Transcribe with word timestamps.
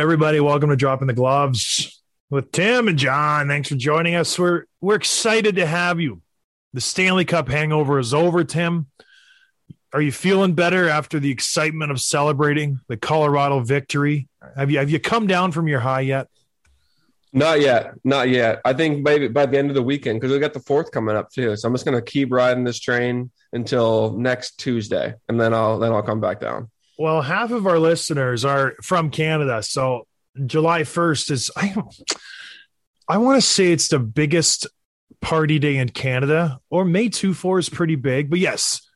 Everybody. 0.00 0.40
Welcome 0.40 0.70
to 0.70 0.76
Dropping 0.76 1.08
the 1.08 1.12
Gloves 1.12 2.02
with 2.30 2.50
Tim 2.52 2.88
and 2.88 2.98
John. 2.98 3.48
Thanks 3.48 3.68
for 3.68 3.74
joining 3.74 4.14
us. 4.14 4.38
We're 4.38 4.64
we're 4.80 4.94
excited 4.94 5.56
to 5.56 5.66
have 5.66 6.00
you. 6.00 6.22
The 6.72 6.80
Stanley 6.80 7.26
Cup 7.26 7.50
hangover 7.50 7.98
is 7.98 8.14
over, 8.14 8.42
Tim. 8.42 8.86
Are 9.92 10.00
you 10.00 10.10
feeling 10.10 10.54
better 10.54 10.88
after 10.88 11.20
the 11.20 11.30
excitement 11.30 11.90
of 11.90 12.00
celebrating 12.00 12.80
the 12.88 12.96
Colorado 12.96 13.60
victory? 13.60 14.26
Have 14.56 14.70
you 14.70 14.78
have 14.78 14.88
you 14.88 14.98
come 14.98 15.26
down 15.26 15.52
from 15.52 15.68
your 15.68 15.80
high 15.80 16.00
yet? 16.00 16.28
Not 17.34 17.60
yet, 17.60 17.92
not 18.02 18.30
yet. 18.30 18.62
I 18.64 18.72
think 18.72 19.02
maybe 19.02 19.28
by 19.28 19.44
the 19.44 19.58
end 19.58 19.68
of 19.68 19.74
the 19.74 19.82
weekend 19.82 20.18
because 20.18 20.32
we 20.32 20.38
got 20.38 20.54
the 20.54 20.60
fourth 20.60 20.92
coming 20.92 21.14
up 21.14 21.30
too. 21.30 21.54
So 21.56 21.68
I'm 21.68 21.74
just 21.74 21.84
gonna 21.84 22.00
keep 22.00 22.32
riding 22.32 22.64
this 22.64 22.80
train 22.80 23.30
until 23.52 24.16
next 24.16 24.56
Tuesday, 24.56 25.12
and 25.28 25.38
then 25.38 25.52
I'll 25.52 25.78
then 25.78 25.92
I'll 25.92 26.02
come 26.02 26.22
back 26.22 26.40
down. 26.40 26.70
Well, 27.00 27.22
half 27.22 27.50
of 27.50 27.66
our 27.66 27.78
listeners 27.78 28.44
are 28.44 28.74
from 28.82 29.08
Canada, 29.08 29.62
so 29.62 30.06
July 30.44 30.82
1st 30.82 31.30
is 31.30 31.50
I 31.56 31.74
I 33.08 33.16
want 33.16 33.40
to 33.40 33.48
say 33.48 33.72
it's 33.72 33.88
the 33.88 33.98
biggest 33.98 34.66
party 35.22 35.58
day 35.58 35.78
in 35.78 35.88
Canada, 35.88 36.60
or 36.68 36.84
May 36.84 37.08
2 37.08 37.32
4 37.32 37.58
is 37.58 37.70
pretty 37.70 37.96
big, 37.96 38.28
but 38.28 38.38
yes, 38.38 38.86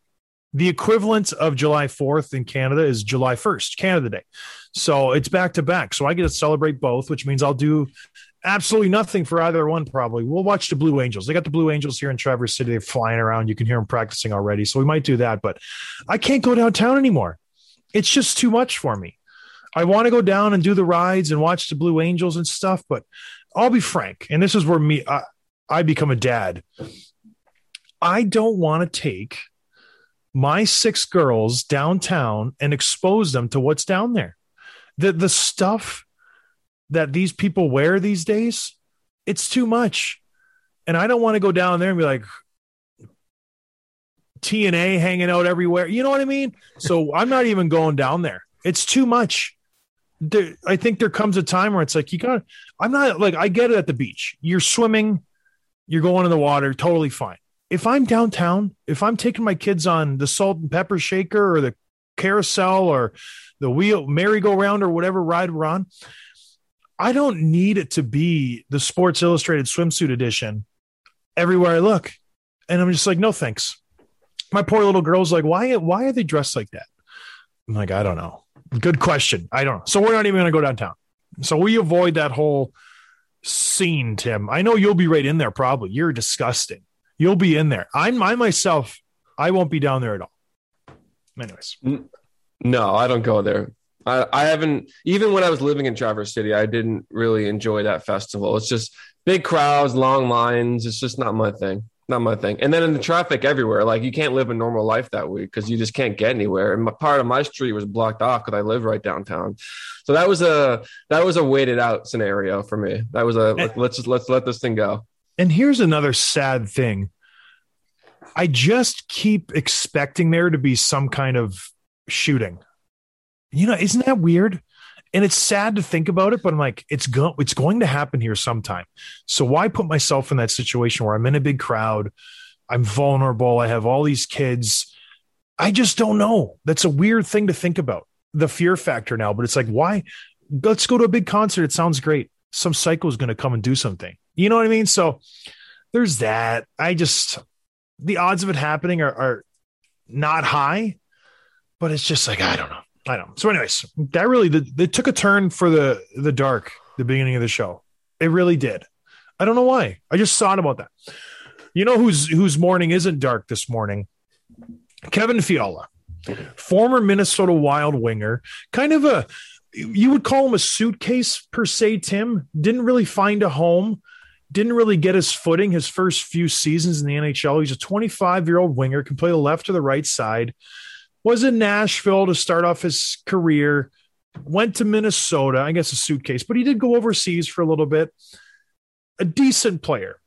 the 0.53 0.69
equivalent 0.69 1.33
of 1.33 1.57
July 1.57 1.87
4th 1.87 2.35
in 2.35 2.45
Canada 2.45 2.83
is 2.83 3.03
July 3.05 3.37
1st, 3.37 3.79
Canada 3.79 4.11
Day. 4.11 4.23
So 4.75 5.13
it's 5.13 5.31
back 5.31 5.55
to 5.55 5.63
back. 5.63 5.95
So 5.95 6.05
I 6.05 6.13
get 6.13 6.25
to 6.25 6.29
celebrate 6.29 6.83
both, 6.83 7.09
which 7.09 7.25
means 7.25 7.43
I'll 7.43 7.55
do 7.55 7.87
absolutely 8.45 8.91
nothing 8.91 9.25
for 9.25 9.41
either 9.41 9.67
one, 9.67 9.87
probably. 9.87 10.25
We'll 10.25 10.45
watch 10.45 10.69
the 10.69 10.77
Blue 10.77 11.01
Angels. 11.01 11.27
They 11.27 11.33
got 11.33 11.45
the 11.45 11.49
Blue 11.49 11.71
Angels 11.71 11.99
here 11.99 12.11
in 12.11 12.19
Traverse 12.19 12.55
City. 12.55 12.73
They're 12.73 12.83
flying 12.83 13.19
around. 13.19 13.49
You 13.49 13.55
can 13.55 13.67
hear 13.67 13.79
them 13.79 13.87
practicing 13.87 14.35
already. 14.35 14.67
So 14.67 14.79
we 14.79 14.85
might 14.85 15.05
do 15.05 15.17
that, 15.17 15.41
but 15.41 15.57
I 16.07 16.19
can't 16.19 16.43
go 16.43 16.55
downtown 16.55 16.99
anymore. 16.99 17.39
It's 17.95 18.11
just 18.11 18.37
too 18.37 18.51
much 18.51 18.77
for 18.77 18.97
me. 18.97 19.19
I 19.75 19.85
want 19.85 20.07
to 20.07 20.11
go 20.11 20.21
down 20.21 20.53
and 20.53 20.63
do 20.63 20.75
the 20.75 20.85
rides 20.85 21.31
and 21.31 21.41
watch 21.41 21.69
the 21.69 21.77
Blue 21.77 22.01
Angels 22.01 22.37
and 22.37 22.47
stuff, 22.47 22.85
but 22.89 23.05
I'll 23.57 23.71
be 23.71 23.81
frank. 23.81 24.27
And 24.29 24.43
this 24.43 24.55
is 24.55 24.67
where 24.67 24.79
me, 24.79 25.03
I, 25.07 25.23
I 25.69 25.83
become 25.83 26.11
a 26.11 26.17
dad. 26.17 26.63
I 28.03 28.23
don't 28.25 28.59
want 28.59 28.93
to 28.93 29.01
take 29.01 29.39
my 30.35 30.65
six 30.65 31.07
girls 31.07 31.63
downtown 31.63 32.55
and 32.61 32.75
expose 32.75 33.33
them 33.33 33.49
to 33.51 33.61
what's 33.61 33.85
down 33.85 34.13
there. 34.13 34.37
The 34.99 35.13
the 35.13 35.29
stuff 35.29 36.05
that 36.91 37.13
these 37.13 37.33
people 37.33 37.71
wear 37.71 37.99
these 37.99 38.25
days, 38.25 38.77
it's 39.27 39.49
too 39.49 39.67
much. 39.67 40.21
And 40.87 40.97
I 40.97 41.07
don't 41.07 41.23
want 41.23 41.37
to 41.37 41.41
go 41.41 41.53
down 41.53 41.81
there 41.81 41.91
and 41.91 41.99
be 41.99 42.05
like 42.05 42.25
TNA 44.45 45.01
hanging 45.01 45.31
out 45.31 45.47
everywhere. 45.47 45.87
You 45.87 46.03
know 46.03 46.11
what 46.11 46.21
I 46.21 46.27
mean? 46.27 46.55
So 46.79 47.15
I'm 47.15 47.29
not 47.29 47.47
even 47.47 47.69
going 47.69 47.97
down 47.97 48.23
there. 48.23 48.45
It's 48.65 48.87
too 48.87 49.07
much. 49.07 49.57
There, 50.21 50.55
I 50.67 50.77
think 50.77 50.99
there 50.99 51.11
comes 51.11 51.37
a 51.37 51.43
time 51.43 51.75
where 51.75 51.83
it's 51.83 51.95
like 51.95 52.13
you 52.13 52.19
got. 52.19 52.43
I'm 52.81 52.93
not 52.93 53.21
like 53.21 53.35
I 53.35 53.49
get 53.49 53.71
it 53.71 53.77
at 53.77 53.87
the 53.87 53.93
beach. 53.93 54.37
You're 54.41 54.61
swimming, 54.61 55.23
you're 55.87 56.03
going 56.03 56.25
in 56.25 56.31
the 56.31 56.39
water, 56.39 56.73
totally 56.73 57.11
fine. 57.11 57.37
If 57.69 57.87
I'm 57.87 58.05
downtown, 58.05 58.75
if 58.87 59.03
I'm 59.03 59.17
taking 59.17 59.45
my 59.45 59.55
kids 59.55 59.87
on 59.87 60.19
the 60.19 60.27
salt 60.27 60.59
and 60.59 60.71
pepper 60.71 60.99
shaker 60.99 61.57
or 61.57 61.61
the 61.61 61.75
carousel 62.17 62.85
or 62.85 63.13
the 63.61 63.71
wheel 63.71 64.07
merry-go-round 64.07 64.83
or 64.83 64.89
whatever 64.89 65.23
ride 65.23 65.51
we're 65.51 65.65
on, 65.65 65.87
I 66.99 67.13
don't 67.13 67.51
need 67.51 67.77
it 67.77 67.93
to 67.93 68.03
be 68.03 68.65
the 68.71 68.79
Sports 68.79 69.23
Illustrated 69.23 69.67
swimsuit 69.67 70.13
edition 70.13 70.65
everywhere 71.37 71.77
I 71.77 71.79
look. 71.81 72.13
And 72.69 72.81
I'm 72.81 72.93
just 72.93 73.07
like, 73.07 73.19
no 73.19 73.33
thanks. 73.33 73.81
My 74.55 74.63
poor 74.63 74.85
little 74.85 75.03
girl's 75.03 75.33
like, 75.33 75.45
why 75.45 75.75
why 75.75 76.05
are 76.05 76.13
they 76.13 76.23
dressed 76.23 76.55
like 76.55 76.71
that? 76.71 76.87
I'm 77.69 77.75
like, 77.75 77.91
I 77.91 78.05
don't 78.05 78.17
know. 78.17 78.45
Good 78.79 79.01
question. 79.01 79.49
I 79.51 79.65
don't 79.65 79.79
know. 79.79 79.85
So 79.85 80.01
we're 80.01 80.13
not 80.13 80.27
even 80.27 80.39
gonna 80.39 80.53
go 80.53 80.61
downtown. 80.61 80.95
So 81.41 81.57
we 81.57 81.75
avoid 81.75 82.15
that 82.15 82.31
whole 82.31 82.73
scene, 83.43 84.15
Tim. 84.15 84.49
I 84.49 84.63
know 84.63 84.77
you'll 84.77 84.95
be 84.95 85.09
right 85.09 85.27
in 85.27 85.39
there 85.39 85.51
probably. 85.51 85.91
You're 85.91 86.13
disgusting. 86.13 86.83
You'll 87.19 87.35
be 87.35 87.57
in 87.57 87.69
there. 87.69 87.89
I'm 87.93 88.23
I 88.23 88.37
myself, 88.37 89.01
I 89.37 89.51
won't 89.51 89.73
be 89.73 89.81
down 89.81 90.03
there 90.03 90.15
at 90.15 90.21
all. 90.21 90.33
Anyways. 91.37 91.77
No, 92.63 92.95
I 92.95 93.09
don't 93.09 93.23
go 93.23 93.43
there. 93.43 93.73
I, 94.07 94.25
I 94.33 94.45
haven't 94.45 94.89
even 95.05 95.33
when 95.33 95.43
I 95.43 95.51
was 95.51 95.61
living 95.61 95.87
in 95.87 95.97
Traverse 95.97 96.33
City, 96.33 96.55
I 96.55 96.67
didn't 96.67 97.07
really 97.11 97.49
enjoy 97.49 97.83
that 97.83 98.07
festival. 98.07 98.57
It's 98.57 98.69
just 98.69 98.95
big 99.27 99.43
crowds, 99.43 99.97
long 99.97 100.29
lines. 100.29 100.87
It's 100.87 101.01
just 101.01 101.19
not 101.19 101.35
my 101.35 101.51
thing. 101.51 101.91
Not 102.07 102.21
my 102.21 102.37
thing. 102.37 102.61
And 102.61 102.73
then 102.73 102.83
in 102.83 102.93
the 102.93 102.99
traffic 102.99 103.45
everywhere, 103.45 103.83
like 103.83 104.03
you 104.03 104.13
can't 104.13 104.35
live 104.35 104.51
a 104.51 104.55
normal 104.55 104.85
life 104.85 105.11
that 105.11 105.29
week 105.29 105.51
because 105.51 105.71
you 105.71 105.79
just 105.79 105.95
can't 105.95 106.19
get 106.19 106.31
anywhere. 106.31 106.75
And 106.75 106.85
my, 106.85 106.93
part 106.93 107.19
of 107.19 107.27
my 107.27 107.43
street 107.43 107.73
was 107.73 107.87
blocked 107.87 108.21
off 108.21 108.45
because 108.45 108.59
I 108.59 108.61
live 108.61 108.85
right 108.85 109.03
downtown. 109.03 109.57
So 110.05 110.13
that 110.13 110.29
was 110.29 110.43
a 110.43 110.85
that 111.09 111.25
was 111.25 111.37
a 111.37 111.45
waited 111.45 111.79
out 111.79 112.07
scenario 112.07 112.63
for 112.63 112.77
me. 112.77 113.03
That 113.13 113.25
was 113.25 113.37
a 113.37 113.55
like, 113.55 113.77
let's 113.79 113.97
just 113.97 114.07
let's 114.07 114.29
let 114.29 114.45
this 114.45 114.59
thing 114.59 114.75
go. 114.75 115.07
And 115.39 115.51
here's 115.51 115.81
another 115.81 116.13
sad 116.13 116.69
thing. 116.69 117.11
I 118.37 118.49
just 118.49 119.09
keep 119.09 119.53
expecting 119.55 120.31
there 120.31 120.51
to 120.51 120.59
be 120.59 120.75
some 120.75 121.09
kind 121.09 121.37
of 121.39 121.57
shooting. 122.09 122.59
You 123.51 123.69
know, 123.69 123.75
isn't 123.75 124.05
that 124.05 124.19
weird? 124.19 124.61
And 125.15 125.25
it's 125.25 125.37
sad 125.37 125.77
to 125.77 125.83
think 125.83 126.09
about 126.09 126.33
it, 126.33 126.43
but 126.43 126.53
I'm 126.53 126.59
like, 126.59 126.85
it's 126.91 127.07
go- 127.07 127.37
it's 127.39 127.55
going 127.55 127.81
to 127.81 127.87
happen 127.87 128.21
here 128.21 128.35
sometime. 128.35 128.85
So 129.27 129.45
why 129.45 129.69
put 129.69 129.87
myself 129.87 130.31
in 130.33 130.37
that 130.39 130.51
situation 130.51 131.07
where 131.07 131.15
I'm 131.15 131.25
in 131.25 131.37
a 131.37 131.41
big 131.41 131.61
crowd, 131.61 132.11
I'm 132.69 132.83
vulnerable, 132.83 133.61
I 133.61 133.69
have 133.69 133.87
all 133.87 134.03
these 134.03 134.27
kids. 134.27 134.93
I 135.57 135.71
just 135.71 135.97
don't 135.97 136.19
know. 136.19 136.59
That's 136.65 136.85
a 136.85 136.91
weird 136.91 137.27
thing 137.27 137.47
to 137.47 137.55
think 137.55 137.79
about. 137.79 138.09
The 138.35 138.49
fear 138.49 138.77
factor 138.77 139.17
now, 139.17 139.33
but 139.33 139.45
it's 139.45 139.55
like, 139.55 139.69
why? 139.69 140.03
Let's 140.51 140.89
go 140.89 140.99
to 140.99 141.05
a 141.05 141.09
big 141.09 141.27
concert. 141.27 141.63
It 141.63 141.73
sounds 141.73 142.01
great. 142.01 142.33
Some 142.53 142.75
psycho 142.75 143.07
is 143.07 143.17
going 143.17 143.29
to 143.29 143.37
come 143.37 143.55
and 143.55 143.63
do 143.63 143.77
something. 143.77 144.17
You 144.35 144.49
know 144.49 144.57
what 144.57 144.67
I 144.67 144.69
mean? 144.69 144.87
So 144.87 145.21
there's 145.93 146.19
that. 146.19 146.67
I 146.77 146.95
just 146.95 147.39
the 148.01 148.17
odds 148.17 148.43
of 148.43 148.49
it 148.49 148.57
happening 148.57 149.01
are, 149.01 149.15
are 149.15 149.45
not 150.09 150.43
high, 150.43 150.97
but 151.79 151.93
it's 151.93 152.05
just 152.05 152.27
like 152.27 152.41
I 152.41 152.57
don't 152.57 152.71
know. 152.71 152.81
I 153.07 153.17
don't. 153.17 153.29
Know. 153.29 153.35
So, 153.37 153.51
anyways, 153.51 153.85
that 154.13 154.29
really 154.29 154.49
they 154.49 154.87
took 154.87 155.07
a 155.07 155.13
turn 155.13 155.51
for 155.51 155.71
the 155.71 156.03
the 156.17 156.33
dark. 156.33 156.73
The 156.97 157.05
beginning 157.05 157.35
of 157.35 157.43
the 157.43 157.49
show, 157.49 157.83
it 158.21 158.31
really 158.31 158.57
did. 158.57 158.85
I 159.41 159.45
don't 159.45 159.57
know 159.57 159.63
why. 159.63 159.99
I 160.13 160.17
just 160.17 160.39
thought 160.39 160.61
about 160.61 160.79
that. 160.79 160.91
You 161.75 161.85
know 161.85 161.99
whose 161.99 162.29
whose 162.29 162.57
morning 162.57 162.93
isn't 162.93 163.19
dark 163.19 163.49
this 163.49 163.69
morning? 163.69 164.07
Kevin 165.11 165.41
Fiala, 165.41 165.89
former 166.57 167.01
Minnesota 167.01 167.53
Wild 167.53 167.97
winger, 167.97 168.43
kind 168.73 168.93
of 168.93 169.05
a 169.05 169.27
you 169.73 170.11
would 170.11 170.23
call 170.23 170.47
him 170.47 170.55
a 170.55 170.59
suitcase 170.59 171.47
per 171.51 171.67
se. 171.67 171.99
Tim 171.99 172.49
didn't 172.59 172.85
really 172.85 173.05
find 173.05 173.43
a 173.43 173.49
home 173.49 174.01
didn't 174.55 174.73
really 174.75 174.97
get 174.97 175.17
his 175.17 175.33
footing 175.33 175.73
his 175.73 175.89
first 175.89 176.23
few 176.23 176.49
seasons 176.49 177.01
in 177.01 177.07
the 177.09 177.15
NHL. 177.15 177.61
He's 177.61 177.73
a 177.73 177.77
25 177.77 178.47
year 178.47 178.59
old 178.59 178.77
winger, 178.77 179.03
can 179.03 179.17
play 179.17 179.31
the 179.31 179.37
left 179.37 179.69
or 179.69 179.73
the 179.73 179.83
right 179.83 180.07
side. 180.07 180.55
Was 181.25 181.43
in 181.43 181.59
Nashville 181.59 182.27
to 182.27 182.35
start 182.35 182.65
off 182.65 182.83
his 182.83 183.23
career. 183.27 183.91
Went 184.45 184.77
to 184.77 184.85
Minnesota, 184.85 185.61
I 185.61 185.73
guess 185.73 185.93
a 185.93 185.97
suitcase, 185.97 186.43
but 186.43 186.57
he 186.57 186.65
did 186.65 186.79
go 186.79 186.97
overseas 186.97 187.49
for 187.49 187.63
a 187.63 187.67
little 187.67 187.87
bit. 187.87 188.13
A 189.19 189.25
decent 189.25 189.81
player. 189.83 190.21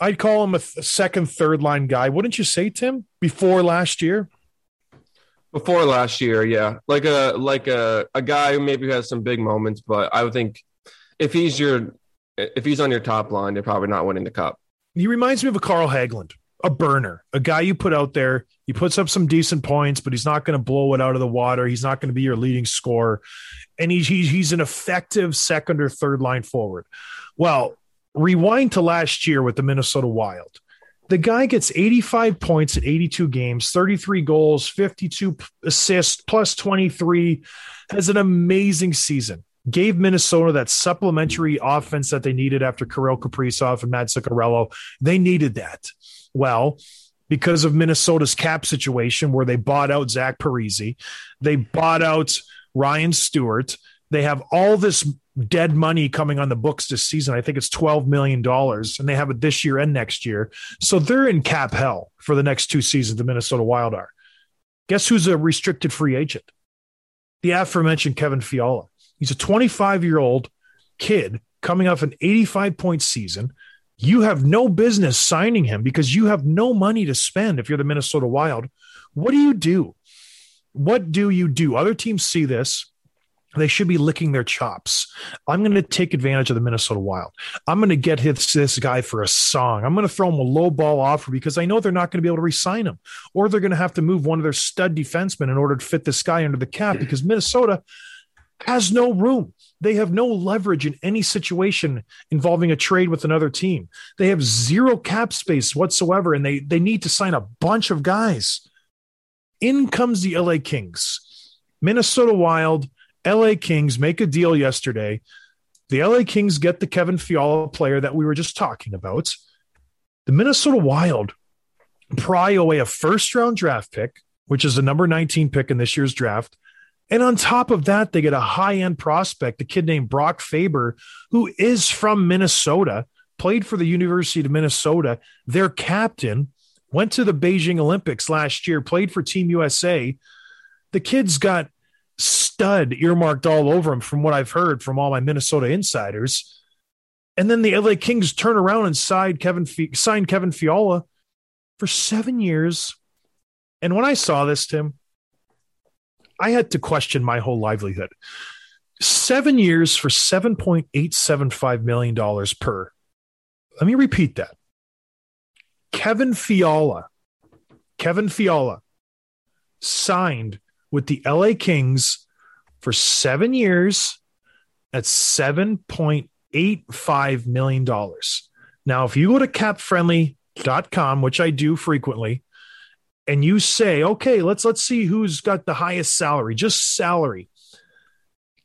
I'd 0.00 0.18
call 0.18 0.44
him 0.44 0.54
a, 0.54 0.58
th- 0.58 0.76
a 0.76 0.82
second, 0.82 1.26
third 1.30 1.62
line 1.62 1.86
guy. 1.86 2.08
Wouldn't 2.10 2.36
you 2.38 2.44
say, 2.44 2.68
Tim? 2.70 3.06
Before 3.20 3.62
last 3.62 4.02
year, 4.02 4.28
Before 5.52 5.84
last 5.84 6.20
year, 6.20 6.44
yeah, 6.44 6.78
like 6.86 7.04
a 7.06 7.32
like 7.38 7.66
a 7.66 8.06
a 8.14 8.20
guy 8.20 8.52
who 8.52 8.60
maybe 8.60 8.90
has 8.90 9.08
some 9.08 9.22
big 9.22 9.38
moments, 9.38 9.80
but 9.80 10.14
I 10.14 10.22
would 10.22 10.32
think 10.34 10.62
if 11.18 11.32
he's 11.32 11.58
your 11.58 11.94
if 12.36 12.64
he's 12.64 12.80
on 12.80 12.90
your 12.90 13.00
top 13.00 13.30
line, 13.32 13.54
you're 13.54 13.62
probably 13.62 13.88
not 13.88 14.04
winning 14.04 14.24
the 14.24 14.30
cup. 14.30 14.60
he 14.94 15.06
reminds 15.06 15.42
me 15.42 15.48
of 15.48 15.56
a 15.56 15.60
Carl 15.60 15.88
Hagelin, 15.88 16.30
a 16.64 16.70
burner, 16.70 17.22
a 17.32 17.40
guy 17.40 17.60
you 17.60 17.74
put 17.74 17.92
out 17.92 18.14
there. 18.14 18.46
He 18.66 18.72
puts 18.72 18.98
up 18.98 19.08
some 19.08 19.26
decent 19.26 19.62
points, 19.62 20.00
but 20.00 20.12
he's 20.12 20.24
not 20.24 20.44
going 20.44 20.58
to 20.58 20.62
blow 20.62 20.94
it 20.94 21.00
out 21.00 21.14
of 21.14 21.20
the 21.20 21.26
water. 21.26 21.66
He's 21.66 21.82
not 21.82 22.00
going 22.00 22.08
to 22.08 22.14
be 22.14 22.22
your 22.22 22.36
leading 22.36 22.64
scorer, 22.64 23.20
and 23.78 23.90
he's 23.90 24.08
he's, 24.08 24.52
an 24.52 24.60
effective 24.60 25.36
second 25.36 25.80
or 25.80 25.88
third 25.88 26.20
line 26.20 26.42
forward. 26.42 26.86
Well, 27.36 27.76
rewind 28.14 28.72
to 28.72 28.80
last 28.80 29.26
year 29.26 29.42
with 29.42 29.56
the 29.56 29.62
Minnesota 29.62 30.06
Wild. 30.06 30.58
The 31.08 31.18
guy 31.18 31.46
gets 31.46 31.70
85 31.72 32.40
points 32.40 32.76
at 32.76 32.84
82 32.84 33.28
games, 33.28 33.70
33 33.70 34.22
goals, 34.22 34.66
52 34.66 35.36
assists, 35.64 36.20
plus 36.20 36.56
23, 36.56 37.44
has 37.90 38.08
an 38.08 38.16
amazing 38.16 38.92
season. 38.92 39.44
gave 39.68 39.96
Minnesota 39.96 40.52
that 40.52 40.68
supplementary 40.68 41.58
offense 41.62 42.10
that 42.10 42.22
they 42.22 42.32
needed 42.32 42.62
after 42.62 42.86
Kirill 42.86 43.16
Kaprizov 43.16 43.82
and 43.82 43.90
Matt 43.90 44.08
Zuccarello. 44.08 44.72
They 45.00 45.18
needed 45.18 45.54
that. 45.56 45.90
Well, 46.36 46.78
because 47.28 47.64
of 47.64 47.74
Minnesota's 47.74 48.34
cap 48.34 48.64
situation 48.64 49.32
where 49.32 49.44
they 49.44 49.56
bought 49.56 49.90
out 49.90 50.10
Zach 50.10 50.38
Parise, 50.38 50.96
they 51.40 51.56
bought 51.56 52.02
out 52.02 52.38
Ryan 52.74 53.12
Suter. 53.12 53.64
They 54.10 54.22
have 54.22 54.42
all 54.52 54.76
this 54.76 55.08
dead 55.48 55.74
money 55.74 56.08
coming 56.08 56.38
on 56.38 56.48
the 56.48 56.56
books 56.56 56.88
this 56.88 57.02
season. 57.02 57.34
I 57.34 57.40
think 57.40 57.58
it's 57.58 57.68
$12 57.68 58.06
million, 58.06 58.46
and 58.46 59.08
they 59.08 59.14
have 59.14 59.30
it 59.30 59.40
this 59.40 59.64
year 59.64 59.78
and 59.78 59.92
next 59.92 60.24
year. 60.24 60.50
So 60.80 60.98
they're 60.98 61.28
in 61.28 61.42
cap 61.42 61.72
hell 61.72 62.12
for 62.18 62.34
the 62.34 62.42
next 62.42 62.68
two 62.68 62.82
seasons, 62.82 63.18
the 63.18 63.24
Minnesota 63.24 63.62
Wild 63.62 63.94
are. 63.94 64.10
Guess 64.88 65.08
who's 65.08 65.26
a 65.26 65.36
restricted 65.36 65.92
free 65.92 66.14
agent? 66.14 66.44
The 67.42 67.50
aforementioned 67.50 68.16
Kevin 68.16 68.40
Fiala. 68.40 68.84
He's 69.18 69.30
a 69.30 69.36
25 69.36 70.04
year 70.04 70.18
old 70.18 70.48
kid 70.98 71.40
coming 71.60 71.88
off 71.88 72.02
an 72.02 72.14
85 72.20 72.76
point 72.76 73.02
season. 73.02 73.52
You 73.98 74.22
have 74.22 74.44
no 74.44 74.68
business 74.68 75.18
signing 75.18 75.64
him 75.64 75.82
because 75.82 76.14
you 76.14 76.26
have 76.26 76.44
no 76.44 76.74
money 76.74 77.06
to 77.06 77.14
spend 77.14 77.58
if 77.58 77.68
you're 77.68 77.78
the 77.78 77.84
Minnesota 77.84 78.26
Wild. 78.26 78.66
What 79.14 79.30
do 79.30 79.38
you 79.38 79.54
do? 79.54 79.94
What 80.72 81.10
do 81.10 81.30
you 81.30 81.48
do? 81.48 81.76
Other 81.76 81.94
teams 81.94 82.22
see 82.22 82.44
this. 82.44 82.90
They 83.56 83.68
should 83.68 83.88
be 83.88 83.96
licking 83.96 84.32
their 84.32 84.44
chops. 84.44 85.10
I'm 85.48 85.60
going 85.60 85.74
to 85.74 85.82
take 85.82 86.12
advantage 86.12 86.50
of 86.50 86.54
the 86.54 86.60
Minnesota 86.60 87.00
Wild. 87.00 87.32
I'm 87.66 87.78
going 87.78 87.88
to 87.88 87.96
get 87.96 88.20
his, 88.20 88.52
this 88.52 88.78
guy 88.78 89.00
for 89.00 89.22
a 89.22 89.28
song. 89.28 89.84
I'm 89.84 89.94
going 89.94 90.06
to 90.06 90.12
throw 90.12 90.28
him 90.28 90.34
a 90.34 90.42
low 90.42 90.70
ball 90.70 91.00
offer 91.00 91.30
because 91.30 91.56
I 91.56 91.64
know 91.64 91.80
they're 91.80 91.92
not 91.92 92.10
going 92.10 92.18
to 92.18 92.22
be 92.22 92.28
able 92.28 92.36
to 92.36 92.42
re-sign 92.42 92.86
him, 92.86 92.98
or 93.32 93.48
they're 93.48 93.60
going 93.60 93.70
to 93.70 93.76
have 93.76 93.94
to 93.94 94.02
move 94.02 94.26
one 94.26 94.38
of 94.38 94.42
their 94.42 94.52
stud 94.52 94.94
defensemen 94.94 95.50
in 95.50 95.56
order 95.56 95.76
to 95.76 95.84
fit 95.84 96.04
this 96.04 96.22
guy 96.22 96.44
under 96.44 96.58
the 96.58 96.66
cap 96.66 96.98
because 97.00 97.24
Minnesota 97.24 97.82
has 98.66 98.92
no 98.92 99.12
room. 99.12 99.54
They 99.80 99.94
have 99.94 100.12
no 100.12 100.26
leverage 100.26 100.86
in 100.86 100.98
any 101.02 101.22
situation 101.22 102.04
involving 102.30 102.70
a 102.70 102.76
trade 102.76 103.08
with 103.08 103.24
another 103.24 103.50
team. 103.50 103.88
They 104.18 104.28
have 104.28 104.42
zero 104.42 104.96
cap 104.96 105.32
space 105.32 105.76
whatsoever, 105.76 106.34
and 106.34 106.44
they 106.44 106.60
they 106.60 106.80
need 106.80 107.02
to 107.02 107.08
sign 107.08 107.34
a 107.34 107.46
bunch 107.60 107.90
of 107.90 108.02
guys. 108.02 108.66
In 109.60 109.88
comes 109.88 110.22
the 110.22 110.38
LA 110.38 110.56
Kings. 110.62 111.20
Minnesota 111.82 112.32
Wild, 112.32 112.88
LA 113.26 113.54
Kings 113.60 113.98
make 113.98 114.20
a 114.20 114.26
deal 114.26 114.56
yesterday. 114.56 115.20
The 115.88 116.02
LA 116.02 116.24
Kings 116.26 116.58
get 116.58 116.80
the 116.80 116.86
Kevin 116.86 117.18
Fiala 117.18 117.68
player 117.68 118.00
that 118.00 118.14
we 118.14 118.24
were 118.24 118.34
just 118.34 118.56
talking 118.56 118.94
about. 118.94 119.32
The 120.26 120.32
Minnesota 120.32 120.78
Wild 120.78 121.32
pry 122.16 122.52
away 122.52 122.78
a 122.78 122.84
first 122.84 123.34
round 123.34 123.56
draft 123.56 123.92
pick, 123.92 124.16
which 124.46 124.64
is 124.64 124.74
the 124.74 124.82
number 124.82 125.06
19 125.06 125.50
pick 125.50 125.70
in 125.70 125.78
this 125.78 125.96
year's 125.96 126.14
draft. 126.14 126.56
And 127.08 127.22
on 127.22 127.36
top 127.36 127.70
of 127.70 127.84
that, 127.84 128.12
they 128.12 128.20
get 128.20 128.32
a 128.32 128.40
high 128.40 128.76
end 128.76 128.98
prospect, 128.98 129.60
a 129.60 129.64
kid 129.64 129.86
named 129.86 130.08
Brock 130.08 130.40
Faber, 130.40 130.96
who 131.30 131.52
is 131.58 131.88
from 131.88 132.26
Minnesota, 132.26 133.06
played 133.38 133.66
for 133.66 133.76
the 133.76 133.86
University 133.86 134.40
of 134.40 134.50
Minnesota. 134.50 135.20
Their 135.46 135.68
captain 135.68 136.52
went 136.90 137.12
to 137.12 137.24
the 137.24 137.34
Beijing 137.34 137.78
Olympics 137.78 138.28
last 138.28 138.66
year, 138.66 138.80
played 138.80 139.12
for 139.12 139.22
Team 139.22 139.50
USA. 139.50 140.16
The 140.92 141.00
kid's 141.00 141.38
got 141.38 141.68
stud 142.18 142.94
earmarked 142.94 143.46
all 143.46 143.70
over 143.70 143.92
him 143.92 144.00
from 144.00 144.22
what 144.22 144.34
I've 144.34 144.52
heard 144.52 144.82
from 144.82 144.98
all 144.98 145.10
my 145.10 145.20
Minnesota 145.20 145.66
insiders. 145.66 146.60
And 147.36 147.50
then 147.50 147.62
the 147.62 147.76
LA 147.76 147.94
Kings 148.00 148.32
turn 148.32 148.56
around 148.56 148.86
and 148.86 148.96
signed 148.96 149.40
Kevin 149.40 149.66
signed 149.94 150.26
Kevin 150.26 150.52
Fiala 150.52 151.04
for 151.78 151.86
seven 151.86 152.40
years. 152.40 152.96
And 153.82 153.94
when 153.94 154.06
I 154.06 154.14
saw 154.14 154.46
this, 154.46 154.66
Tim, 154.66 154.94
I 156.40 156.50
had 156.50 156.70
to 156.72 156.78
question 156.78 157.24
my 157.24 157.38
whole 157.40 157.60
livelihood. 157.60 158.10
Seven 159.00 159.58
years 159.58 159.96
for 159.96 160.08
$7.875 160.08 161.82
million 161.82 162.14
per. 162.60 162.92
Let 163.80 163.86
me 163.86 163.94
repeat 163.94 164.34
that. 164.36 164.54
Kevin 165.92 166.34
Fiala, 166.34 167.08
Kevin 167.98 168.28
Fiala 168.28 168.82
signed 169.80 170.60
with 170.90 171.06
the 171.06 171.22
LA 171.26 171.52
Kings 171.58 172.26
for 172.80 172.92
seven 172.92 173.54
years 173.54 174.18
at 174.92 175.04
$7.85 175.04 177.46
million. 177.46 177.86
Now, 178.86 179.04
if 179.04 179.16
you 179.16 179.32
go 179.32 179.38
to 179.38 179.46
capfriendly.com, 179.46 181.22
which 181.22 181.40
I 181.40 181.50
do 181.50 181.76
frequently, 181.76 182.42
and 183.26 183.44
you 183.44 183.58
say, 183.58 184.02
okay, 184.02 184.42
let's 184.42 184.64
let's 184.64 184.82
see 184.82 185.04
who's 185.04 185.40
got 185.40 185.66
the 185.66 185.74
highest 185.74 186.16
salary, 186.16 186.54
just 186.54 186.94
salary. 186.94 187.48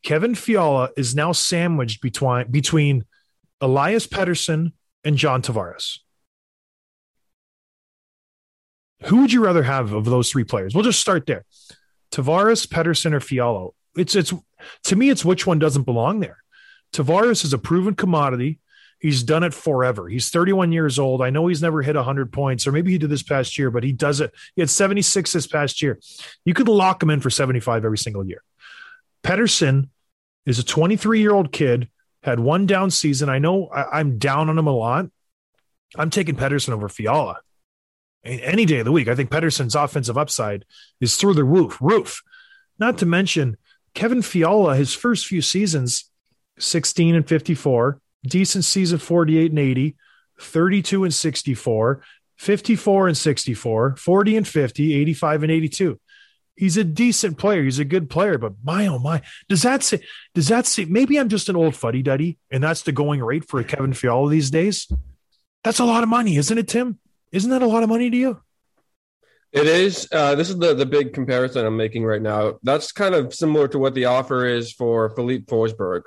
Kevin 0.04 0.36
Fiala 0.36 0.90
is 0.98 1.16
now 1.16 1.32
sandwiched 1.32 2.02
between 2.02 2.50
between 2.52 3.06
Elias 3.60 4.08
Pettersson 4.08 4.74
and 5.04 5.18
John 5.18 5.42
Tavares. 5.42 6.00
Who 9.06 9.22
would 9.22 9.34
you 9.34 9.44
rather 9.44 9.64
have 9.64 9.94
of 9.94 10.06
those 10.06 10.32
three 10.32 10.44
players? 10.44 10.76
We'll 10.76 10.84
just 10.84 11.00
start 11.00 11.26
there. 11.26 11.46
Tavares, 12.12 12.68
Pettersson, 12.68 13.14
or 13.14 13.20
Fiala. 13.20 13.70
It's 13.96 14.16
it's 14.16 14.34
to 14.86 14.96
me, 14.96 15.10
it's 15.10 15.26
which 15.26 15.48
one 15.48 15.60
doesn't 15.60 15.84
belong 15.84 16.20
there. 16.20 16.38
Tavares 16.94 17.44
is 17.44 17.54
a 17.54 17.58
proven 17.58 17.96
commodity. 17.96 18.60
He's 19.02 19.24
done 19.24 19.44
it 19.44 19.54
forever. 19.54 20.08
He's 20.08 20.30
31 20.30 20.72
years 20.72 21.00
old. 21.00 21.24
I 21.24 21.32
know 21.32 21.48
he's 21.48 21.62
never 21.62 21.82
hit 21.82 21.96
100 21.96 22.32
points, 22.32 22.68
or 22.68 22.72
maybe 22.72 22.92
he 22.92 23.00
did 23.00 23.10
this 23.10 23.24
past 23.24 23.58
year, 23.58 23.72
but 23.72 23.84
he 23.84 23.92
does 23.92 24.22
it. 24.22 24.32
He 24.56 24.62
had 24.62 24.70
76 24.70 25.32
this 25.32 25.48
past 25.48 25.82
year. 25.82 26.00
You 26.46 26.54
could 26.54 26.68
lock 26.68 27.02
him 27.02 27.10
in 27.10 27.20
for 27.20 27.32
75 27.32 27.84
every 27.84 27.98
single 27.98 28.24
year. 28.24 28.44
Pettersson 29.24 29.90
is 30.46 30.60
a 30.60 30.64
23 30.64 31.20
year 31.20 31.34
old 31.34 31.52
kid, 31.52 31.90
had 32.22 32.40
one 32.40 32.68
down 32.68 32.92
season. 32.92 33.28
I 33.28 33.40
know 33.40 33.70
I, 33.70 34.00
am 34.00 34.20
down 34.20 34.50
on 34.50 34.58
him 34.58 34.68
a 34.68 34.72
lot. 34.72 35.08
I'm 35.96 36.12
taking 36.12 36.36
Pettersson 36.36 36.70
over 36.70 36.88
Fiala 36.88 37.40
any 38.24 38.66
day 38.66 38.80
of 38.80 38.86
the 38.86 38.92
week. 38.92 39.08
I 39.08 39.16
think 39.16 39.32
Pettersson's 39.32 39.76
offensive 39.76 40.18
upside 40.18 40.66
is 41.00 41.18
through 41.18 41.34
the 41.34 41.44
roof. 41.44 41.80
Roof. 41.82 42.22
Not 42.78 43.00
to 43.00 43.06
mention 43.06 43.58
Kevin 43.94 44.22
Fiala, 44.22 44.76
his 44.76 44.94
first 44.94 45.26
few 45.26 45.42
seasons, 45.42 46.06
16 46.60 47.16
and 47.16 47.28
54, 47.28 48.01
decent 48.24 48.66
season 48.66 49.00
48 49.00 49.52
and 49.52 49.60
80, 49.60 49.96
32 50.40 51.04
and 51.04 51.14
64, 51.14 52.04
54 52.38 53.08
and 53.08 53.18
64, 53.18 53.96
40 53.98 54.38
and 54.38 54.48
50, 54.48 54.94
85 54.94 55.44
and 55.44 55.52
82. 55.52 56.00
He's 56.56 56.78
a 56.78 56.84
decent 56.84 57.38
player. 57.38 57.64
He's 57.64 57.80
a 57.80 57.86
good 57.86 58.10
player, 58.10 58.38
but 58.38 58.54
my 58.64 58.86
oh 58.88 59.00
my, 59.00 59.22
does 59.50 59.64
that 59.64 59.84
say? 59.84 60.02
Does 60.36 60.50
that 60.50 60.66
say? 60.66 60.86
Maybe 60.86 61.18
I'm 61.18 61.30
just 61.30 61.50
an 61.50 61.56
old 61.56 61.76
fuddy 61.76 62.04
duddy, 62.04 62.38
and 62.52 62.64
that's 62.64 62.84
the 62.84 62.92
going 62.92 63.24
rate 63.24 63.48
for 63.48 63.60
a 63.60 63.64
Kevin 63.64 63.94
Fiala 63.94 64.30
these 64.30 64.52
days. 64.52 64.88
That's 65.64 65.80
a 65.80 65.86
lot 65.86 66.04
of 66.04 66.10
money, 66.10 66.36
isn't 66.38 66.58
it, 66.58 66.68
Tim? 66.68 67.00
Isn't 67.32 67.52
that 67.52 67.62
a 67.62 67.68
lot 67.68 67.84
of 67.84 67.90
money 67.90 68.10
to 68.10 68.18
you? 68.18 68.42
It 69.52 69.66
is. 69.66 70.08
Uh, 70.12 70.36
this 70.36 70.50
is 70.50 70.58
the 70.58 70.74
the 70.74 70.86
big 70.86 71.14
comparison 71.14 71.66
I'm 71.66 71.78
making 71.78 72.06
right 72.06 72.22
now. 72.22 72.60
That's 72.64 72.92
kind 72.92 73.16
of 73.16 73.34
similar 73.34 73.68
to 73.70 73.80
what 73.80 73.96
the 73.96 74.06
offer 74.06 74.46
is 74.46 74.72
for 74.72 75.10
Filip 75.16 75.46
Forsberg 75.46 76.02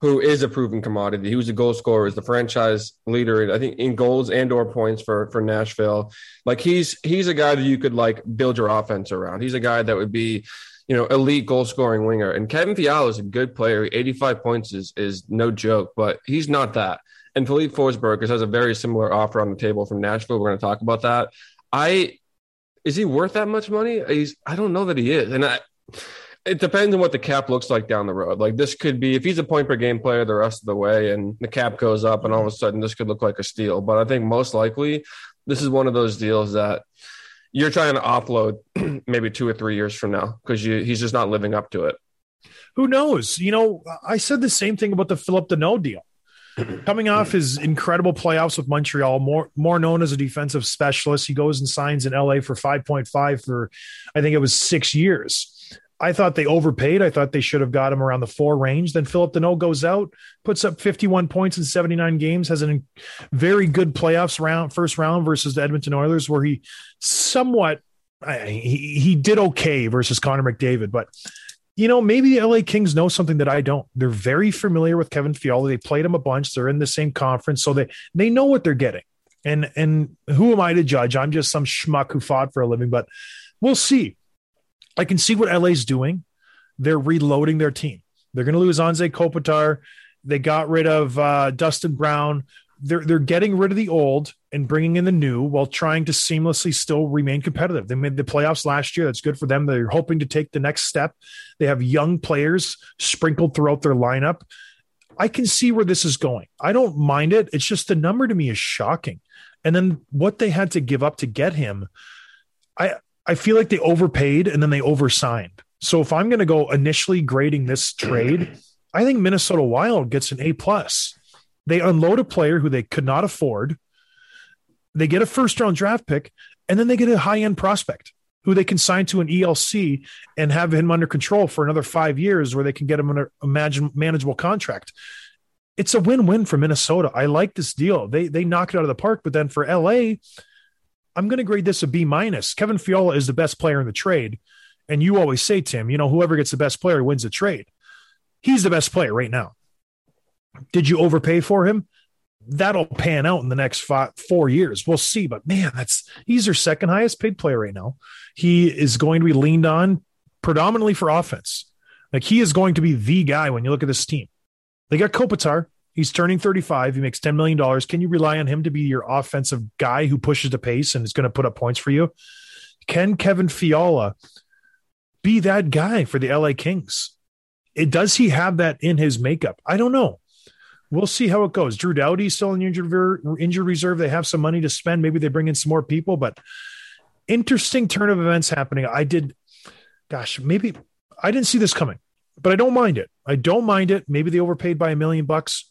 who 0.00 0.18
is 0.18 0.42
a 0.42 0.48
proven 0.48 0.80
commodity. 0.80 1.28
He 1.28 1.36
was 1.36 1.48
a 1.48 1.52
goal 1.52 1.74
scorer, 1.74 2.06
is 2.06 2.14
the 2.14 2.22
franchise 2.22 2.92
leader, 3.06 3.52
I 3.52 3.58
think, 3.58 3.78
in 3.78 3.94
goals 3.94 4.30
and 4.30 4.50
or 4.50 4.72
points 4.72 5.02
for 5.02 5.30
for 5.30 5.40
Nashville. 5.40 6.12
Like 6.46 6.60
he's 6.60 6.98
he's 7.02 7.28
a 7.28 7.34
guy 7.34 7.54
that 7.54 7.62
you 7.62 7.78
could 7.78 7.94
like 7.94 8.22
build 8.36 8.56
your 8.56 8.68
offense 8.68 9.12
around. 9.12 9.42
He's 9.42 9.54
a 9.54 9.60
guy 9.60 9.82
that 9.82 9.96
would 9.96 10.12
be, 10.12 10.44
you 10.88 10.96
know, 10.96 11.06
elite 11.06 11.46
goal 11.46 11.64
scoring 11.66 12.06
winger. 12.06 12.30
And 12.30 12.48
Kevin 12.48 12.74
Fiala 12.74 13.08
is 13.08 13.18
a 13.18 13.22
good 13.22 13.54
player. 13.54 13.88
85 13.92 14.42
points 14.42 14.72
is 14.72 14.92
is 14.96 15.24
no 15.28 15.50
joke, 15.50 15.92
but 15.96 16.18
he's 16.24 16.48
not 16.48 16.74
that. 16.74 17.00
And 17.34 17.46
Filip 17.46 17.72
Forsberg 17.72 18.26
has 18.28 18.42
a 18.42 18.46
very 18.46 18.74
similar 18.74 19.12
offer 19.12 19.40
on 19.40 19.50
the 19.50 19.56
table 19.56 19.86
from 19.86 20.00
Nashville. 20.00 20.40
We're 20.40 20.48
going 20.48 20.58
to 20.58 20.66
talk 20.66 20.80
about 20.80 21.02
that. 21.02 21.28
I 21.72 22.18
is 22.84 22.96
he 22.96 23.04
worth 23.04 23.34
that 23.34 23.48
much 23.48 23.68
money? 23.68 24.02
He's 24.08 24.36
I 24.46 24.56
don't 24.56 24.72
know 24.72 24.86
that 24.86 24.96
he 24.96 25.12
is. 25.12 25.30
And 25.30 25.44
I 25.44 25.60
it 26.50 26.58
depends 26.58 26.92
on 26.92 27.00
what 27.00 27.12
the 27.12 27.18
cap 27.18 27.48
looks 27.48 27.70
like 27.70 27.86
down 27.86 28.08
the 28.08 28.12
road. 28.12 28.40
Like 28.40 28.56
this 28.56 28.74
could 28.74 28.98
be 28.98 29.14
if 29.14 29.22
he's 29.22 29.38
a 29.38 29.44
point 29.44 29.68
per 29.68 29.76
game 29.76 30.00
player 30.00 30.24
the 30.24 30.34
rest 30.34 30.62
of 30.62 30.66
the 30.66 30.74
way 30.74 31.12
and 31.12 31.36
the 31.40 31.46
cap 31.46 31.78
goes 31.78 32.04
up 32.04 32.24
and 32.24 32.34
all 32.34 32.40
of 32.40 32.46
a 32.48 32.50
sudden 32.50 32.80
this 32.80 32.94
could 32.94 33.06
look 33.06 33.22
like 33.22 33.38
a 33.38 33.44
steal. 33.44 33.80
But 33.80 33.98
I 33.98 34.04
think 34.04 34.24
most 34.24 34.52
likely 34.52 35.04
this 35.46 35.62
is 35.62 35.68
one 35.68 35.86
of 35.86 35.94
those 35.94 36.16
deals 36.16 36.54
that 36.54 36.82
you're 37.52 37.70
trying 37.70 37.94
to 37.94 38.00
offload 38.00 38.58
maybe 39.06 39.30
two 39.30 39.46
or 39.46 39.52
three 39.52 39.76
years 39.76 39.94
from 39.94 40.10
now 40.10 40.40
because 40.42 40.60
he's 40.60 40.98
just 40.98 41.14
not 41.14 41.28
living 41.28 41.54
up 41.54 41.70
to 41.70 41.84
it. 41.84 41.94
Who 42.74 42.88
knows? 42.88 43.38
You 43.38 43.52
know, 43.52 43.84
I 44.06 44.16
said 44.16 44.40
the 44.40 44.50
same 44.50 44.76
thing 44.76 44.92
about 44.92 45.06
the 45.06 45.16
Phillip 45.16 45.48
Danault 45.48 45.82
deal. 45.82 46.04
Coming 46.84 47.08
off 47.08 47.30
his 47.30 47.58
incredible 47.58 48.12
playoffs 48.12 48.56
with 48.56 48.66
Montreal, 48.66 49.20
more 49.20 49.50
more 49.54 49.78
known 49.78 50.02
as 50.02 50.10
a 50.10 50.16
defensive 50.16 50.66
specialist, 50.66 51.28
he 51.28 51.34
goes 51.34 51.60
and 51.60 51.68
signs 51.68 52.06
in 52.06 52.12
LA 52.12 52.40
for 52.40 52.56
5.5 52.56 53.44
for 53.44 53.70
I 54.16 54.20
think 54.20 54.34
it 54.34 54.38
was 54.38 54.52
6 54.52 54.94
years. 54.94 55.78
I 56.00 56.12
thought 56.12 56.34
they 56.34 56.46
overpaid. 56.46 57.02
I 57.02 57.10
thought 57.10 57.32
they 57.32 57.42
should 57.42 57.60
have 57.60 57.72
got 57.72 57.92
him 57.92 58.02
around 58.02 58.20
the 58.20 58.26
four 58.26 58.56
range. 58.56 58.94
Then 58.94 59.04
Phillip 59.04 59.34
Danault 59.34 59.58
goes 59.58 59.84
out, 59.84 60.14
puts 60.44 60.64
up 60.64 60.80
51 60.80 61.28
points 61.28 61.58
in 61.58 61.64
79 61.64 62.16
games, 62.16 62.48
has 62.48 62.62
a 62.62 62.80
very 63.32 63.66
good 63.66 63.94
playoffs 63.94 64.40
round, 64.40 64.72
first 64.72 64.96
round 64.96 65.26
versus 65.26 65.54
the 65.54 65.62
Edmonton 65.62 65.92
Oilers, 65.92 66.28
where 66.28 66.42
he 66.42 66.62
somewhat 67.00 67.80
he, 68.26 69.00
he 69.00 69.14
did 69.14 69.38
okay 69.38 69.86
versus 69.86 70.18
Connor 70.18 70.42
McDavid, 70.42 70.90
but 70.90 71.08
you 71.76 71.88
know, 71.88 72.02
maybe 72.02 72.34
the 72.34 72.44
LA 72.44 72.60
Kings 72.60 72.94
know 72.94 73.08
something 73.08 73.38
that 73.38 73.48
I 73.48 73.62
don't. 73.62 73.86
They're 73.94 74.10
very 74.10 74.50
familiar 74.50 74.98
with 74.98 75.08
Kevin 75.08 75.32
Fiala. 75.32 75.68
They 75.68 75.78
played 75.78 76.04
him 76.04 76.14
a 76.14 76.18
bunch. 76.18 76.52
They're 76.52 76.68
in 76.68 76.78
the 76.78 76.86
same 76.86 77.12
conference, 77.12 77.62
so 77.62 77.72
they 77.72 77.88
they 78.14 78.28
know 78.28 78.44
what 78.44 78.64
they're 78.64 78.74
getting. 78.74 79.02
And 79.46 79.70
and 79.76 80.16
who 80.28 80.52
am 80.52 80.60
I 80.60 80.74
to 80.74 80.84
judge? 80.84 81.16
I'm 81.16 81.30
just 81.30 81.50
some 81.50 81.64
schmuck 81.64 82.12
who 82.12 82.20
fought 82.20 82.52
for 82.52 82.60
a 82.60 82.66
living, 82.66 82.90
but 82.90 83.08
we'll 83.62 83.76
see. 83.76 84.16
I 85.00 85.06
can 85.06 85.16
see 85.16 85.34
what 85.34 85.50
LA's 85.50 85.86
doing. 85.86 86.24
They're 86.78 86.98
reloading 86.98 87.56
their 87.56 87.70
team. 87.70 88.02
They're 88.34 88.44
going 88.44 88.52
to 88.52 88.58
lose 88.58 88.78
Anze 88.78 89.10
Kopitar. 89.10 89.78
They 90.24 90.38
got 90.38 90.68
rid 90.68 90.86
of 90.86 91.18
uh, 91.18 91.52
Dustin 91.52 91.94
Brown. 91.94 92.44
They're 92.82 93.00
they're 93.00 93.18
getting 93.18 93.56
rid 93.56 93.70
of 93.70 93.78
the 93.78 93.88
old 93.88 94.34
and 94.52 94.68
bringing 94.68 94.96
in 94.96 95.06
the 95.06 95.12
new 95.12 95.40
while 95.40 95.64
trying 95.64 96.04
to 96.04 96.12
seamlessly 96.12 96.74
still 96.74 97.08
remain 97.08 97.40
competitive. 97.40 97.88
They 97.88 97.94
made 97.94 98.18
the 98.18 98.24
playoffs 98.24 98.66
last 98.66 98.94
year. 98.98 99.06
That's 99.06 99.22
good 99.22 99.38
for 99.38 99.46
them. 99.46 99.64
They're 99.64 99.88
hoping 99.88 100.18
to 100.18 100.26
take 100.26 100.52
the 100.52 100.60
next 100.60 100.84
step. 100.84 101.14
They 101.58 101.66
have 101.66 101.82
young 101.82 102.18
players 102.18 102.76
sprinkled 102.98 103.54
throughout 103.54 103.80
their 103.80 103.94
lineup. 103.94 104.42
I 105.18 105.28
can 105.28 105.46
see 105.46 105.72
where 105.72 105.86
this 105.86 106.04
is 106.04 106.18
going. 106.18 106.48
I 106.60 106.74
don't 106.74 106.98
mind 106.98 107.32
it. 107.32 107.48
It's 107.54 107.64
just 107.64 107.88
the 107.88 107.94
number 107.94 108.28
to 108.28 108.34
me 108.34 108.50
is 108.50 108.58
shocking. 108.58 109.20
And 109.64 109.74
then 109.74 110.02
what 110.10 110.38
they 110.38 110.50
had 110.50 110.72
to 110.72 110.80
give 110.82 111.02
up 111.02 111.16
to 111.16 111.26
get 111.26 111.54
him, 111.54 111.88
I 112.78 112.96
I 113.26 113.34
feel 113.34 113.56
like 113.56 113.68
they 113.68 113.78
overpaid 113.78 114.48
and 114.48 114.62
then 114.62 114.70
they 114.70 114.80
oversigned. 114.80 115.62
So 115.80 116.00
if 116.00 116.12
I'm 116.12 116.28
going 116.28 116.40
to 116.40 116.46
go 116.46 116.70
initially 116.70 117.22
grading 117.22 117.66
this 117.66 117.92
trade, 117.92 118.58
I 118.92 119.04
think 119.04 119.18
Minnesota 119.18 119.62
Wild 119.62 120.10
gets 120.10 120.32
an 120.32 120.40
A 120.40 120.52
plus. 120.52 121.18
They 121.66 121.80
unload 121.80 122.18
a 122.18 122.24
player 122.24 122.58
who 122.58 122.68
they 122.68 122.82
could 122.82 123.04
not 123.04 123.24
afford. 123.24 123.78
They 124.94 125.06
get 125.06 125.22
a 125.22 125.26
first 125.26 125.60
round 125.60 125.76
draft 125.76 126.06
pick, 126.06 126.32
and 126.68 126.78
then 126.78 126.88
they 126.88 126.96
get 126.96 127.08
a 127.08 127.18
high 127.18 127.40
end 127.40 127.56
prospect 127.56 128.12
who 128.44 128.54
they 128.54 128.64
can 128.64 128.78
sign 128.78 129.06
to 129.06 129.20
an 129.20 129.28
ELC 129.28 130.06
and 130.36 130.50
have 130.50 130.72
him 130.72 130.90
under 130.90 131.06
control 131.06 131.46
for 131.46 131.62
another 131.62 131.82
five 131.82 132.18
years, 132.18 132.54
where 132.54 132.64
they 132.64 132.72
can 132.72 132.86
get 132.86 132.98
him 132.98 133.10
under 133.10 133.30
a 133.42 133.46
manageable 133.46 134.34
contract. 134.34 134.92
It's 135.76 135.94
a 135.94 136.00
win 136.00 136.26
win 136.26 136.44
for 136.44 136.56
Minnesota. 136.56 137.10
I 137.14 137.26
like 137.26 137.54
this 137.54 137.74
deal. 137.74 138.08
They 138.08 138.28
they 138.28 138.44
knock 138.44 138.74
it 138.74 138.78
out 138.78 138.84
of 138.84 138.88
the 138.88 138.94
park, 138.94 139.20
but 139.22 139.32
then 139.32 139.48
for 139.48 139.64
LA, 139.66 140.14
I'm 141.16 141.28
going 141.28 141.38
to 141.38 141.44
grade 141.44 141.64
this 141.64 141.82
a 141.82 141.86
B 141.86 142.04
minus. 142.04 142.54
Kevin 142.54 142.78
Fiala 142.78 143.14
is 143.16 143.26
the 143.26 143.32
best 143.32 143.58
player 143.58 143.80
in 143.80 143.86
the 143.86 143.92
trade, 143.92 144.38
and 144.88 145.02
you 145.02 145.18
always 145.18 145.42
say, 145.42 145.60
Tim, 145.60 145.90
you 145.90 145.98
know, 145.98 146.08
whoever 146.08 146.36
gets 146.36 146.50
the 146.50 146.56
best 146.56 146.80
player 146.80 147.02
wins 147.02 147.22
the 147.22 147.30
trade. 147.30 147.66
He's 148.42 148.62
the 148.62 148.70
best 148.70 148.92
player 148.92 149.12
right 149.12 149.30
now. 149.30 149.52
Did 150.72 150.88
you 150.88 150.98
overpay 150.98 151.40
for 151.40 151.66
him? 151.66 151.86
That'll 152.46 152.86
pan 152.86 153.26
out 153.26 153.42
in 153.42 153.48
the 153.48 153.56
next 153.56 153.80
five, 153.80 154.16
four 154.16 154.48
years. 154.48 154.86
We'll 154.86 154.98
see. 154.98 155.26
But 155.26 155.46
man, 155.46 155.72
that's 155.74 156.08
he's 156.26 156.46
their 156.46 156.54
second 156.54 156.88
highest 156.88 157.20
paid 157.20 157.38
player 157.38 157.58
right 157.58 157.74
now. 157.74 157.96
He 158.34 158.68
is 158.68 158.96
going 158.96 159.20
to 159.20 159.26
be 159.26 159.32
leaned 159.32 159.66
on 159.66 160.02
predominantly 160.42 160.94
for 160.94 161.10
offense. 161.10 161.70
Like 162.12 162.24
he 162.24 162.40
is 162.40 162.52
going 162.52 162.74
to 162.74 162.80
be 162.80 162.94
the 162.94 163.24
guy 163.24 163.50
when 163.50 163.64
you 163.64 163.70
look 163.70 163.82
at 163.82 163.86
this 163.86 164.06
team. 164.06 164.26
They 164.88 164.96
got 164.96 165.12
Kopitar. 165.12 165.66
He's 165.92 166.12
turning 166.12 166.38
35. 166.38 166.94
He 166.94 167.00
makes 167.00 167.20
$10 167.20 167.34
million. 167.34 167.80
Can 167.80 168.00
you 168.00 168.08
rely 168.08 168.38
on 168.38 168.46
him 168.46 168.62
to 168.62 168.70
be 168.70 168.82
your 168.82 169.04
offensive 169.06 169.76
guy 169.76 170.06
who 170.06 170.18
pushes 170.18 170.50
the 170.50 170.58
pace 170.58 170.94
and 170.94 171.04
is 171.04 171.12
going 171.12 171.24
to 171.24 171.30
put 171.30 171.46
up 171.46 171.56
points 171.56 171.78
for 171.78 171.90
you? 171.90 172.12
Can 172.86 173.16
Kevin 173.16 173.48
Fiala 173.48 174.14
be 175.22 175.40
that 175.40 175.70
guy 175.70 176.04
for 176.04 176.18
the 176.18 176.34
LA 176.34 176.52
Kings? 176.56 177.16
It, 177.74 177.90
does 177.90 178.16
he 178.16 178.30
have 178.30 178.58
that 178.58 178.78
in 178.80 178.98
his 178.98 179.18
makeup? 179.18 179.60
I 179.66 179.76
don't 179.76 179.92
know. 179.92 180.20
We'll 180.90 181.06
see 181.06 181.28
how 181.28 181.44
it 181.44 181.52
goes. 181.52 181.76
Drew 181.76 181.94
Doughty's 181.94 182.34
still 182.34 182.52
in 182.52 182.62
injured, 182.62 183.22
injured 183.38 183.66
reserve. 183.66 183.98
They 183.98 184.08
have 184.08 184.26
some 184.26 184.40
money 184.40 184.60
to 184.60 184.68
spend. 184.68 185.02
Maybe 185.02 185.20
they 185.20 185.28
bring 185.28 185.46
in 185.46 185.54
some 185.54 185.70
more 185.70 185.84
people, 185.84 186.16
but 186.16 186.38
interesting 187.28 187.86
turn 187.86 188.10
of 188.10 188.18
events 188.18 188.50
happening. 188.50 188.86
I 188.86 189.04
did, 189.04 189.36
gosh, 190.08 190.40
maybe 190.40 190.74
I 191.22 191.30
didn't 191.30 191.46
see 191.46 191.58
this 191.58 191.74
coming, 191.74 192.00
but 192.40 192.52
I 192.52 192.56
don't 192.56 192.74
mind 192.74 192.98
it. 192.98 193.08
I 193.24 193.36
don't 193.36 193.64
mind 193.64 193.92
it. 193.92 194.04
Maybe 194.08 194.30
they 194.30 194.40
overpaid 194.40 194.78
by 194.78 194.90
a 194.90 194.96
million 194.96 195.26
bucks. 195.26 195.70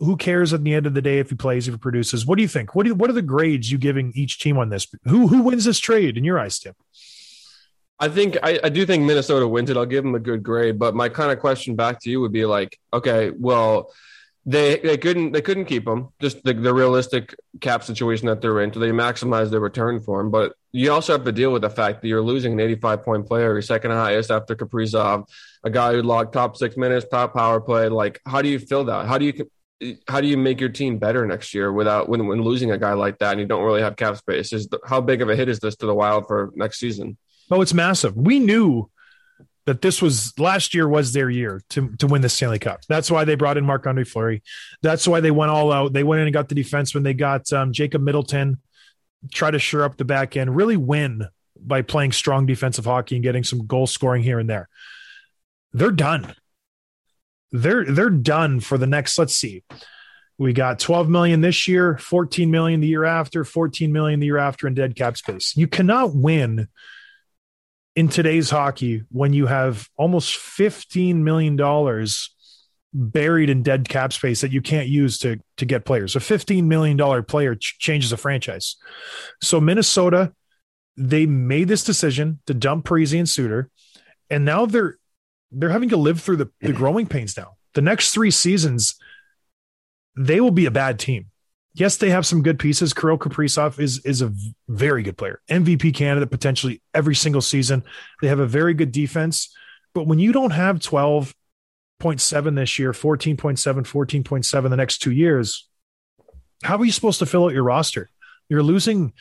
Who 0.00 0.16
cares 0.16 0.52
at 0.52 0.64
the 0.64 0.74
end 0.74 0.86
of 0.86 0.94
the 0.94 1.02
day 1.02 1.18
if 1.18 1.30
he 1.30 1.36
plays, 1.36 1.68
if 1.68 1.74
he 1.74 1.78
produces? 1.78 2.26
What 2.26 2.36
do 2.36 2.42
you 2.42 2.48
think? 2.48 2.74
What 2.74 2.84
do 2.84 2.88
you, 2.88 2.94
what 2.94 3.10
are 3.10 3.14
the 3.14 3.22
grades 3.22 3.70
you 3.70 3.78
giving 3.78 4.12
each 4.14 4.38
team 4.38 4.58
on 4.58 4.70
this? 4.70 4.86
Who 5.04 5.28
who 5.28 5.42
wins 5.42 5.64
this 5.64 5.78
trade 5.78 6.16
in 6.16 6.24
your 6.24 6.38
eyes, 6.38 6.58
Tim? 6.58 6.74
I 7.98 8.08
think 8.08 8.38
I, 8.42 8.58
I 8.64 8.68
do 8.70 8.86
think 8.86 9.04
Minnesota 9.04 9.46
wins 9.46 9.68
it. 9.68 9.76
I'll 9.76 9.84
give 9.84 10.02
them 10.02 10.14
a 10.14 10.20
good 10.20 10.42
grade. 10.42 10.78
But 10.78 10.94
my 10.94 11.10
kind 11.10 11.30
of 11.30 11.38
question 11.38 11.76
back 11.76 12.00
to 12.00 12.10
you 12.10 12.20
would 12.22 12.32
be 12.32 12.46
like, 12.46 12.78
okay, 12.94 13.30
well, 13.30 13.92
they 14.46 14.78
they 14.78 14.96
couldn't 14.96 15.32
they 15.32 15.42
couldn't 15.42 15.66
keep 15.66 15.86
him. 15.86 16.08
Just 16.18 16.42
the, 16.42 16.54
the 16.54 16.72
realistic 16.72 17.34
cap 17.60 17.84
situation 17.84 18.26
that 18.28 18.40
they're 18.40 18.62
in. 18.62 18.72
So 18.72 18.80
they 18.80 18.90
maximize 18.90 19.50
their 19.50 19.60
return 19.60 20.00
for 20.00 20.18
him. 20.20 20.30
But 20.30 20.54
you 20.72 20.90
also 20.90 21.12
have 21.12 21.24
to 21.26 21.32
deal 21.32 21.52
with 21.52 21.60
the 21.60 21.68
fact 21.68 22.00
that 22.00 22.08
you're 22.08 22.22
losing 22.22 22.54
an 22.54 22.60
85 22.60 23.04
point 23.04 23.26
player, 23.26 23.52
your 23.52 23.62
second 23.62 23.90
highest 23.90 24.30
after 24.30 24.56
Kaprizov, 24.56 25.28
a 25.62 25.68
guy 25.68 25.92
who 25.92 26.02
logged 26.02 26.32
top 26.32 26.56
six 26.56 26.78
minutes, 26.78 27.06
top 27.06 27.34
power 27.34 27.60
play. 27.60 27.88
Like, 27.90 28.22
how 28.24 28.40
do 28.40 28.48
you 28.48 28.58
fill 28.58 28.84
that? 28.84 29.06
How 29.06 29.18
do 29.18 29.26
you 29.26 29.50
how 30.06 30.20
do 30.20 30.26
you 30.26 30.36
make 30.36 30.60
your 30.60 30.68
team 30.68 30.98
better 30.98 31.26
next 31.26 31.54
year 31.54 31.72
without 31.72 32.08
when 32.08 32.26
when 32.26 32.42
losing 32.42 32.70
a 32.70 32.78
guy 32.78 32.92
like 32.92 33.18
that 33.18 33.32
and 33.32 33.40
you 33.40 33.46
don't 33.46 33.64
really 33.64 33.82
have 33.82 33.96
cap 33.96 34.16
space? 34.16 34.52
Is 34.52 34.68
how 34.86 35.00
big 35.00 35.22
of 35.22 35.30
a 35.30 35.36
hit 35.36 35.48
is 35.48 35.58
this 35.60 35.76
to 35.76 35.86
the 35.86 35.94
Wild 35.94 36.26
for 36.26 36.50
next 36.54 36.78
season? 36.78 37.16
Oh, 37.50 37.60
it's 37.60 37.74
massive. 37.74 38.16
We 38.16 38.38
knew 38.38 38.90
that 39.66 39.82
this 39.82 40.00
was 40.00 40.38
last 40.38 40.74
year 40.74 40.88
was 40.88 41.12
their 41.12 41.30
year 41.30 41.62
to, 41.70 41.94
to 41.98 42.06
win 42.06 42.22
the 42.22 42.28
Stanley 42.28 42.58
Cup. 42.58 42.80
That's 42.88 43.10
why 43.10 43.24
they 43.24 43.34
brought 43.34 43.56
in 43.56 43.64
Marc 43.64 43.86
Andre 43.86 44.04
Fleury. 44.04 44.42
That's 44.82 45.06
why 45.06 45.20
they 45.20 45.30
went 45.30 45.50
all 45.50 45.72
out. 45.72 45.92
They 45.92 46.02
went 46.02 46.20
in 46.20 46.26
and 46.26 46.34
got 46.34 46.48
the 46.48 46.54
defenseman. 46.54 47.02
They 47.02 47.14
got 47.14 47.52
um, 47.52 47.72
Jacob 47.72 48.02
Middleton, 48.02 48.58
try 49.32 49.50
to 49.50 49.58
shore 49.58 49.82
up 49.82 49.96
the 49.96 50.04
back 50.04 50.36
end, 50.36 50.56
really 50.56 50.76
win 50.76 51.26
by 51.58 51.82
playing 51.82 52.12
strong 52.12 52.46
defensive 52.46 52.84
hockey 52.84 53.16
and 53.16 53.22
getting 53.22 53.44
some 53.44 53.66
goal 53.66 53.86
scoring 53.86 54.22
here 54.22 54.38
and 54.38 54.48
there. 54.48 54.68
They're 55.72 55.90
done. 55.90 56.34
They're 57.52 57.84
they're 57.84 58.10
done 58.10 58.60
for 58.60 58.78
the 58.78 58.86
next. 58.86 59.18
Let's 59.18 59.34
see. 59.34 59.64
We 60.38 60.54
got 60.54 60.78
12 60.78 61.08
million 61.10 61.42
this 61.42 61.68
year, 61.68 61.98
14 61.98 62.50
million 62.50 62.80
the 62.80 62.86
year 62.86 63.04
after, 63.04 63.44
14 63.44 63.92
million 63.92 64.20
the 64.20 64.26
year 64.26 64.38
after 64.38 64.66
in 64.66 64.72
dead 64.72 64.96
cap 64.96 65.18
space. 65.18 65.54
You 65.54 65.66
cannot 65.66 66.14
win 66.14 66.68
in 67.94 68.08
today's 68.08 68.48
hockey 68.48 69.02
when 69.10 69.34
you 69.34 69.46
have 69.46 69.88
almost 69.98 70.38
$15 70.38 71.16
million 71.16 71.58
buried 72.94 73.50
in 73.50 73.62
dead 73.62 73.88
cap 73.88 74.12
space 74.14 74.40
that 74.40 74.52
you 74.52 74.62
can't 74.62 74.88
use 74.88 75.18
to, 75.18 75.38
to 75.58 75.66
get 75.66 75.84
players. 75.84 76.16
A 76.16 76.20
$15 76.20 76.64
million 76.64 77.24
player 77.24 77.54
ch- 77.54 77.78
changes 77.78 78.12
a 78.12 78.16
franchise. 78.16 78.76
So 79.42 79.60
Minnesota, 79.60 80.32
they 80.96 81.26
made 81.26 81.68
this 81.68 81.84
decision 81.84 82.40
to 82.46 82.54
dump 82.54 82.86
Parise 82.86 83.18
and 83.18 83.28
Suter, 83.28 83.68
and 84.28 84.44
now 84.44 84.66
they're 84.66 84.96
they're 85.52 85.70
having 85.70 85.88
to 85.90 85.96
live 85.96 86.20
through 86.20 86.36
the, 86.36 86.50
the 86.60 86.72
growing 86.72 87.06
pains 87.06 87.36
now. 87.36 87.56
The 87.74 87.82
next 87.82 88.12
three 88.12 88.30
seasons, 88.30 88.96
they 90.16 90.40
will 90.40 90.50
be 90.50 90.66
a 90.66 90.70
bad 90.70 90.98
team 90.98 91.30
yes, 91.74 91.96
they 91.96 92.10
have 92.10 92.26
some 92.26 92.42
good 92.42 92.58
pieces. 92.58 92.92
Kirill 92.92 93.18
Kaprizov 93.18 93.78
is 93.78 94.04
is 94.04 94.22
a 94.22 94.32
very 94.68 95.02
good 95.02 95.16
player, 95.16 95.40
MVP 95.48 95.94
candidate 95.94 96.30
potentially 96.30 96.82
every 96.94 97.14
single 97.14 97.40
season. 97.40 97.84
They 98.20 98.28
have 98.28 98.40
a 98.40 98.46
very 98.46 98.74
good 98.74 98.92
defense, 98.92 99.54
but 99.94 100.06
when 100.06 100.18
you 100.18 100.32
don't 100.32 100.52
have 100.52 100.80
twelve 100.80 101.34
point 101.98 102.20
seven 102.20 102.54
this 102.54 102.78
year, 102.78 102.92
14.7, 102.92 103.58
14.7 103.58 104.70
the 104.70 104.76
next 104.76 104.98
two 104.98 105.12
years, 105.12 105.68
how 106.62 106.78
are 106.78 106.84
you 106.84 106.92
supposed 106.92 107.18
to 107.18 107.26
fill 107.26 107.44
out 107.44 107.52
your 107.52 107.62
roster? 107.62 108.08
You're 108.48 108.62
losing 108.62 109.12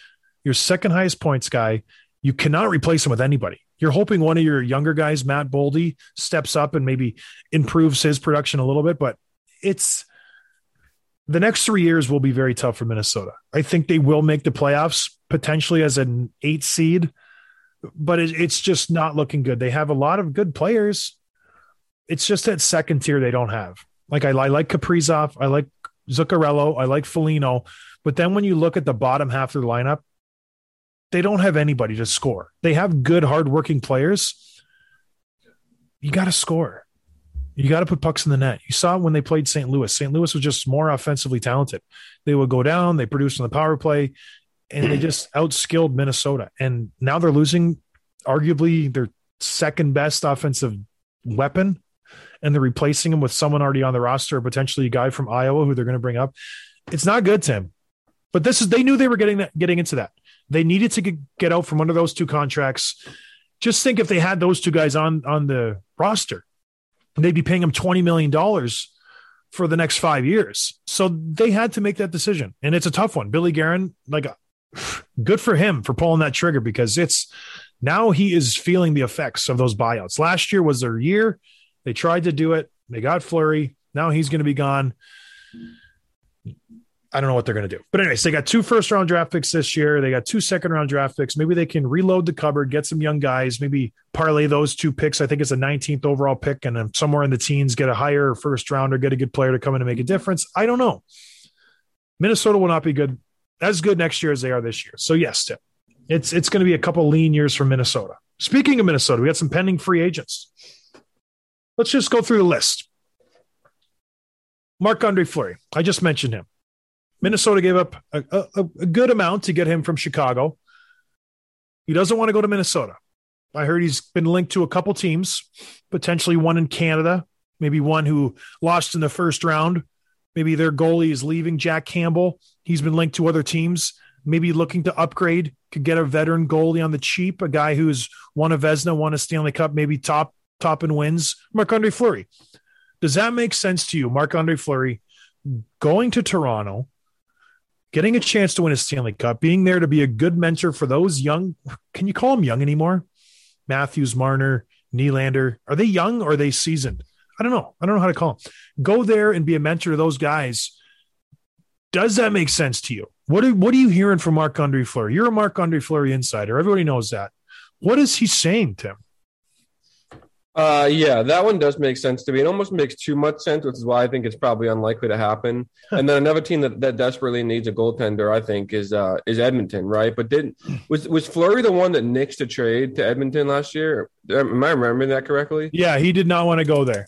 your 0.46 0.54
second 0.54 0.92
highest 0.92 1.20
points 1.20 1.50
guy. 1.50 1.84
You 2.22 2.34
cannot 2.34 2.70
replace 2.70 3.06
him 3.06 3.10
with 3.10 3.20
anybody. 3.20 3.60
You're 3.80 3.92
hoping 3.92 4.20
one 4.20 4.38
of 4.38 4.44
your 4.44 4.62
younger 4.62 4.94
guys, 4.94 5.26
Matt 5.26 5.50
Boldy, 5.50 5.96
steps 6.16 6.56
up 6.56 6.76
and 6.76 6.86
maybe 6.86 7.16
improves 7.52 8.02
his 8.02 8.20
production 8.20 8.60
a 8.60 8.66
little 8.66 8.84
bit, 8.84 9.00
but 9.00 9.18
it's 9.64 10.06
the 11.28 11.40
next 11.40 11.64
three 11.64 11.84
years 11.84 12.10
will 12.10 12.20
be 12.20 12.32
very 12.32 12.54
tough 12.54 12.78
for 12.78 12.86
Minnesota. 12.86 13.32
I 13.54 13.62
think 13.62 13.88
they 13.88 14.00
will 14.00 14.22
make 14.22 14.44
the 14.44 14.52
playoffs 14.52 15.12
potentially 15.30 15.84
as 15.84 15.98
an 15.98 16.34
eight 16.42 16.64
seed, 16.64 17.12
but 17.96 18.20
it, 18.20 18.32
it's 18.32 18.60
just 18.60 18.92
not 18.92 19.16
looking 19.16 19.44
good. 19.44 19.60
They 19.60 19.70
have 19.70 19.90
a 19.90 19.94
lot 19.94 20.20
of 20.20 20.34
good 20.34 20.56
players. 20.56 21.18
It's 22.08 22.26
just 22.26 22.46
that 22.46 22.62
second 22.62 23.04
tier 23.04 23.20
they 23.20 23.32
don't 23.32 23.50
have. 23.50 23.78
Like 24.10 24.26
I, 24.26 24.30
I 24.30 24.48
like 24.48 24.70
Kaprizov, 24.70 25.38
I 25.40 25.46
like 25.46 25.68
Zuccarello, 26.10 26.80
I 26.80 26.86
like 26.86 27.06
Foligno, 27.06 27.66
but 28.04 28.16
then 28.16 28.34
when 28.34 28.44
you 28.44 28.56
look 28.56 28.76
at 28.76 28.86
the 28.86 28.94
bottom 28.94 29.30
half 29.30 29.54
of 29.56 29.62
the 29.62 29.68
lineup, 29.68 30.00
they 31.12 31.22
don't 31.22 31.40
have 31.40 31.58
anybody 31.58 31.96
to 31.96 32.06
score. 32.06 32.52
They 32.62 32.74
have 32.74 33.04
good, 33.04 33.24
hardworking 33.24 33.82
players. 33.82 34.62
You 36.02 36.12
got 36.12 36.26
to 36.26 36.32
score. 36.32 36.86
You 37.56 37.68
got 37.68 37.82
to 37.82 37.86
put 37.86 38.00
pucks 38.00 38.26
in 38.26 38.30
the 38.30 38.38
net. 38.38 38.62
You 38.68 38.74
saw 38.74 38.98
when 38.98 39.12
they 39.12 39.22
played 39.22 39.48
St. 39.48 39.68
Louis. 39.68 39.94
St. 39.94 40.14
Louis 40.14 40.34
was 40.34 40.44
just 40.44 40.68
more 40.68 40.90
offensively 40.90 41.40
talented. 41.40 41.82
They 42.26 42.34
would 42.34 42.50
go 42.50 42.64
down, 42.64 42.96
they 42.96 43.06
produced 43.06 43.40
on 43.40 43.44
the 43.44 43.50
power 43.50 43.76
play, 43.76 44.14
and 44.70 44.90
they 44.90 44.98
just 44.98 45.32
outskilled 45.36 45.94
Minnesota. 45.94 46.52
And 46.60 46.92
now 47.02 47.20
they're 47.20 47.32
losing 47.32 47.82
arguably 48.26 48.94
their 48.94 49.10
second 49.42 49.94
best 49.94 50.24
offensive 50.24 50.78
weapon, 51.26 51.82
and 52.42 52.54
they're 52.54 52.62
replacing 52.62 53.12
him 53.12 53.20
with 53.20 53.32
someone 53.34 53.62
already 53.62 53.84
on 53.84 53.94
the 53.94 54.00
roster, 54.00 54.40
potentially 54.40 54.86
a 54.86 54.90
guy 54.90 55.10
from 55.10 55.28
Iowa 55.28 55.66
who 55.66 55.76
they're 55.76 55.86
going 55.86 55.94
to 55.94 56.00
bring 56.00 56.18
up. 56.18 56.34
It's 56.92 57.06
not 57.06 57.26
good, 57.26 57.44
Tim. 57.44 57.74
But 58.32 58.44
this 58.44 58.62
is 58.62 58.70
they 58.70 58.84
knew 58.84 58.96
they 58.96 59.08
were 59.08 59.18
getting 59.18 59.40
that 59.40 59.58
getting 59.58 59.80
into 59.80 59.96
that. 59.98 60.12
They 60.50 60.64
needed 60.64 60.92
to 60.94 61.18
get, 61.38 61.54
out 61.54 61.66
from 61.66 61.82
under 61.82 61.94
those 61.94 62.14
two 62.14 62.26
contracts 62.26 63.06
Just 63.60 63.84
think 63.84 64.00
if 64.00 64.08
they 64.08 64.20
had 64.20 64.40
those 64.40 64.62
two 64.62 64.72
guys 64.72 64.96
on 64.96 65.24
on 65.26 65.48
the 65.48 65.82
roster, 65.98 66.46
they'd 67.16 67.36
be 67.36 67.42
paying 67.42 67.62
them 67.62 67.72
twenty 67.72 68.02
million 68.02 68.32
dollars 68.32 68.92
for 69.52 69.68
the 69.68 69.78
next 69.78 69.98
five 69.98 70.26
years. 70.26 70.80
So 70.88 71.10
they 71.10 71.52
had 71.52 71.74
to 71.74 71.82
make 71.82 71.98
that 71.98 72.12
decision, 72.12 72.54
and 72.62 72.74
it's 72.74 72.86
a 72.86 72.92
tough 72.92 73.16
one. 73.16 73.30
Billy 73.30 73.52
Guerin, 73.52 73.96
like, 74.08 74.28
good 75.22 75.42
for 75.42 75.56
him 75.56 75.84
for 75.84 75.94
pulling 75.94 76.20
that 76.20 76.34
trigger 76.34 76.62
because 76.62 76.98
it's 76.98 77.32
now 77.82 78.12
he 78.12 78.34
is 78.34 78.56
feeling 78.56 78.94
the 78.94 79.02
effects 79.02 79.50
of 79.50 79.58
those 79.58 79.76
buyouts. 79.76 80.20
Last 80.20 80.54
year 80.54 80.64
was 80.64 80.82
their 80.82 81.00
year. 81.00 81.40
They 81.84 81.94
tried 81.94 82.26
to 82.26 82.32
do 82.32 82.54
it. 82.54 82.72
They 82.90 83.02
got 83.02 83.24
Fleury. 83.24 83.76
Now 83.94 84.12
he's 84.12 84.30
going 84.30 84.40
to 84.40 84.46
be 84.46 84.54
gone. 84.54 84.94
I 87.12 87.22
don't 87.22 87.28
know 87.28 87.34
what 87.34 87.46
they're 87.46 87.56
going 87.56 87.68
to 87.68 87.76
do. 87.76 87.84
But 87.92 88.02
anyways, 88.02 88.22
they 88.22 88.30
got 88.30 88.46
two 88.46 88.62
first 88.62 88.92
round 88.92 89.08
draft 89.08 89.32
picks 89.32 89.52
this 89.52 89.76
year. 89.76 90.00
They 90.00 90.12
got 90.12 90.26
two 90.26 90.40
second 90.40 90.72
round 90.72 90.90
draft 90.90 91.18
picks. 91.18 91.36
Maybe 91.36 91.56
they 91.56 91.66
can 91.66 91.88
reload 91.88 92.28
the 92.28 92.34
cupboard, 92.34 92.70
get 92.70 92.86
some 92.86 93.02
young 93.02 93.20
guys, 93.20 93.60
maybe 93.60 93.94
parlay 94.14 94.46
those 94.46 94.76
two 94.76 94.92
picks. 94.92 95.20
I 95.20 95.26
think 95.26 95.42
it's 95.42 95.52
a 95.52 95.58
19th 95.58 96.06
overall 96.06 96.36
pick 96.36 96.66
and 96.66 96.96
somewhere 96.96 97.24
in 97.24 97.32
the 97.32 97.38
teens 97.38 97.74
get 97.74 97.90
a 97.90 97.96
higher 97.96 98.36
first 98.36 98.70
rounder, 98.70 99.00
get 99.00 99.12
a 99.12 99.16
good 99.16 99.34
player 99.34 99.52
to 99.52 99.60
come 99.60 99.74
in 99.76 99.82
and 99.82 99.90
make 99.90 100.00
a 100.00 100.04
difference. 100.04 100.46
I 100.56 100.68
don't 100.68 100.78
know. 100.78 101.04
Minnesota 102.20 102.60
will 102.60 102.68
not 102.68 102.84
be 102.84 102.94
good 102.94 103.18
as 103.60 103.82
good 103.82 103.98
next 103.98 104.22
year 104.22 104.32
as 104.32 104.42
they 104.42 104.52
are 104.52 104.62
this 104.62 104.86
year. 104.86 104.94
So 104.98 105.16
yes, 105.16 105.46
Tim, 105.46 105.58
it's 106.08 106.32
it's 106.32 106.50
going 106.50 106.60
to 106.60 106.66
be 106.66 106.74
a 106.74 106.80
couple 106.80 107.08
lean 107.08 107.34
years 107.34 107.56
for 107.56 107.66
Minnesota. 107.66 108.16
Speaking 108.40 108.80
of 108.80 108.86
Minnesota, 108.86 109.22
we 109.22 109.28
got 109.28 109.38
some 109.38 109.50
pending 109.50 109.80
free 109.80 110.02
agents. 110.02 110.52
Let's 111.78 111.92
just 111.92 112.12
go 112.12 112.22
through 112.22 112.38
the 112.38 112.44
list. 112.44 112.88
Marc 114.80 115.04
Andre 115.04 115.26
Fleury. 115.26 115.58
I 115.74 115.82
just 115.82 116.02
mentioned 116.02 116.34
him. 116.34 116.46
Minnesota 117.22 117.62
gave 117.62 117.76
up 117.76 117.96
a, 118.14 118.24
a, 118.32 118.66
a, 118.80 118.86
good 118.86 119.10
amount 119.10 119.44
to 119.44 119.54
get 119.54 119.68
him 119.68 119.84
from 119.84 119.96
Chicago. 119.96 120.58
He 121.86 121.94
doesn't 121.94 122.18
want 122.18 122.30
to 122.30 122.34
go 122.34 122.42
to 122.42 122.48
Minnesota. 122.48 122.96
I 123.54 123.66
heard 123.66 123.82
he's 123.82 124.02
been 124.02 124.26
linked 124.26 124.52
to 124.54 124.64
a 124.64 124.68
couple 124.68 124.94
teams, 124.94 125.44
potentially 125.90 126.38
one 126.38 126.58
in 126.58 126.68
Canada, 126.68 127.26
maybe 127.60 127.80
one 127.80 128.06
who 128.06 128.36
lost 128.62 128.96
in 128.96 129.02
the 129.02 129.10
first 129.10 129.44
round. 129.44 129.84
Maybe 130.36 130.56
their 130.56 130.72
goalie 130.72 131.12
is 131.12 131.24
leaving, 131.24 131.58
Jack 131.58 131.86
Campbell. 131.86 132.40
He's 132.64 132.82
been 132.82 132.94
linked 132.94 133.16
to 133.16 133.28
other 133.28 133.44
teams, 133.44 133.94
maybe 134.24 134.54
looking 134.54 134.84
to 134.84 134.98
upgrade, 134.98 135.56
could 135.72 135.84
get 135.84 135.98
a 135.98 136.04
veteran 136.04 136.48
goalie 136.48 136.84
on 136.84 136.92
the 136.92 136.98
cheap, 136.98 137.42
a 137.42 137.50
guy 137.50 137.76
who's 137.76 138.10
won 138.36 138.52
a 138.52 138.58
Vezina, 138.58 138.96
won 138.96 139.14
a 139.14 139.18
Stanley 139.18 139.52
Cup, 139.52 139.74
maybe 139.74 139.98
top 139.98 140.34
top 140.60 140.84
in 140.84 140.94
wins. 140.94 141.36
Marc 141.54 141.72
Andre 141.74 141.90
Fleury. 141.90 142.28
Does 143.02 143.14
that 143.14 143.34
make 143.34 143.54
sense 143.54 143.88
to 143.88 143.98
you, 143.98 144.10
Marc 144.10 144.36
Andre 144.36 144.56
Fleury, 144.56 145.02
going 145.80 146.12
to 146.12 146.22
Toronto? 146.22 146.88
Getting 147.92 148.16
a 148.16 148.20
chance 148.20 148.54
to 148.54 148.62
win 148.62 148.74
a 148.74 148.78
Stanley 148.78 149.14
Cup, 149.14 149.40
being 149.42 149.64
there 149.64 149.80
to 149.80 149.88
be 149.88 150.04
a 150.04 150.08
good 150.08 150.38
mentor 150.38 150.72
for 150.72 150.86
those 150.86 151.22
young. 151.22 151.56
Can 151.94 152.08
you 152.08 152.14
call 152.14 152.36
them 152.36 152.46
young 152.46 152.62
anymore? 152.62 153.06
Matthews, 153.68 154.16
Marner, 154.16 154.66
Nylander. 154.94 155.58
Are 155.68 155.76
they 155.76 155.86
young 155.86 156.22
or 156.22 156.32
are 156.32 156.38
they 156.38 156.52
seasoned? 156.52 157.04
I 157.40 157.44
don't 157.44 157.52
know. 157.52 157.76
I 157.82 157.86
don't 157.86 157.96
know 157.96 158.02
how 158.02 158.08
to 158.08 158.14
call 158.14 158.34
them. 158.34 158.54
Go 158.82 159.04
there 159.04 159.32
and 159.32 159.46
be 159.46 159.56
a 159.56 159.60
mentor 159.60 159.92
to 159.92 159.98
those 159.98 160.18
guys. 160.18 160.76
Does 161.92 162.18
that 162.18 162.32
make 162.32 162.50
sense 162.50 162.82
to 162.82 162.94
you? 162.94 163.08
What 163.28 163.44
are, 163.44 163.54
what 163.54 163.74
are 163.74 163.78
you 163.78 163.90
hearing 163.90 164.20
from 164.20 164.36
Marc 164.36 164.60
Andre 164.60 164.84
Fleury? 164.84 165.14
You're 165.14 165.28
a 165.28 165.32
Marc 165.32 165.58
Andre 165.58 165.80
Fleury 165.80 166.14
insider. 166.14 166.60
Everybody 166.60 166.84
knows 166.84 167.10
that. 167.10 167.32
What 167.80 167.98
is 167.98 168.18
he 168.18 168.28
saying, 168.28 168.76
Tim? 168.76 168.98
Uh, 170.56 170.90
yeah, 170.92 171.22
that 171.22 171.46
one 171.46 171.60
does 171.60 171.78
make 171.78 171.96
sense 171.96 172.24
to 172.24 172.32
me. 172.32 172.42
It 172.42 172.48
almost 172.48 172.72
makes 172.72 172.96
too 172.96 173.16
much 173.16 173.40
sense, 173.40 173.66
which 173.66 173.76
is 173.76 173.86
why 173.86 174.04
I 174.04 174.08
think 174.08 174.26
it's 174.26 174.36
probably 174.36 174.68
unlikely 174.68 175.08
to 175.08 175.18
happen. 175.18 175.70
and 175.92 176.10
then 176.10 176.18
another 176.18 176.42
team 176.42 176.62
that, 176.62 176.82
that 176.82 176.98
desperately 176.98 177.44
needs 177.44 177.68
a 177.68 177.72
goaltender, 177.72 178.34
I 178.36 178.42
think, 178.42 178.74
is 178.74 178.92
uh, 178.92 179.18
is 179.26 179.40
Edmonton, 179.40 179.86
right? 179.86 180.16
But 180.16 180.30
didn't 180.30 180.58
was 180.90 181.08
was 181.08 181.28
Fleury 181.28 181.62
the 181.62 181.72
one 181.72 181.92
that 181.94 182.04
nixed 182.04 182.42
a 182.42 182.48
trade 182.48 182.96
to 182.96 183.06
Edmonton 183.06 183.48
last 183.48 183.76
year? 183.76 184.10
Am 184.30 184.64
I 184.64 184.72
remembering 184.72 185.10
that 185.10 185.26
correctly? 185.26 185.70
Yeah, 185.72 185.98
he 186.00 186.12
did 186.12 186.28
not 186.28 186.46
want 186.46 186.60
to 186.60 186.66
go 186.66 186.84
there. 186.84 187.06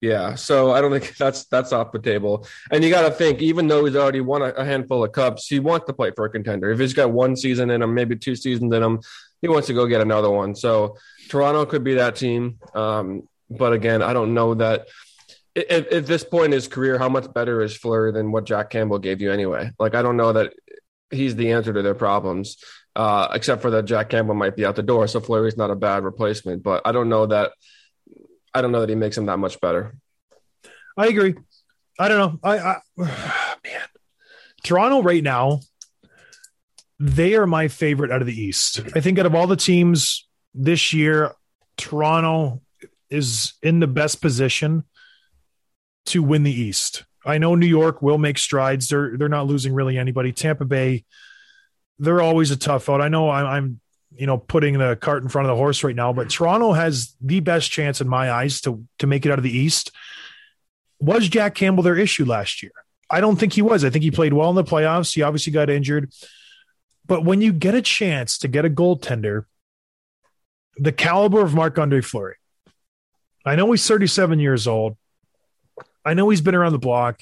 Yeah, 0.00 0.36
so 0.36 0.70
I 0.70 0.80
don't 0.80 0.92
think 0.92 1.16
that's 1.18 1.46
that's 1.46 1.72
off 1.72 1.92
the 1.92 1.98
table. 1.98 2.46
And 2.70 2.84
you 2.84 2.90
got 2.90 3.02
to 3.02 3.10
think, 3.10 3.40
even 3.40 3.66
though 3.66 3.84
he's 3.84 3.96
already 3.96 4.20
won 4.20 4.42
a, 4.42 4.50
a, 4.50 4.64
handful 4.64 5.04
of 5.04 5.12
cups, 5.12 5.46
he 5.48 5.58
wants 5.58 5.86
to 5.86 5.92
play 5.92 6.12
for 6.14 6.24
a 6.24 6.30
contender. 6.30 6.70
If 6.70 6.78
he's 6.78 6.94
got 6.94 7.10
one 7.10 7.36
season 7.36 7.70
in 7.70 7.82
him, 7.82 7.94
maybe 7.94 8.16
two 8.16 8.36
seasons 8.36 8.72
in 8.72 8.82
him, 8.82 9.00
he 9.42 9.48
wants 9.48 9.66
to 9.68 9.74
go 9.74 9.86
get 9.86 10.00
another 10.00 10.30
one. 10.30 10.54
So 10.54 10.96
Toronto 11.28 11.66
could 11.66 11.84
be 11.84 11.94
that 11.94 12.16
team. 12.16 12.58
Um, 12.74 13.28
but 13.50 13.72
again, 13.72 14.02
I 14.02 14.12
don't 14.12 14.34
know 14.34 14.54
that 14.54 14.86
at, 15.56 15.92
at, 15.92 16.06
this 16.06 16.22
point 16.22 16.46
in 16.46 16.52
his 16.52 16.68
career, 16.68 16.98
how 16.98 17.08
much 17.08 17.32
better 17.32 17.62
is 17.62 17.76
Fleury 17.76 18.12
than 18.12 18.30
what 18.30 18.44
Jack 18.44 18.70
Campbell 18.70 18.98
gave 18.98 19.20
you 19.20 19.32
anyway? 19.32 19.70
Like, 19.78 19.94
I 19.94 20.02
don't 20.02 20.16
know 20.16 20.32
that 20.32 20.52
he's 21.10 21.34
the 21.36 21.52
answer 21.52 21.72
to 21.72 21.82
their 21.82 21.94
problems, 21.94 22.58
uh, 22.94 23.28
except 23.32 23.62
for 23.62 23.70
that 23.70 23.84
Jack 23.84 24.10
Campbell 24.10 24.34
might 24.34 24.56
be 24.56 24.64
out 24.64 24.76
the 24.76 24.82
door. 24.82 25.06
So 25.08 25.20
Fleury's 25.20 25.56
not 25.56 25.70
a 25.70 25.76
bad 25.76 26.04
replacement, 26.04 26.62
but 26.62 26.82
I 26.84 26.92
don't 26.92 27.08
know 27.08 27.26
that. 27.26 27.52
I 28.54 28.62
don't 28.62 28.72
know 28.72 28.80
that 28.80 28.88
he 28.88 28.94
makes 28.94 29.16
him 29.16 29.26
that 29.26 29.38
much 29.38 29.60
better. 29.60 29.94
I 30.96 31.06
agree. 31.06 31.34
I 31.98 32.08
don't 32.08 32.18
know. 32.18 32.38
I, 32.42 32.58
I 32.58 32.80
man, 33.64 33.80
Toronto 34.62 35.02
right 35.02 35.22
now, 35.22 35.60
they 36.98 37.34
are 37.34 37.46
my 37.46 37.68
favorite 37.68 38.10
out 38.10 38.20
of 38.20 38.26
the 38.26 38.40
East. 38.40 38.80
I 38.94 39.00
think 39.00 39.18
out 39.18 39.26
of 39.26 39.34
all 39.34 39.46
the 39.46 39.56
teams 39.56 40.26
this 40.54 40.92
year, 40.92 41.32
Toronto 41.76 42.60
is 43.10 43.54
in 43.62 43.80
the 43.80 43.86
best 43.86 44.20
position 44.20 44.84
to 46.06 46.22
win 46.22 46.42
the 46.42 46.52
East. 46.52 47.04
I 47.24 47.38
know 47.38 47.54
New 47.54 47.66
York 47.66 48.02
will 48.02 48.18
make 48.18 48.38
strides. 48.38 48.88
They're 48.88 49.16
they're 49.16 49.28
not 49.28 49.46
losing 49.46 49.74
really 49.74 49.98
anybody. 49.98 50.32
Tampa 50.32 50.64
Bay, 50.64 51.04
they're 51.98 52.22
always 52.22 52.50
a 52.50 52.56
tough 52.56 52.88
out. 52.88 53.00
I 53.00 53.08
know 53.08 53.30
I'm, 53.30 53.46
I'm 53.46 53.80
you 54.14 54.26
know 54.26 54.38
putting 54.38 54.78
the 54.78 54.96
cart 54.96 55.22
in 55.22 55.28
front 55.28 55.46
of 55.46 55.50
the 55.50 55.60
horse 55.60 55.84
right 55.84 55.96
now, 55.96 56.12
but 56.12 56.30
Toronto 56.30 56.72
has 56.72 57.14
the 57.20 57.40
best 57.40 57.70
chance 57.70 58.00
in 58.00 58.08
my 58.08 58.30
eyes 58.30 58.60
to 58.62 58.84
to 58.98 59.06
make 59.06 59.26
it 59.26 59.32
out 59.32 59.38
of 59.38 59.44
the 59.44 59.56
East. 59.56 59.90
Was 61.00 61.28
Jack 61.28 61.54
Campbell 61.54 61.82
their 61.82 61.96
issue 61.96 62.24
last 62.24 62.62
year? 62.62 62.72
I 63.10 63.20
don't 63.20 63.36
think 63.36 63.52
he 63.52 63.62
was. 63.62 63.84
I 63.84 63.90
think 63.90 64.02
he 64.02 64.10
played 64.10 64.32
well 64.32 64.50
in 64.50 64.56
the 64.56 64.64
playoffs. 64.64 65.14
He 65.14 65.22
obviously 65.22 65.52
got 65.52 65.70
injured. 65.70 66.12
But 67.06 67.24
when 67.24 67.40
you 67.40 67.52
get 67.52 67.74
a 67.74 67.80
chance 67.80 68.36
to 68.38 68.48
get 68.48 68.66
a 68.66 68.70
goaltender 68.70 69.44
the 70.78 70.92
caliber 70.92 71.42
of 71.42 71.54
Marc 71.54 71.78
Andre 71.78 72.00
Fleury. 72.00 72.36
I 73.44 73.56
know 73.56 73.70
he's 73.70 73.86
37 73.86 74.38
years 74.38 74.66
old. 74.66 74.96
I 76.04 76.14
know 76.14 76.28
he's 76.28 76.40
been 76.40 76.54
around 76.54 76.72
the 76.72 76.78
block. 76.78 77.20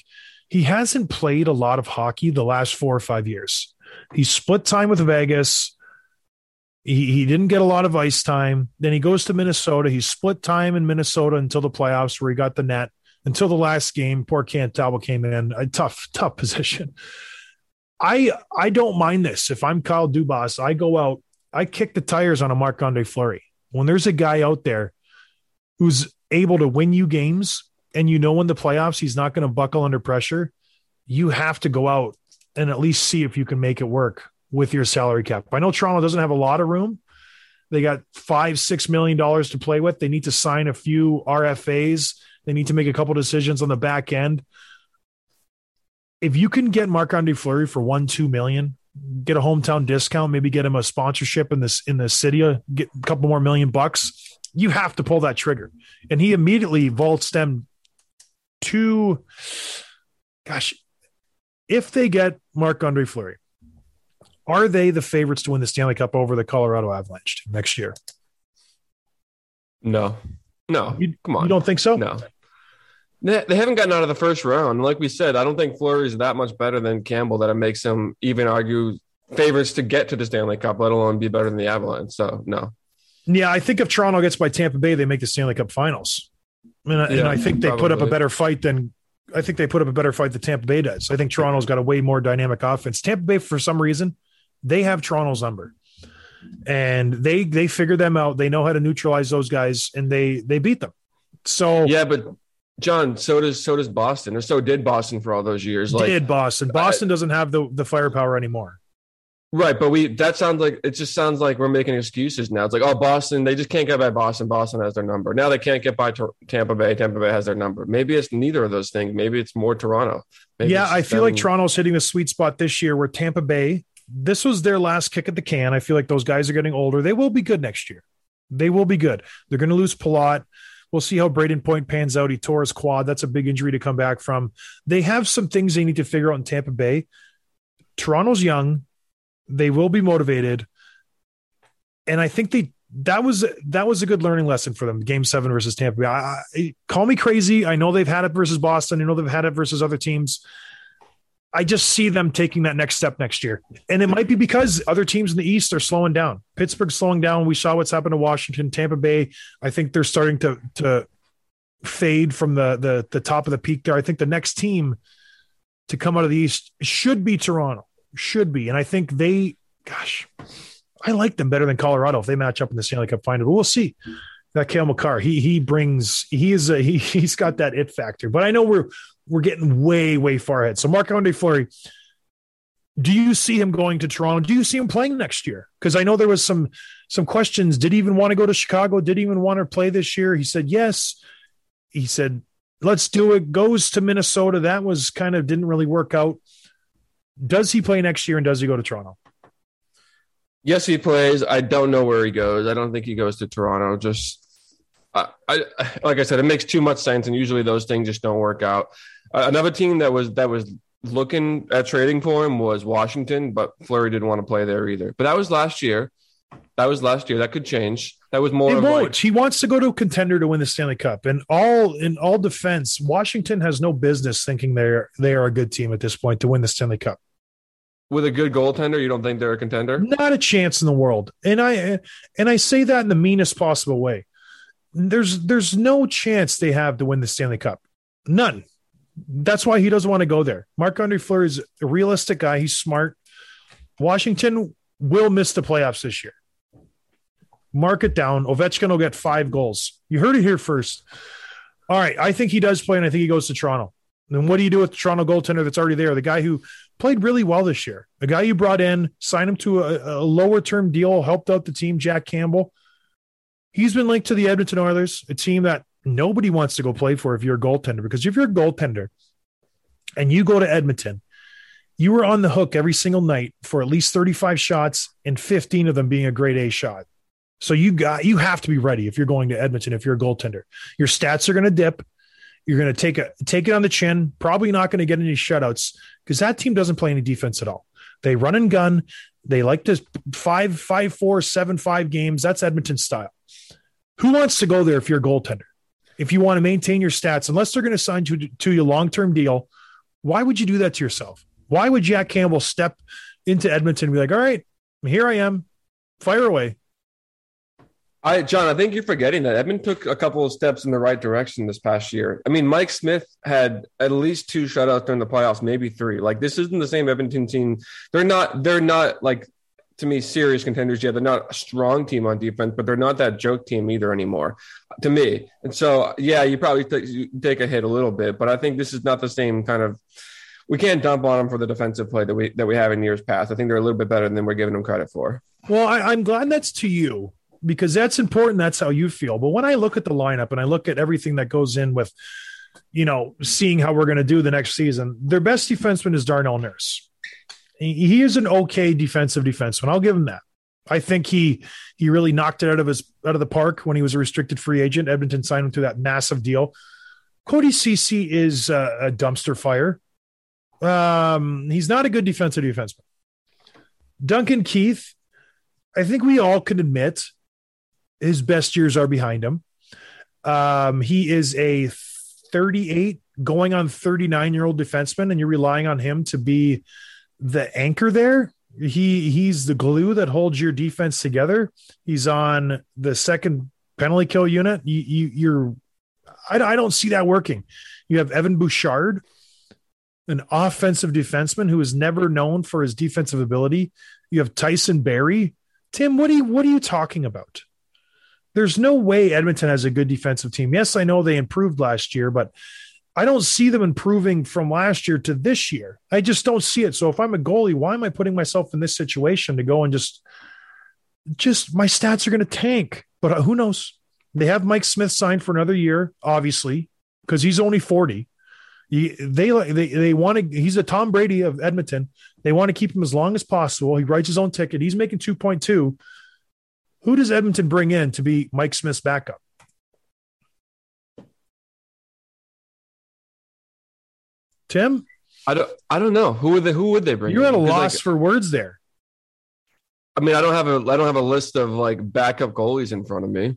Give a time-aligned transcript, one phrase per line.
[0.49, 3.73] He hasn't played a lot of hockey the last four or five years.
[4.13, 5.75] He split time with Vegas.
[6.87, 8.69] He, he didn't get a lot of ice time.
[8.79, 9.89] Then he goes to Minnesota.
[9.89, 12.91] He split time in Minnesota until the playoffs where he got the net
[13.25, 14.23] until the last game.
[14.23, 15.51] Poor Talbot came in.
[15.51, 16.93] A tough, tough position.
[17.99, 19.51] I I don't mind this.
[19.51, 21.21] If I'm Kyle Dubas, I go out,
[21.51, 24.93] I kick the tires on a Marc Andre Fleury when there's a guy out there
[25.79, 29.45] who's able to win you games and you know in the playoffs he's not going
[29.45, 30.53] to buckle under pressure,
[31.05, 32.15] you have to go out
[32.55, 35.45] and at least see if you can make it work with your salary cap.
[35.51, 36.99] I know Toronto doesn't have a lot of room.
[37.69, 39.99] They got five, six million dollars to play with.
[39.99, 42.15] They need to sign a few RFAs.
[42.45, 44.43] They need to make a couple decisions on the back end.
[46.21, 48.77] If you can get Marc Andre Fleury for one, two million,
[49.23, 52.55] get a hometown discount, maybe get him a sponsorship in this in the city, uh,
[52.73, 54.39] get a couple more million bucks.
[54.53, 55.71] You have to pull that trigger.
[56.09, 57.67] And he immediately vaults them
[58.61, 59.23] to
[60.45, 60.73] gosh,
[61.67, 63.35] if they get Marc Andre Fleury,
[64.47, 67.93] are they the favorites to win the Stanley Cup over the Colorado Avalanche next year?
[69.81, 70.17] No.
[70.69, 70.95] No.
[70.97, 71.43] You, Come on.
[71.43, 71.95] You don't think so?
[71.95, 72.17] No.
[73.21, 74.83] They haven't gotten out of the first round.
[74.83, 77.55] Like we said, I don't think Fleury is that much better than Campbell that it
[77.55, 78.97] makes him even argue
[79.35, 82.13] favorites to get to the Stanley Cup, let alone be better than the Avalanche.
[82.13, 82.73] So no.
[83.25, 86.29] Yeah, I think if Toronto gets by Tampa Bay, they make the Stanley Cup Finals,
[86.85, 87.81] and, yeah, and I think they probably.
[87.81, 88.93] put up a better fight than
[89.35, 91.11] I think they put up a better fight than Tampa Bay does.
[91.11, 93.01] I think Toronto's got a way more dynamic offense.
[93.01, 94.15] Tampa Bay, for some reason,
[94.63, 95.73] they have Toronto's number.
[96.65, 98.37] and they they figured them out.
[98.37, 100.93] They know how to neutralize those guys, and they they beat them.
[101.45, 102.25] So Yeah, but
[102.79, 105.93] John, so does so does Boston, or so did Boston for all those years.
[105.93, 106.69] Like did Boston.
[106.69, 108.79] Boston doesn't have the the firepower anymore.
[109.53, 112.65] Right, but we that sounds like it just sounds like we're making excuses now.
[112.65, 114.49] It's like, oh, Boston, they just can't get by Boston.
[114.49, 115.33] Boston has their number.
[115.33, 116.93] Now they can't get by Tor- Tampa Bay.
[116.95, 117.85] Tampa Bay has their number.
[117.85, 119.15] Maybe it's neither of those things.
[119.15, 120.23] Maybe it's more Toronto.
[120.59, 123.85] Maybe yeah, I feel like Toronto's hitting the sweet spot this year where Tampa Bay,
[124.07, 125.73] this was their last kick at the can.
[125.73, 127.01] I feel like those guys are getting older.
[127.01, 128.03] They will be good next year.
[128.49, 129.23] They will be good.
[129.49, 130.45] They're going to lose Palat.
[130.91, 132.29] We'll see how Brayden Point pans out.
[132.29, 133.05] He tore his quad.
[133.05, 134.53] That's a big injury to come back from.
[134.85, 137.07] They have some things they need to figure out in Tampa Bay.
[137.97, 138.85] Toronto's young.
[139.49, 140.65] They will be motivated.
[142.05, 145.01] And I think they that was that was a good learning lesson for them.
[145.01, 146.07] Game seven versus Tampa Bay.
[146.07, 147.65] I, I, call me crazy.
[147.65, 149.01] I know they've had it versus Boston.
[149.01, 150.45] I know they've had it versus other teams.
[151.53, 154.83] I just see them taking that next step next year, and it might be because
[154.85, 156.43] other teams in the East are slowing down.
[156.55, 157.45] Pittsburgh's slowing down.
[157.45, 159.31] We saw what's happened to Washington, Tampa Bay.
[159.61, 161.07] I think they're starting to to
[161.83, 163.95] fade from the the the top of the peak there.
[163.95, 164.95] I think the next team
[165.87, 167.87] to come out of the East should be Toronto.
[168.15, 169.55] Should be, and I think they.
[169.85, 170.27] Gosh,
[171.03, 173.45] I like them better than Colorado if they match up in the Stanley Cup final.
[173.45, 173.95] But we'll see.
[174.53, 178.29] That Cale Makar, he he brings he is a he he's got that it factor.
[178.29, 178.89] But I know we're
[179.27, 180.77] we're getting way way far ahead.
[180.77, 181.67] So Marc Andre Fleury,
[182.99, 184.47] do you see him going to Toronto?
[184.47, 185.67] Do you see him playing next year?
[185.79, 186.69] Because I know there was some
[187.09, 187.77] some questions.
[187.77, 188.99] Did he even want to go to Chicago?
[188.99, 190.35] Did he even want to play this year?
[190.35, 191.21] He said yes.
[191.89, 192.41] He said
[192.81, 193.51] let's do it.
[193.51, 194.61] Goes to Minnesota.
[194.61, 196.39] That was kind of didn't really work out.
[197.45, 199.17] Does he play next year and does he go to Toronto?
[200.63, 201.43] Yes, he plays.
[201.43, 202.67] I don't know where he goes.
[202.67, 203.95] I don't think he goes to Toronto.
[203.95, 204.45] Just,
[205.13, 205.63] I, I
[206.03, 208.63] like I said, it makes too much sense, and usually those things just don't work
[208.63, 208.87] out.
[209.33, 213.73] Uh, another team that was that was looking at trading for him was Washington, but
[213.83, 215.13] Fleury didn't want to play there either.
[215.17, 216.11] But that was last year.
[216.77, 217.39] That was last year.
[217.39, 218.17] That could change.
[218.31, 219.03] That was more of won't.
[219.03, 221.25] like, he wants to go to a contender to win the Stanley Cup.
[221.25, 225.71] And all in all defense, Washington has no business thinking they're they are a good
[225.71, 227.19] team at this point to win the Stanley Cup.
[228.09, 229.01] with a good goaltender.
[229.01, 229.99] You don't think they're a contender?
[229.99, 231.31] Not a chance in the world.
[231.43, 231.99] And I
[232.37, 234.25] and I say that in the meanest possible way.
[234.93, 237.81] There's there's no chance they have to win the Stanley Cup.
[238.27, 238.63] None.
[239.27, 240.67] That's why he doesn't want to go there.
[240.77, 242.59] Marc Andre Fleury is a realistic guy.
[242.59, 243.17] He's smart.
[243.99, 246.33] Washington will miss the playoffs this year.
[247.73, 248.45] Mark it down.
[248.45, 249.99] Ovechkin will get five goals.
[250.09, 251.03] You heard it here first.
[251.89, 252.17] All right.
[252.19, 253.93] I think he does play, and I think he goes to Toronto.
[254.29, 256.13] Then what do you do with the Toronto goaltender that's already there?
[256.13, 256.61] The guy who
[256.99, 260.23] played really well this year, the guy you brought in, signed him to a, a
[260.23, 262.73] lower term deal, helped out the team, Jack Campbell.
[263.71, 267.15] He's been linked to the Edmonton Oilers, a team that nobody wants to go play
[267.15, 268.01] for if you're a goaltender.
[268.01, 269.07] Because if you're a goaltender
[270.15, 271.21] and you go to Edmonton,
[271.97, 275.87] you were on the hook every single night for at least 35 shots and 15
[275.87, 277.05] of them being a grade A shot.
[277.59, 280.15] So you got you have to be ready if you're going to Edmonton if you're
[280.15, 280.61] a goaltender.
[280.99, 282.05] Your stats are going to dip.
[282.67, 284.33] You're going to take a take it on the chin.
[284.37, 287.67] Probably not going to get any shutouts because that team doesn't play any defense at
[287.67, 287.85] all.
[288.21, 289.03] They run and gun.
[289.45, 289.99] They like to
[290.33, 292.43] five five four seven five games.
[292.43, 293.33] That's Edmonton style.
[294.19, 295.66] Who wants to go there if you're a goaltender?
[296.17, 298.81] If you want to maintain your stats, unless they're going to sign to to you
[298.81, 299.67] a long term deal,
[300.21, 301.45] why would you do that to yourself?
[301.67, 302.97] Why would Jack Campbell step
[303.45, 304.65] into Edmonton and be like, "All right,
[305.05, 305.65] here I am,
[306.19, 306.77] fire away"?
[308.23, 310.99] I, John, I think you're forgetting that Edmonton took a couple of steps in the
[310.99, 312.41] right direction this past year.
[312.45, 316.19] I mean, Mike Smith had at least two shutouts during the playoffs, maybe three.
[316.19, 317.77] Like this isn't the same Edmonton team.
[318.11, 318.63] They're not.
[318.63, 319.47] They're not like
[319.97, 321.13] to me serious contenders yet.
[321.13, 324.57] They're not a strong team on defense, but they're not that joke team either anymore.
[325.01, 328.37] To me, and so yeah, you probably t- you take a hit a little bit,
[328.37, 329.99] but I think this is not the same kind of.
[330.69, 333.01] We can't dump on them for the defensive play that we that we have in
[333.01, 333.51] years past.
[333.51, 335.41] I think they're a little bit better than we're giving them credit for.
[335.69, 337.33] Well, I, I'm glad that's to you
[337.65, 338.57] because that's important.
[338.57, 339.37] That's how you feel.
[339.37, 341.93] But when I look at the lineup and I look at everything that goes in
[341.93, 342.11] with,
[342.91, 346.25] you know, seeing how we're going to do the next season, their best defenseman is
[346.25, 347.06] Darnell Nurse.
[347.79, 349.89] He, is an okay defensive defenseman.
[349.89, 350.41] I'll give him that.
[350.89, 351.63] I think he
[351.97, 354.19] he really knocked it out of his out of the park when he was a
[354.19, 355.09] restricted free agent.
[355.09, 356.73] Edmonton signed him to that massive deal.
[357.45, 359.99] Cody Ceci is a, a dumpster fire.
[360.81, 363.01] Um, he's not a good defensive defenseman.
[364.23, 365.13] Duncan Keith,
[365.95, 367.23] I think we all can admit
[368.19, 369.63] his best years are behind him.
[370.43, 371.89] Um, he is a
[372.51, 376.83] 38 going on 39 year old defenseman, and you're relying on him to be
[377.39, 378.53] the anchor there.
[378.79, 381.71] He he's the glue that holds your defense together.
[382.05, 384.81] He's on the second penalty kill unit.
[384.83, 385.75] You, you you're
[386.49, 387.63] I, I don't see that working.
[388.07, 389.23] You have Evan Bouchard,
[390.27, 393.91] an offensive defenseman who is never known for his defensive ability.
[394.29, 395.55] You have Tyson Barrie,
[395.91, 397.63] Tim, what are you what are you talking about?
[398.53, 400.73] There's no way Edmonton has a good defensive team.
[400.73, 402.51] Yes, I know they improved last year, but
[403.17, 405.99] I don't see them improving from last year to this year.
[406.11, 406.93] I just don't see it.
[406.93, 409.83] So if I'm a goalie, why am I putting myself in this situation to go
[409.83, 410.21] and just
[411.35, 413.05] just my stats are going to tank?
[413.19, 413.97] But who knows?
[414.35, 416.89] They have Mike Smith signed for another year, obviously,
[417.21, 418.27] because he's only 40.
[418.89, 420.61] He, they they they want to.
[420.61, 422.09] He's a Tom Brady of Edmonton.
[422.43, 423.97] They want to keep him as long as possible.
[423.97, 424.79] He writes his own ticket.
[424.79, 425.97] He's making two point two.
[427.01, 429.41] Who does Edmonton bring in to be Mike Smith's backup?
[434.69, 435.05] Tim,
[435.47, 435.69] I don't.
[435.89, 436.73] I don't know who would they.
[436.73, 437.33] Who would they bring?
[437.33, 438.79] you're at a 'Cause, like, loss for words there.
[440.15, 440.75] I mean, I don't have a.
[440.91, 443.55] I don't have a list of like backup goalies in front of me.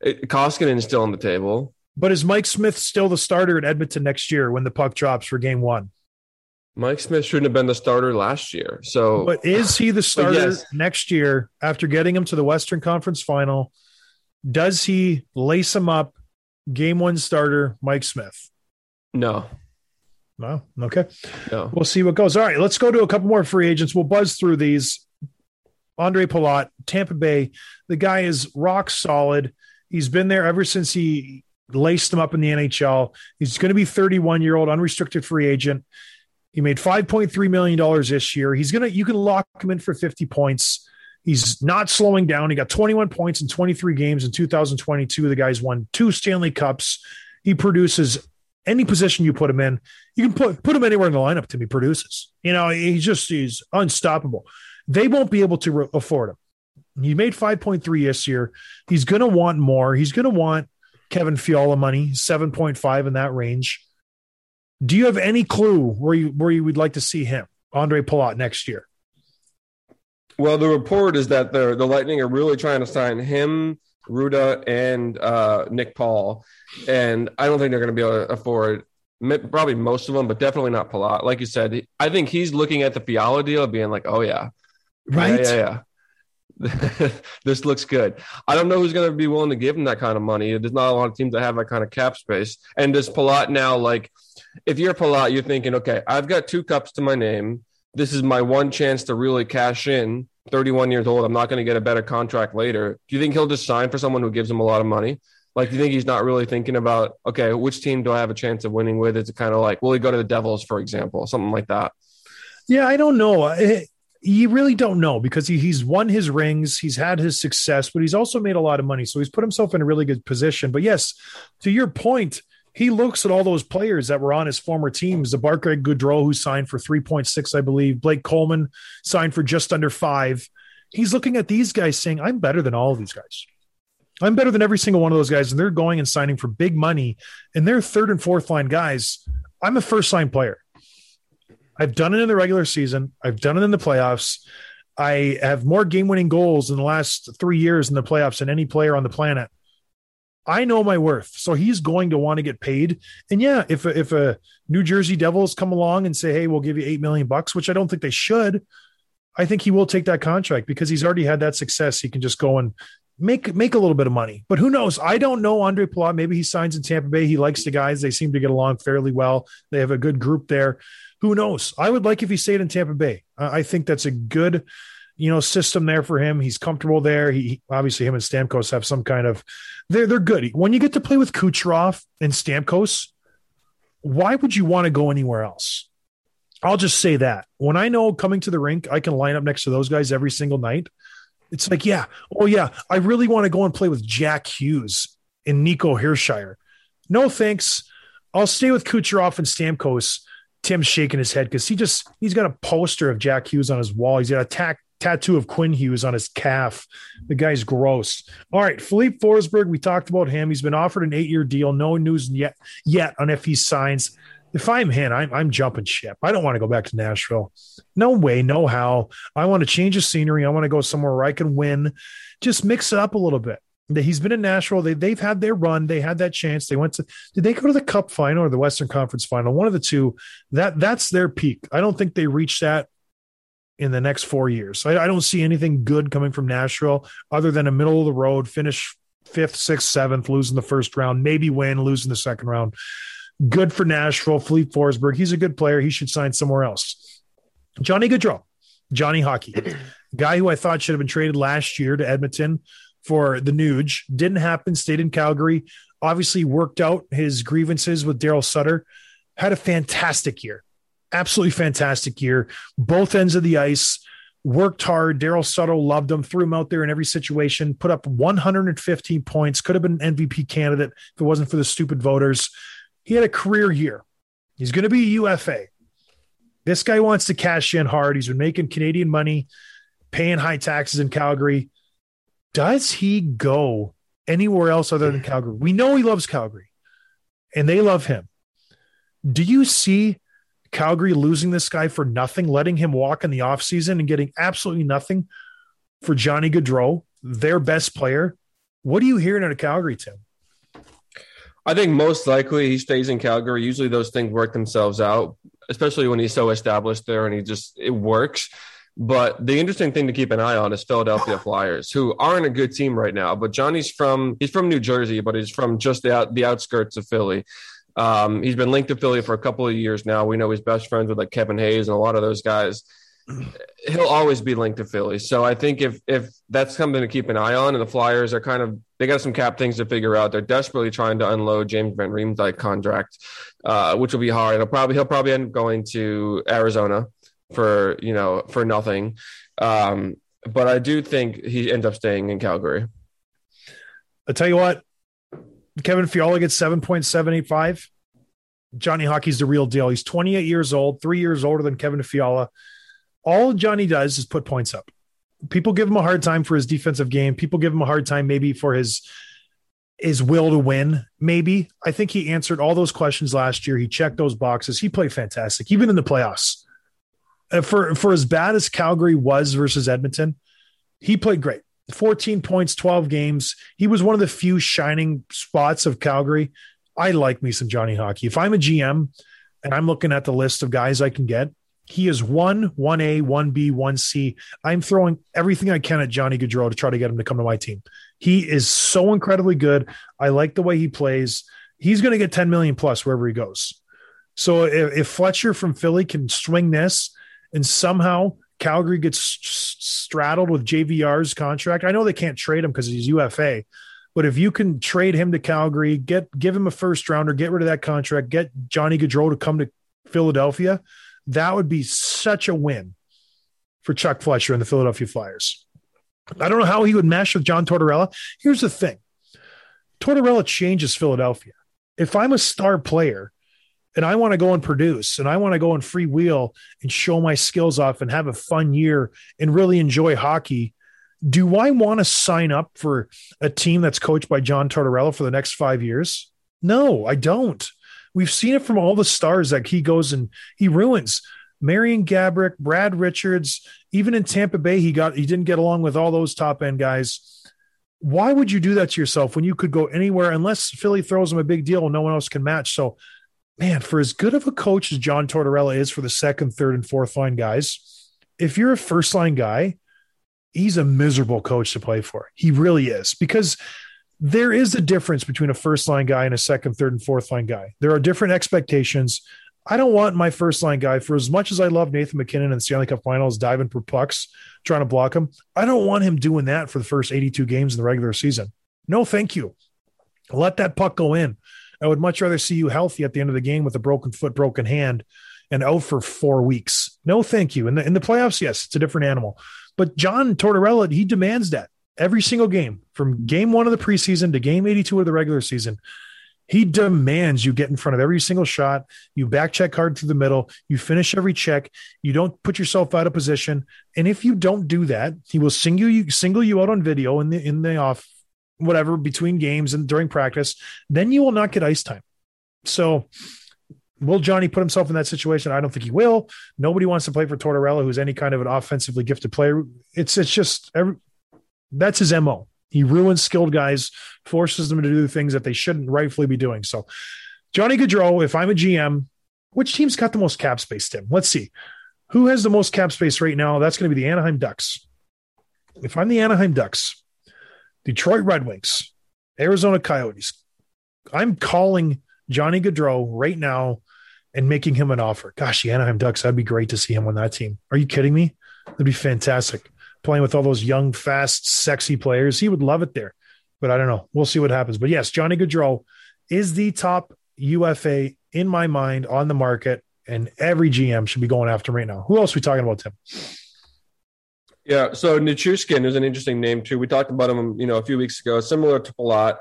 [0.00, 1.74] It, Koskinen is still on the table.
[1.96, 5.26] But is Mike Smith still the starter at Edmonton next year when the puck drops
[5.26, 5.90] for game one?
[6.76, 8.80] Mike Smith shouldn't have been the starter last year.
[8.82, 10.64] So But is he the starter yes.
[10.72, 13.72] next year after getting him to the Western Conference final?
[14.48, 16.14] Does he lace him up?
[16.72, 18.50] Game one starter, Mike Smith.
[19.12, 19.46] no,
[20.40, 20.62] No.
[20.80, 21.06] Okay.
[21.52, 21.70] no.
[21.72, 22.36] We'll see what goes.
[22.36, 22.58] All right.
[22.58, 23.94] Let's go to a couple more free agents.
[23.94, 25.06] We'll buzz through these.
[25.98, 27.50] Andre Palat, Tampa Bay.
[27.88, 29.52] The guy is rock solid.
[29.90, 33.14] He's been there ever since he laced him up in the NHL.
[33.38, 35.84] He's going to be 31 year old unrestricted free agent.
[36.52, 38.54] He made 5.3 million dollars this year.
[38.54, 40.88] He's gonna you can lock him in for 50 points.
[41.22, 42.50] He's not slowing down.
[42.50, 45.28] He got 21 points in 23 games in 2022.
[45.28, 47.04] The guy's won two Stanley Cups.
[47.44, 48.26] He produces
[48.66, 49.80] any position you put him in.
[50.16, 51.46] You can put put him anywhere in the lineup.
[51.46, 52.32] Tim he produces.
[52.42, 54.44] You know, he just he's unstoppable.
[54.88, 56.36] They won't be able to re- afford him.
[57.00, 58.52] He made 5.3 this year.
[58.88, 59.94] He's going to want more.
[59.94, 60.68] He's going to want
[61.08, 63.84] Kevin Fiala money, 7.5 in that range.
[64.84, 68.00] Do you have any clue where you where you would like to see him, Andre
[68.00, 68.86] Palat, next year?
[70.38, 74.64] Well, the report is that the the Lightning are really trying to sign him, Rutta,
[74.66, 76.44] and uh, Nick Paul,
[76.88, 78.84] and I don't think they're going to be able to afford
[79.50, 81.24] probably most of them, but definitely not Palat.
[81.24, 84.50] Like you said, I think he's looking at the Fiala deal, being like, "Oh yeah,
[85.06, 85.40] Right?
[85.40, 85.78] yeah, yeah." yeah.
[87.44, 88.20] this looks good.
[88.46, 90.56] I don't know who's going to be willing to give him that kind of money.
[90.58, 92.58] There's not a lot of teams that have that kind of cap space.
[92.76, 94.10] And does Palat now like,
[94.66, 97.64] if you're Palat, you're thinking, okay, I've got two cups to my name.
[97.94, 100.28] This is my one chance to really cash in.
[100.50, 101.24] 31 years old.
[101.24, 102.98] I'm not going to get a better contract later.
[103.08, 105.20] Do you think he'll just sign for someone who gives him a lot of money?
[105.56, 108.30] Like, do you think he's not really thinking about, okay, which team do I have
[108.30, 109.16] a chance of winning with?
[109.16, 111.92] It's kind of like, will he go to the Devils, for example, something like that?
[112.68, 113.46] Yeah, I don't know.
[113.46, 113.84] Eh,
[114.22, 118.02] You really don't know because he, he's won his rings, he's had his success, but
[118.02, 119.04] he's also made a lot of money.
[119.06, 120.70] So he's put himself in a really good position.
[120.70, 121.14] But yes,
[121.62, 125.30] to your point, he looks at all those players that were on his former teams.
[125.30, 128.00] The Barclay Goodrow, who signed for 3.6, I believe.
[128.00, 128.68] Blake Coleman
[129.02, 130.48] signed for just under five.
[130.90, 133.46] He's looking at these guys saying, I'm better than all of these guys.
[134.22, 135.50] I'm better than every single one of those guys.
[135.50, 137.16] And they're going and signing for big money.
[137.54, 139.26] And they're third and fourth line guys.
[139.62, 140.58] I'm a first line player.
[141.78, 143.12] I've done it in the regular season.
[143.24, 144.46] I've done it in the playoffs.
[144.98, 148.50] I have more game winning goals in the last three years in the playoffs than
[148.50, 149.50] any player on the planet.
[150.46, 151.30] I know my worth.
[151.34, 153.00] So he's going to want to get paid.
[153.30, 156.60] And yeah, if a, if a New Jersey Devils come along and say, "Hey, we'll
[156.60, 158.66] give you 8 million bucks," which I don't think they should,
[159.36, 162.00] I think he will take that contract because he's already had that success.
[162.00, 162.74] He can just go and
[163.18, 164.44] make make a little bit of money.
[164.48, 164.98] But who knows?
[164.98, 166.14] I don't know Andre Palat.
[166.14, 167.26] Maybe he signs in Tampa Bay.
[167.26, 168.00] He likes the guys.
[168.00, 169.46] They seem to get along fairly well.
[169.70, 170.78] They have a good group there.
[171.20, 171.74] Who knows?
[171.78, 173.24] I would like if he stayed in Tampa Bay.
[173.36, 174.64] I think that's a good,
[175.20, 176.40] you know, system there for him.
[176.40, 177.30] He's comfortable there.
[177.30, 179.44] He obviously him and Stamkos have some kind of
[179.90, 180.50] they're they're good.
[180.54, 183.08] When you get to play with Kucherov and Stamkos,
[184.00, 185.90] why would you want to go anywhere else?
[186.62, 187.46] I'll just say that.
[187.58, 190.10] When I know coming to the rink, I can line up next to those guys
[190.10, 190.88] every single night.
[191.52, 195.18] It's like, yeah, oh yeah, I really want to go and play with Jack Hughes
[195.44, 196.54] and Nico Hischier.
[197.10, 197.84] No thanks.
[198.32, 200.20] I'll stay with Kucherov and Stamkos.
[200.62, 203.78] Tim's shaking his head because he just he's got a poster of Jack Hughes on
[203.78, 204.18] his wall.
[204.18, 206.86] He's got a tack, tattoo of Quinn Hughes on his calf.
[207.26, 208.28] The guy's gross.
[208.52, 210.50] All right, Filip Forsberg, we talked about him.
[210.50, 211.72] He's been offered an eight-year deal.
[211.72, 214.16] No news yet yet on if he signs.
[214.52, 216.18] If I'm him, I'm, I'm jumping ship.
[216.22, 217.52] I don't want to go back to Nashville.
[217.94, 219.10] No way, no how.
[219.36, 220.44] I want to change the scenery.
[220.44, 221.92] I want to go somewhere where I can win.
[222.40, 223.60] Just mix it up a little bit.
[223.94, 224.82] He's been in Nashville.
[224.82, 225.86] They, they've had their run.
[225.86, 226.66] They had that chance.
[226.66, 229.52] They went to, did they go to the cup final or the Western conference final?
[229.52, 230.16] One of the two
[230.52, 231.66] that that's their peak.
[231.72, 232.88] I don't think they reach that
[233.80, 234.84] in the next four years.
[234.84, 238.12] I, I don't see anything good coming from Nashville other than a middle of the
[238.12, 242.74] road finish fifth, sixth, seventh, losing the first round, maybe win, losing the second round.
[243.48, 244.38] Good for Nashville.
[244.38, 245.16] Filip Forsberg.
[245.16, 245.80] He's a good player.
[245.80, 247.22] He should sign somewhere else.
[247.80, 248.42] Johnny Gaudreau,
[248.92, 249.54] Johnny Hockey.
[250.16, 252.60] guy who I thought should have been traded last year to Edmonton
[253.02, 254.02] for the Nuge.
[254.14, 255.64] Didn't happen, stayed in Calgary.
[256.02, 258.84] Obviously, worked out his grievances with Daryl Sutter.
[259.36, 260.64] Had a fantastic year.
[261.12, 262.48] Absolutely fantastic year.
[262.78, 264.04] Both ends of the ice.
[264.42, 265.20] Worked hard.
[265.20, 269.60] Darryl Sutter loved him, threw him out there in every situation, put up 115 points,
[269.60, 272.48] could have been an MVP candidate if it wasn't for the stupid voters.
[273.04, 274.02] He had a career year.
[274.54, 275.66] He's going to be a UFA.
[276.64, 278.16] This guy wants to cash in hard.
[278.16, 279.48] He's been making Canadian money,
[280.10, 281.68] paying high taxes in Calgary.
[282.54, 283.94] Does he go
[284.26, 285.54] anywhere else other than Calgary?
[285.54, 286.68] We know he loves Calgary
[287.54, 288.28] and they love him.
[289.26, 290.18] Do you see
[290.72, 294.84] Calgary losing this guy for nothing, letting him walk in the offseason and getting absolutely
[294.84, 295.28] nothing
[296.02, 298.36] for Johnny Gaudreau, their best player?
[298.82, 300.14] What are you hearing out of Calgary, Tim?
[301.66, 303.62] I think most likely he stays in Calgary.
[303.62, 305.36] Usually those things work themselves out,
[305.68, 308.48] especially when he's so established there and he just it works.
[308.96, 312.50] But the interesting thing to keep an eye on is Philadelphia Flyers, who aren't a
[312.50, 313.36] good team right now.
[313.36, 316.96] But Johnny's from he's from New Jersey, but he's from just the out, the outskirts
[316.96, 317.44] of Philly.
[318.00, 320.24] Um, he's been linked to Philly for a couple of years now.
[320.24, 322.82] We know he's best friends with like Kevin Hayes and a lot of those guys.
[323.86, 325.18] He'll always be linked to Philly.
[325.18, 328.32] So I think if if that's something to keep an eye on, and the Flyers
[328.32, 330.32] are kind of they got some cap things to figure out.
[330.32, 333.18] They're desperately trying to unload James Van Riemsdyk contract,
[333.64, 334.56] uh, which will be hard.
[334.56, 337.06] He'll probably he'll probably end up going to Arizona
[337.52, 339.18] for you know for nothing.
[339.58, 340.16] Um,
[340.50, 342.86] but I do think he ends up staying in Calgary.
[344.26, 344.82] I tell you what,
[345.84, 347.88] Kevin Fiala gets 7.785.
[348.76, 349.88] Johnny Hockey's the real deal.
[349.88, 352.50] He's 28 years old, three years older than Kevin Fiala.
[353.22, 354.90] All Johnny does is put points up.
[355.48, 357.34] People give him a hard time for his defensive game.
[357.34, 359.08] People give him a hard time maybe for his
[359.98, 361.04] his will to win.
[361.18, 363.76] Maybe I think he answered all those questions last year.
[363.76, 364.80] He checked those boxes.
[364.80, 366.64] He played fantastic, even in the playoffs.
[367.50, 370.36] Uh, for for as bad as Calgary was versus Edmonton,
[371.00, 371.62] he played great.
[371.94, 373.56] 14 points, 12 games.
[373.76, 376.52] He was one of the few shining spots of Calgary.
[376.96, 378.26] I like me some Johnny Hockey.
[378.26, 379.08] If I'm a GM
[379.64, 381.50] and I'm looking at the list of guys I can get,
[381.86, 384.36] he is one, 1A, 1B, 1C.
[384.62, 387.38] I'm throwing everything I can at Johnny Gaudreau to try to get him to come
[387.38, 387.82] to my team.
[388.18, 389.88] He is so incredibly good.
[390.18, 391.44] I like the way he plays.
[391.78, 393.80] He's going to get 10 million plus wherever he goes.
[394.36, 397.10] So if, if Fletcher from Philly can swing this
[397.52, 402.86] and somehow Calgary gets straddled with JVR's contract, I know they can't trade him because
[402.86, 403.64] he's UFA.
[404.14, 407.50] But if you can trade him to Calgary, get give him a first rounder, get
[407.50, 409.70] rid of that contract, get Johnny Gaudreau to come to
[410.06, 410.80] Philadelphia,
[411.28, 412.94] that would be such a win
[413.82, 415.64] for Chuck Fletcher and the Philadelphia Flyers.
[416.38, 418.12] I don't know how he would mesh with John Tortorella.
[418.40, 418.98] Here's the thing
[420.00, 421.52] Tortorella changes Philadelphia.
[421.96, 423.32] If I'm a star player
[423.96, 426.92] and I want to go and produce and I want to go and freewheel and
[426.92, 430.74] show my skills off and have a fun year and really enjoy hockey,
[431.28, 433.08] do I want to sign up for
[433.40, 436.30] a team that's coached by John Tortorella for the next five years?
[436.62, 437.66] No, I don't.
[438.14, 441.22] We've seen it from all the stars that he goes and he ruins.
[441.60, 445.96] Marian Gaborik, Brad Richards, even in Tampa Bay, he got he didn't get along with
[445.96, 447.44] all those top end guys.
[447.98, 451.32] Why would you do that to yourself when you could go anywhere unless Philly throws
[451.32, 452.74] him a big deal and no one else can match?
[452.74, 452.96] So,
[453.60, 456.74] man, for as good of a coach as John Tortorella is for the second, third,
[456.74, 459.76] and fourth line guys, if you're a first line guy,
[460.52, 462.30] he's a miserable coach to play for.
[462.34, 463.58] He really is because
[464.18, 467.30] there is a difference between a first line guy and a second, third, and fourth
[467.30, 467.74] line guy.
[467.80, 469.20] There are different expectations.
[469.66, 472.52] I don't want my first line guy for as much as I love Nathan MacKinnon
[472.52, 474.28] and Stanley Cup Finals diving for pucks,
[474.64, 475.30] trying to block him.
[475.54, 478.52] I don't want him doing that for the first 82 games in the regular season.
[478.88, 479.54] No, thank you.
[480.32, 481.36] Let that puck go in.
[481.82, 483.80] I would much rather see you healthy at the end of the game with a
[483.80, 485.04] broken foot, broken hand,
[485.50, 486.98] and out for four weeks.
[487.04, 487.68] No, thank you.
[487.68, 489.38] In the in the playoffs, yes, it's a different animal.
[489.76, 494.32] But John Tortorella, he demands that every single game from game one of the preseason
[494.32, 495.78] to game 82 of the regular season.
[496.46, 498.86] He demands you get in front of every single shot.
[499.14, 500.50] You back check hard through the middle.
[500.68, 501.70] You finish every check.
[502.02, 503.66] You don't put yourself out of position.
[503.96, 507.20] And if you don't do that, he will single you single you out on video
[507.20, 508.08] in the in the off
[508.60, 510.56] whatever between games and during practice.
[510.88, 512.02] Then you will not get ice time.
[512.64, 513.08] So
[514.00, 515.52] will Johnny put himself in that situation?
[515.52, 516.28] I don't think he will.
[516.58, 519.64] Nobody wants to play for Tortorella, who's any kind of an offensively gifted player.
[519.94, 520.96] It's it's just every,
[521.72, 522.46] that's his mo.
[522.70, 523.90] He ruins skilled guys,
[524.24, 526.62] forces them to do things that they shouldn't rightfully be doing.
[526.62, 526.86] So,
[527.52, 529.06] Johnny Gaudreau, if I'm a GM,
[529.52, 531.06] which team's got the most cap space, Tim?
[531.10, 531.50] Let's see.
[532.10, 533.58] Who has the most cap space right now?
[533.58, 534.86] That's going to be the Anaheim Ducks.
[535.82, 537.02] If I'm the Anaheim Ducks,
[537.84, 538.92] Detroit Red Wings,
[539.38, 540.32] Arizona Coyotes,
[541.12, 543.80] I'm calling Johnny Gaudreau right now
[544.34, 545.32] and making him an offer.
[545.36, 547.58] Gosh, the Anaheim Ducks, that'd be great to see him on that team.
[547.70, 548.36] Are you kidding me?
[548.66, 549.70] That'd be fantastic.
[550.02, 552.38] playing with all those young, fast, sexy players.
[552.38, 553.14] He would love it there.
[553.60, 554.08] But I don't know.
[554.12, 554.78] We'll see what happens.
[554.78, 555.84] But yes, Johnny Gaudreau
[556.30, 561.26] is the top UFA in my mind on the market, and every GM should be
[561.26, 562.04] going after him right now.
[562.08, 562.92] Who else are we talking about, Tim?
[564.64, 566.78] Yeah, so Nichushkin is an interesting name too.
[566.78, 568.40] We talked about him, you know, a few weeks ago.
[568.40, 569.38] Similar to Palat,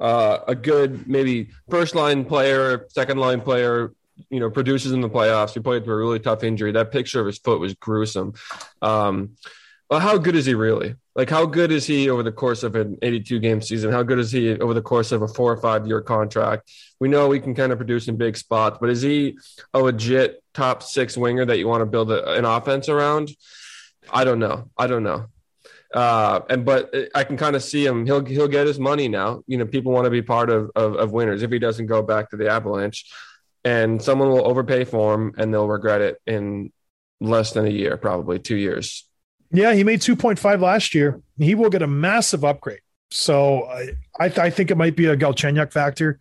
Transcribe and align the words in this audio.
uh, 0.00 0.38
a 0.46 0.54
good 0.54 1.08
maybe 1.08 1.50
first 1.68 1.94
line 1.94 2.24
player, 2.24 2.86
second 2.88 3.18
line 3.18 3.40
player. 3.40 3.92
You 4.28 4.38
know, 4.38 4.50
produces 4.50 4.92
in 4.92 5.00
the 5.00 5.08
playoffs. 5.08 5.54
He 5.54 5.60
played 5.60 5.82
through 5.82 5.94
a 5.94 5.96
really 5.96 6.18
tough 6.18 6.44
injury. 6.44 6.72
That 6.72 6.92
picture 6.92 7.20
of 7.20 7.26
his 7.26 7.38
foot 7.38 7.58
was 7.58 7.72
gruesome. 7.74 8.34
Um, 8.82 9.30
well, 9.88 9.98
how 9.98 10.18
good 10.18 10.36
is 10.36 10.44
he 10.44 10.54
really? 10.54 10.94
Like, 11.16 11.28
how 11.28 11.46
good 11.46 11.72
is 11.72 11.84
he 11.84 12.08
over 12.08 12.22
the 12.22 12.30
course 12.30 12.62
of 12.62 12.76
an 12.76 12.96
82 13.02 13.40
game 13.40 13.60
season? 13.60 13.90
How 13.90 14.04
good 14.04 14.20
is 14.20 14.30
he 14.30 14.56
over 14.58 14.72
the 14.72 14.82
course 14.82 15.10
of 15.10 15.22
a 15.22 15.28
four 15.28 15.52
or 15.52 15.56
five 15.56 15.86
year 15.86 16.00
contract? 16.00 16.70
We 17.00 17.08
know 17.08 17.26
we 17.28 17.40
can 17.40 17.54
kind 17.54 17.72
of 17.72 17.78
produce 17.78 18.06
in 18.06 18.16
big 18.16 18.36
spots, 18.36 18.78
but 18.80 18.88
is 18.88 19.02
he 19.02 19.36
a 19.74 19.80
legit 19.80 20.44
top 20.54 20.82
six 20.84 21.16
winger 21.16 21.44
that 21.44 21.58
you 21.58 21.66
want 21.66 21.80
to 21.80 21.86
build 21.86 22.12
a, 22.12 22.34
an 22.34 22.44
offense 22.44 22.88
around? 22.88 23.30
I 24.12 24.24
don't 24.24 24.38
know. 24.38 24.70
I 24.76 24.86
don't 24.86 25.02
know. 25.02 25.26
Uh, 25.94 26.40
and 26.48 26.64
but 26.64 26.94
I 27.14 27.24
can 27.24 27.36
kind 27.36 27.56
of 27.56 27.62
see 27.62 27.84
him. 27.84 28.06
He'll 28.06 28.24
he'll 28.24 28.48
get 28.48 28.66
his 28.66 28.78
money 28.78 29.08
now. 29.08 29.42
You 29.46 29.58
know, 29.58 29.66
people 29.66 29.92
want 29.92 30.04
to 30.04 30.10
be 30.10 30.22
part 30.22 30.50
of, 30.50 30.70
of 30.76 30.94
of 30.94 31.12
winners. 31.12 31.42
If 31.42 31.50
he 31.50 31.58
doesn't 31.58 31.86
go 31.86 32.02
back 32.02 32.30
to 32.30 32.36
the 32.36 32.48
Avalanche, 32.48 33.10
and 33.64 34.00
someone 34.00 34.30
will 34.30 34.46
overpay 34.46 34.84
for 34.84 35.14
him, 35.14 35.34
and 35.36 35.52
they'll 35.52 35.68
regret 35.68 36.00
it 36.00 36.20
in 36.26 36.72
less 37.20 37.52
than 37.52 37.66
a 37.66 37.70
year, 37.70 37.96
probably 37.96 38.38
two 38.38 38.56
years. 38.56 39.06
Yeah, 39.52 39.74
he 39.74 39.84
made 39.84 40.00
2.5 40.00 40.60
last 40.60 40.94
year. 40.94 41.20
He 41.38 41.54
will 41.54 41.70
get 41.70 41.82
a 41.82 41.86
massive 41.86 42.44
upgrade. 42.44 42.80
So 43.10 43.64
I, 43.64 43.90
I, 44.18 44.28
th- 44.28 44.38
I 44.38 44.50
think 44.50 44.70
it 44.70 44.76
might 44.76 44.94
be 44.94 45.06
a 45.06 45.16
Galchenyuk 45.16 45.72
factor. 45.72 46.20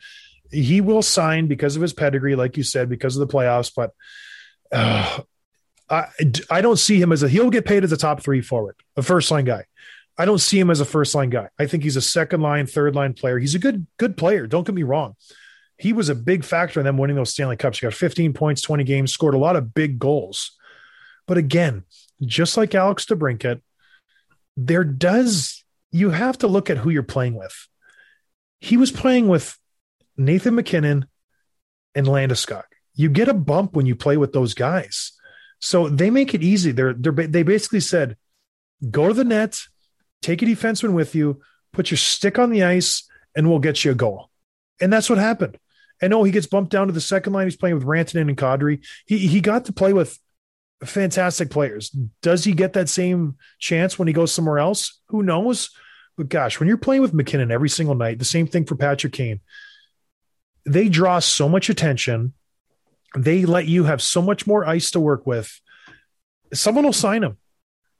He 0.51 0.81
will 0.81 1.03
sign 1.03 1.47
because 1.47 1.75
of 1.75 1.81
his 1.83 1.93
pedigree, 1.93 2.35
like 2.35 2.57
you 2.57 2.63
said, 2.63 2.89
because 2.89 3.15
of 3.15 3.27
the 3.27 3.31
playoffs. 3.31 3.71
But 3.75 3.91
uh, 4.71 5.21
I, 5.89 6.07
I 6.49 6.61
don't 6.61 6.77
see 6.77 7.01
him 7.01 7.11
as 7.11 7.23
a, 7.23 7.29
he'll 7.29 7.49
get 7.49 7.65
paid 7.65 7.83
as 7.83 7.91
a 7.91 7.97
top 7.97 8.21
three 8.21 8.41
forward, 8.41 8.75
a 8.95 9.01
first 9.01 9.31
line 9.31 9.45
guy. 9.45 9.65
I 10.17 10.25
don't 10.25 10.39
see 10.39 10.59
him 10.59 10.69
as 10.69 10.81
a 10.81 10.85
first 10.85 11.15
line 11.15 11.29
guy. 11.29 11.49
I 11.57 11.65
think 11.65 11.83
he's 11.83 11.95
a 11.95 12.01
second 12.01 12.41
line, 12.41 12.67
third 12.67 12.95
line 12.95 13.13
player. 13.13 13.39
He's 13.39 13.55
a 13.55 13.59
good, 13.59 13.87
good 13.97 14.17
player. 14.17 14.47
Don't 14.47 14.65
get 14.65 14.75
me 14.75 14.83
wrong. 14.83 15.15
He 15.77 15.93
was 15.93 16.09
a 16.09 16.15
big 16.15 16.43
factor 16.43 16.81
in 16.81 16.85
them 16.85 16.97
winning 16.97 17.15
those 17.15 17.29
Stanley 17.29 17.55
Cups. 17.55 17.79
He 17.79 17.85
got 17.85 17.93
15 17.93 18.33
points, 18.33 18.61
20 18.61 18.83
games, 18.83 19.13
scored 19.13 19.33
a 19.33 19.39
lot 19.39 19.55
of 19.55 19.73
big 19.73 19.97
goals. 19.97 20.57
But 21.25 21.37
again, 21.37 21.83
just 22.21 22.57
like 22.57 22.75
Alex 22.75 23.05
DeBrincat, 23.05 23.61
there 24.57 24.83
does, 24.83 25.63
you 25.91 26.09
have 26.09 26.37
to 26.39 26.47
look 26.47 26.69
at 26.69 26.77
who 26.77 26.89
you're 26.89 27.01
playing 27.01 27.35
with. 27.35 27.67
He 28.59 28.75
was 28.75 28.91
playing 28.91 29.29
with 29.29 29.57
Nathan 30.17 30.55
MacKinnon 30.55 31.05
and 31.95 32.07
Landeskog. 32.07 32.63
You 32.93 33.09
get 33.09 33.29
a 33.29 33.33
bump 33.33 33.73
when 33.73 33.85
you 33.85 33.95
play 33.95 34.17
with 34.17 34.33
those 34.33 34.53
guys. 34.53 35.13
So 35.59 35.89
they 35.89 36.09
make 36.09 36.33
it 36.33 36.43
easy. 36.43 36.71
They're, 36.71 36.93
they're 36.93 37.11
they 37.11 37.43
basically 37.43 37.81
said, 37.81 38.17
go 38.89 39.07
to 39.07 39.13
the 39.13 39.23
net, 39.23 39.59
take 40.21 40.41
a 40.41 40.45
defenseman 40.45 40.93
with 40.93 41.15
you, 41.15 41.41
put 41.73 41.91
your 41.91 41.97
stick 41.97 42.39
on 42.39 42.49
the 42.49 42.63
ice, 42.63 43.07
and 43.35 43.49
we'll 43.49 43.59
get 43.59 43.83
you 43.83 43.91
a 43.91 43.95
goal. 43.95 44.29
And 44.81 44.91
that's 44.91 45.09
what 45.09 45.19
happened. 45.19 45.57
And 46.01 46.13
oh, 46.13 46.23
he 46.23 46.31
gets 46.31 46.47
bumped 46.47 46.71
down 46.71 46.87
to 46.87 46.93
the 46.93 47.01
second 47.01 47.33
line. 47.33 47.45
He's 47.45 47.57
playing 47.57 47.75
with 47.75 47.85
Rantanen 47.85 48.29
and 48.29 48.37
Kadri. 48.37 48.85
He 49.05 49.17
he 49.17 49.41
got 49.41 49.65
to 49.65 49.73
play 49.73 49.91
with 49.91 50.17
fantastic 50.83 51.49
players. 51.49 51.89
Does 52.21 52.45
he 52.45 52.53
get 52.53 52.73
that 52.73 52.87
same 52.87 53.35
chance 53.59 53.99
when 53.99 54.07
he 54.07 54.13
goes 54.13 54.31
somewhere 54.31 54.59
else? 54.59 55.01
Who 55.07 55.23
knows? 55.23 55.71
But 56.17 56.29
gosh, 56.29 56.59
when 56.59 56.67
you're 56.67 56.77
playing 56.77 57.01
with 57.01 57.13
MacKinnon 57.13 57.51
every 57.51 57.69
single 57.69 57.95
night, 57.95 58.19
the 58.19 58.25
same 58.25 58.47
thing 58.47 58.65
for 58.65 58.75
Patrick 58.75 59.13
Kane. 59.13 59.41
They 60.65 60.89
draw 60.89 61.19
so 61.19 61.49
much 61.49 61.69
attention. 61.69 62.33
They 63.15 63.45
let 63.45 63.67
you 63.67 63.85
have 63.85 64.01
so 64.01 64.21
much 64.21 64.45
more 64.45 64.65
ice 64.65 64.91
to 64.91 64.99
work 64.99 65.25
with. 65.25 65.59
Someone 66.53 66.85
will 66.85 66.93
sign 66.93 67.23
him. 67.23 67.37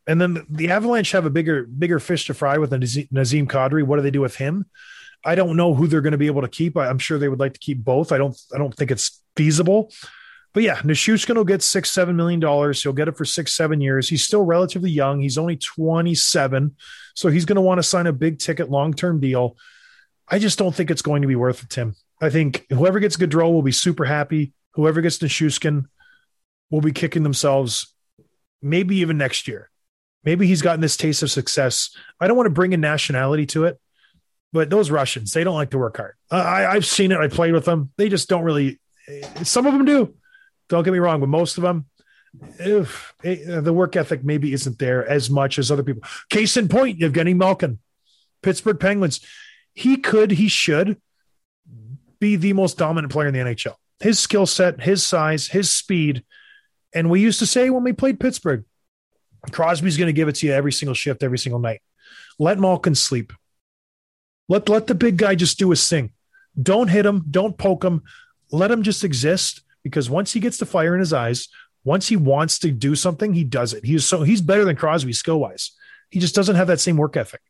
And 0.08 0.20
then 0.20 0.46
the 0.50 0.72
Avalanche 0.72 1.12
have 1.12 1.26
a 1.26 1.30
bigger, 1.30 1.66
bigger 1.66 2.00
fish 2.00 2.26
to 2.26 2.34
fry 2.34 2.58
with 2.58 2.72
Nazem 2.72 3.48
Kadri. 3.48 3.84
What 3.84 3.98
do 3.98 4.02
they 4.02 4.12
do 4.12 4.22
with 4.22 4.38
him? 4.38 4.66
I 5.24 5.36
don't 5.36 5.56
know 5.56 5.74
who 5.74 5.88
they're 5.88 6.02
going 6.02 6.14
to 6.14 6.18
be 6.18 6.28
able 6.28 6.42
to 6.42 6.48
keep. 6.48 6.78
I'm 6.78 6.98
sure 6.98 7.20
they 7.20 7.30
would 7.30 7.40
like 7.40 7.54
to 7.54 7.60
keep 7.60 7.84
both. 7.84 8.12
I 8.12 8.18
don't. 8.18 8.40
I 8.54 8.58
don't 8.58 8.74
think 8.74 8.90
it's 8.90 9.22
feasible. 9.36 9.92
But 10.54 10.64
yeah, 10.64 10.78
Nichushkin 10.78 11.36
will 11.36 11.44
get 11.44 11.62
six, 11.62 11.92
seven 11.92 12.16
million 12.16 12.40
dollars. 12.40 12.82
He'll 12.82 12.94
get 12.94 13.08
it 13.08 13.18
for 13.18 13.26
six, 13.26 13.54
seven 13.54 13.82
years. 13.82 14.10
He's 14.10 14.24
still 14.24 14.44
relatively 14.44 14.90
young. 14.90 15.20
He's 15.20 15.38
only 15.38 15.58
27. 15.58 16.76
So 17.14 17.30
he's 17.30 17.46
going 17.46 17.58
to 17.58 17.62
want 17.62 17.78
to 17.78 17.84
sign 17.84 18.08
a 18.08 18.14
big 18.14 18.40
ticket, 18.40 18.72
long 18.72 18.94
term 18.94 19.20
deal. 19.20 19.58
I 20.28 20.40
just 20.40 20.58
don't 20.58 20.74
think 20.74 20.90
it's 20.90 21.02
going 21.02 21.22
to 21.22 21.28
be 21.28 21.36
worth 21.36 21.64
it, 21.64 21.70
Tim. 21.70 21.96
I 22.22 22.30
think 22.30 22.66
whoever 22.70 23.00
gets 23.00 23.18
Gaudreau 23.18 23.52
will 23.52 23.62
be 23.62 23.72
super 23.72 24.06
happy. 24.06 24.54
Whoever 24.74 25.02
gets 25.02 25.20
Nichushkin 25.20 25.86
will 26.70 26.82
be 26.82 26.92
kicking 26.92 27.24
themselves 27.24 27.94
maybe 28.62 28.98
even 28.98 29.18
next 29.18 29.48
year. 29.48 29.70
Maybe 30.24 30.48
he's 30.48 30.62
gotten 30.62 30.82
this 30.82 30.98
taste 30.98 31.24
of 31.24 31.32
success. 31.32 31.96
I 32.20 32.28
don't 32.28 32.38
want 32.38 32.48
to 32.48 32.52
bring 32.54 32.74
a 32.74 32.78
nationality 32.78 33.46
to 33.48 33.66
it, 33.66 33.80
but 34.52 34.70
those 34.70 34.92
Russians, 34.92 35.34
they 35.34 35.44
don't 35.44 35.56
like 35.56 35.72
to 35.72 35.78
work 35.78 35.98
hard. 35.98 36.16
I, 36.30 36.66
I've 36.66 36.86
seen 36.86 37.12
it. 37.12 37.20
I 37.20 37.30
played 37.30 37.54
with 37.54 37.66
them. 37.66 37.92
They 37.98 38.10
just 38.10 38.28
don't 38.28 38.44
really. 38.44 38.80
Some 39.44 39.66
of 39.66 39.74
them 39.74 39.86
do. 39.86 40.14
Don't 40.68 40.84
get 40.84 40.94
me 40.94 41.00
wrong, 41.00 41.20
but 41.20 41.30
most 41.30 41.58
of 41.58 41.64
them, 41.64 41.86
if 42.60 43.14
eh, 43.24 43.60
the 43.60 43.74
work 43.74 43.96
ethic 43.96 44.24
maybe 44.24 44.54
isn't 44.54 44.78
there 44.78 45.08
as 45.08 45.30
much 45.30 45.58
as 45.58 45.72
other 45.72 45.84
people. 45.84 46.04
Case 46.30 46.58
in 46.58 46.68
point, 46.68 47.00
Evgeny 47.00 47.36
Malkin, 47.36 47.80
Pittsburgh 48.44 48.80
Penguins. 48.80 49.22
He 49.74 49.98
could, 49.98 50.32
he 50.32 50.48
should 50.48 51.02
be 52.20 52.36
the 52.36 52.54
most 52.54 52.78
dominant 52.78 53.12
player 53.12 53.30
in 53.30 53.34
the 53.34 53.40
NHL. 53.40 53.76
His 54.00 54.20
skill 54.20 54.46
set, 54.46 54.82
his 54.82 55.04
size, 55.04 55.48
his 55.48 55.70
speed. 55.70 56.24
And 56.94 57.10
we 57.10 57.22
used 57.22 57.40
to 57.40 57.46
say 57.46 57.70
when 57.70 57.84
we 57.84 57.94
played 57.94 58.20
Pittsburgh, 58.20 58.64
Crosby's 59.52 59.98
going 59.98 60.08
to 60.08 60.14
give 60.14 60.28
it 60.28 60.36
to 60.36 60.48
you 60.48 60.54
every 60.54 60.72
single 60.72 60.96
shift, 60.96 61.24
every 61.24 61.38
single 61.38 61.60
night. 61.60 61.82
Let 62.38 62.60
Malkin 62.60 62.96
sleep. 62.96 63.34
Let 64.48 64.68
let 64.68 64.88
the 64.88 64.96
big 64.96 65.18
guy 65.18 65.36
just 65.36 65.60
do 65.60 65.70
his 65.70 65.88
thing. 65.88 66.12
Don't 66.62 66.88
hit 66.88 67.06
him. 67.06 67.26
Don't 67.30 67.58
poke 67.58 67.84
him. 67.84 68.04
Let 68.52 68.72
him 68.72 68.84
just 68.84 69.04
exist 69.04 69.62
because 69.84 70.10
once 70.10 70.34
he 70.34 70.40
gets 70.40 70.58
the 70.58 70.66
fire 70.66 70.94
in 70.94 71.00
his 71.00 71.14
eyes, 71.14 71.48
once 71.84 72.08
he 72.08 72.16
wants 72.16 72.60
to 72.60 72.72
do 72.72 72.96
something, 72.96 73.34
he 73.34 73.44
does 73.44 73.74
it. 73.74 73.86
He's 73.86 74.06
so 74.06 74.24
he's 74.24 74.42
better 74.42 74.66
than 74.66 74.76
Crosby 74.76 75.14
skill 75.14 75.40
wise. 75.40 75.72
He 76.10 76.20
just 76.20 76.36
doesn't 76.36 76.56
have 76.56 76.68
that 76.68 76.80
same 76.80 76.98
work 76.98 77.16
ethic. 77.16 77.42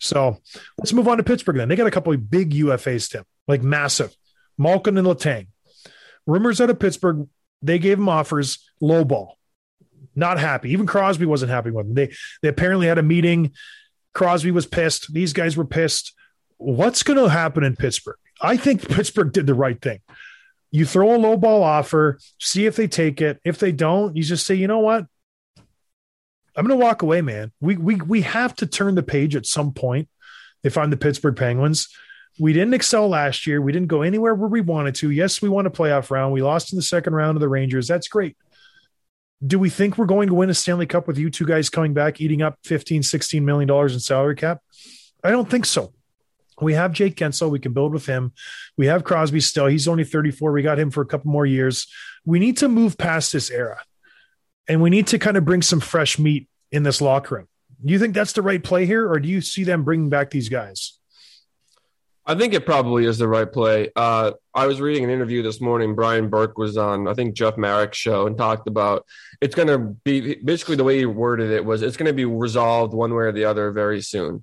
So 0.00 0.38
let's 0.78 0.92
move 0.92 1.08
on 1.08 1.16
to 1.16 1.22
Pittsburgh 1.22 1.56
then. 1.56 1.68
They 1.68 1.76
got 1.76 1.86
a 1.86 1.90
couple 1.90 2.12
of 2.12 2.30
big 2.30 2.52
UFAs, 2.52 3.10
Tim, 3.10 3.24
like 3.48 3.62
massive. 3.62 4.14
Malkin 4.56 4.96
and 4.98 5.06
Letang. 5.06 5.48
Rumors 6.26 6.60
out 6.60 6.70
of 6.70 6.78
Pittsburgh, 6.78 7.28
they 7.62 7.78
gave 7.78 7.98
him 7.98 8.08
offers, 8.08 8.70
low 8.80 9.04
ball. 9.04 9.38
Not 10.16 10.38
happy. 10.38 10.70
Even 10.70 10.86
Crosby 10.86 11.26
wasn't 11.26 11.50
happy 11.50 11.70
with 11.70 11.86
them. 11.86 11.94
They 11.94 12.14
they 12.40 12.48
apparently 12.48 12.86
had 12.86 12.98
a 12.98 13.02
meeting. 13.02 13.52
Crosby 14.12 14.52
was 14.52 14.66
pissed. 14.66 15.12
These 15.12 15.32
guys 15.32 15.56
were 15.56 15.64
pissed. 15.64 16.14
What's 16.56 17.02
going 17.02 17.18
to 17.18 17.28
happen 17.28 17.64
in 17.64 17.74
Pittsburgh? 17.74 18.16
I 18.40 18.56
think 18.56 18.88
Pittsburgh 18.88 19.32
did 19.32 19.46
the 19.46 19.54
right 19.54 19.80
thing. 19.80 20.00
You 20.70 20.84
throw 20.84 21.14
a 21.14 21.18
low 21.18 21.36
ball 21.36 21.62
offer, 21.62 22.18
see 22.38 22.66
if 22.66 22.76
they 22.76 22.88
take 22.88 23.20
it. 23.20 23.40
If 23.44 23.58
they 23.58 23.72
don't, 23.72 24.16
you 24.16 24.22
just 24.22 24.46
say, 24.46 24.54
you 24.54 24.66
know 24.66 24.80
what? 24.80 25.06
I'm 26.56 26.66
going 26.66 26.78
to 26.78 26.84
walk 26.84 27.02
away, 27.02 27.20
man. 27.20 27.52
We 27.60 27.76
we 27.76 27.96
we 27.96 28.20
have 28.22 28.54
to 28.56 28.66
turn 28.66 28.94
the 28.94 29.02
page 29.02 29.34
at 29.34 29.46
some 29.46 29.72
point. 29.72 30.08
If 30.62 30.78
I'm 30.78 30.90
the 30.90 30.96
Pittsburgh 30.96 31.36
Penguins, 31.36 31.88
we 32.38 32.52
didn't 32.52 32.74
excel 32.74 33.08
last 33.08 33.46
year. 33.46 33.60
We 33.60 33.72
didn't 33.72 33.88
go 33.88 34.02
anywhere 34.02 34.34
where 34.34 34.48
we 34.48 34.60
wanted 34.60 34.94
to. 34.96 35.10
Yes, 35.10 35.40
we 35.40 35.48
won 35.48 35.66
a 35.66 35.70
playoff 35.70 36.10
round. 36.10 36.32
We 36.32 36.42
lost 36.42 36.72
in 36.72 36.76
the 36.76 36.82
second 36.82 37.14
round 37.14 37.36
of 37.36 37.40
the 37.40 37.48
Rangers. 37.48 37.86
That's 37.86 38.08
great. 38.08 38.36
Do 39.44 39.58
we 39.58 39.70
think 39.70 39.98
we're 39.98 40.06
going 40.06 40.28
to 40.28 40.34
win 40.34 40.50
a 40.50 40.54
Stanley 40.54 40.86
Cup 40.86 41.06
with 41.06 41.18
you 41.18 41.30
two 41.30 41.44
guys 41.44 41.68
coming 41.68 41.92
back, 41.92 42.20
eating 42.20 42.42
up 42.42 42.58
15, 42.64 43.02
16 43.02 43.44
million 43.44 43.68
dollars 43.68 43.94
in 43.94 44.00
salary 44.00 44.36
cap? 44.36 44.60
I 45.22 45.30
don't 45.30 45.48
think 45.48 45.66
so. 45.66 45.92
We 46.60 46.74
have 46.74 46.92
Jake 46.92 47.16
Guentzel. 47.16 47.50
We 47.50 47.58
can 47.58 47.72
build 47.72 47.92
with 47.92 48.06
him. 48.06 48.32
We 48.76 48.86
have 48.86 49.04
Crosby 49.04 49.40
still. 49.40 49.66
He's 49.66 49.88
only 49.88 50.04
34. 50.04 50.52
We 50.52 50.62
got 50.62 50.78
him 50.78 50.90
for 50.90 51.02
a 51.02 51.06
couple 51.06 51.30
more 51.30 51.46
years. 51.46 51.86
We 52.24 52.38
need 52.38 52.58
to 52.58 52.68
move 52.68 52.96
past 52.96 53.32
this 53.32 53.50
era 53.50 53.80
and 54.68 54.80
we 54.80 54.90
need 54.90 55.06
to 55.08 55.18
kind 55.18 55.36
of 55.36 55.44
bring 55.44 55.62
some 55.62 55.80
fresh 55.80 56.18
meat 56.18 56.48
in 56.72 56.82
this 56.82 57.00
locker 57.00 57.36
room. 57.36 57.48
Do 57.84 57.92
you 57.92 57.98
think 57.98 58.14
that's 58.14 58.32
the 58.32 58.42
right 58.42 58.62
play 58.62 58.86
here, 58.86 59.10
or 59.10 59.20
do 59.20 59.28
you 59.28 59.40
see 59.40 59.64
them 59.64 59.84
bringing 59.84 60.08
back 60.08 60.30
these 60.30 60.48
guys? 60.48 60.98
I 62.26 62.34
think 62.34 62.54
it 62.54 62.64
probably 62.64 63.04
is 63.04 63.18
the 63.18 63.28
right 63.28 63.50
play. 63.50 63.90
Uh, 63.94 64.32
I 64.54 64.66
was 64.66 64.80
reading 64.80 65.04
an 65.04 65.10
interview 65.10 65.42
this 65.42 65.60
morning. 65.60 65.94
Brian 65.94 66.30
Burke 66.30 66.56
was 66.56 66.76
on, 66.76 67.06
I 67.06 67.14
think, 67.14 67.34
Jeff 67.34 67.56
Marek's 67.58 67.98
show 67.98 68.26
and 68.26 68.38
talked 68.38 68.66
about 68.66 69.04
it's 69.40 69.54
going 69.54 69.68
to 69.68 69.78
be 69.78 70.36
basically 70.36 70.76
the 70.76 70.84
way 70.84 70.98
he 70.98 71.06
worded 71.06 71.50
it 71.50 71.64
was 71.64 71.82
it's 71.82 71.96
going 71.96 72.06
to 72.06 72.14
be 72.14 72.24
resolved 72.24 72.94
one 72.94 73.12
way 73.12 73.24
or 73.24 73.32
the 73.32 73.44
other 73.44 73.70
very 73.72 74.00
soon 74.00 74.42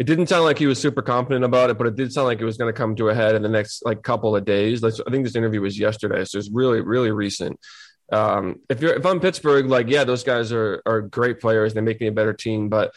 it 0.00 0.06
didn't 0.06 0.28
sound 0.28 0.44
like 0.44 0.58
he 0.58 0.66
was 0.66 0.80
super 0.80 1.02
confident 1.02 1.44
about 1.44 1.68
it, 1.68 1.76
but 1.76 1.86
it 1.86 1.94
did 1.94 2.10
sound 2.10 2.26
like 2.26 2.40
it 2.40 2.44
was 2.46 2.56
going 2.56 2.72
to 2.72 2.76
come 2.76 2.96
to 2.96 3.10
a 3.10 3.14
head 3.14 3.34
in 3.34 3.42
the 3.42 3.50
next 3.50 3.84
like 3.84 4.02
couple 4.02 4.34
of 4.34 4.46
days. 4.46 4.82
I 4.82 4.90
think 5.10 5.24
this 5.24 5.36
interview 5.36 5.60
was 5.60 5.78
yesterday, 5.78 6.24
so 6.24 6.38
it's 6.38 6.48
really, 6.50 6.80
really 6.80 7.10
recent. 7.10 7.60
Um, 8.10 8.60
if 8.70 8.80
you're 8.80 8.94
if 8.94 9.04
I'm 9.04 9.20
Pittsburgh, 9.20 9.66
like 9.66 9.88
yeah, 9.88 10.04
those 10.04 10.24
guys 10.24 10.52
are 10.52 10.82
are 10.86 11.02
great 11.02 11.38
players. 11.38 11.74
They 11.74 11.82
make 11.82 12.00
me 12.00 12.06
a 12.06 12.12
better 12.12 12.32
team, 12.32 12.70
but 12.70 12.94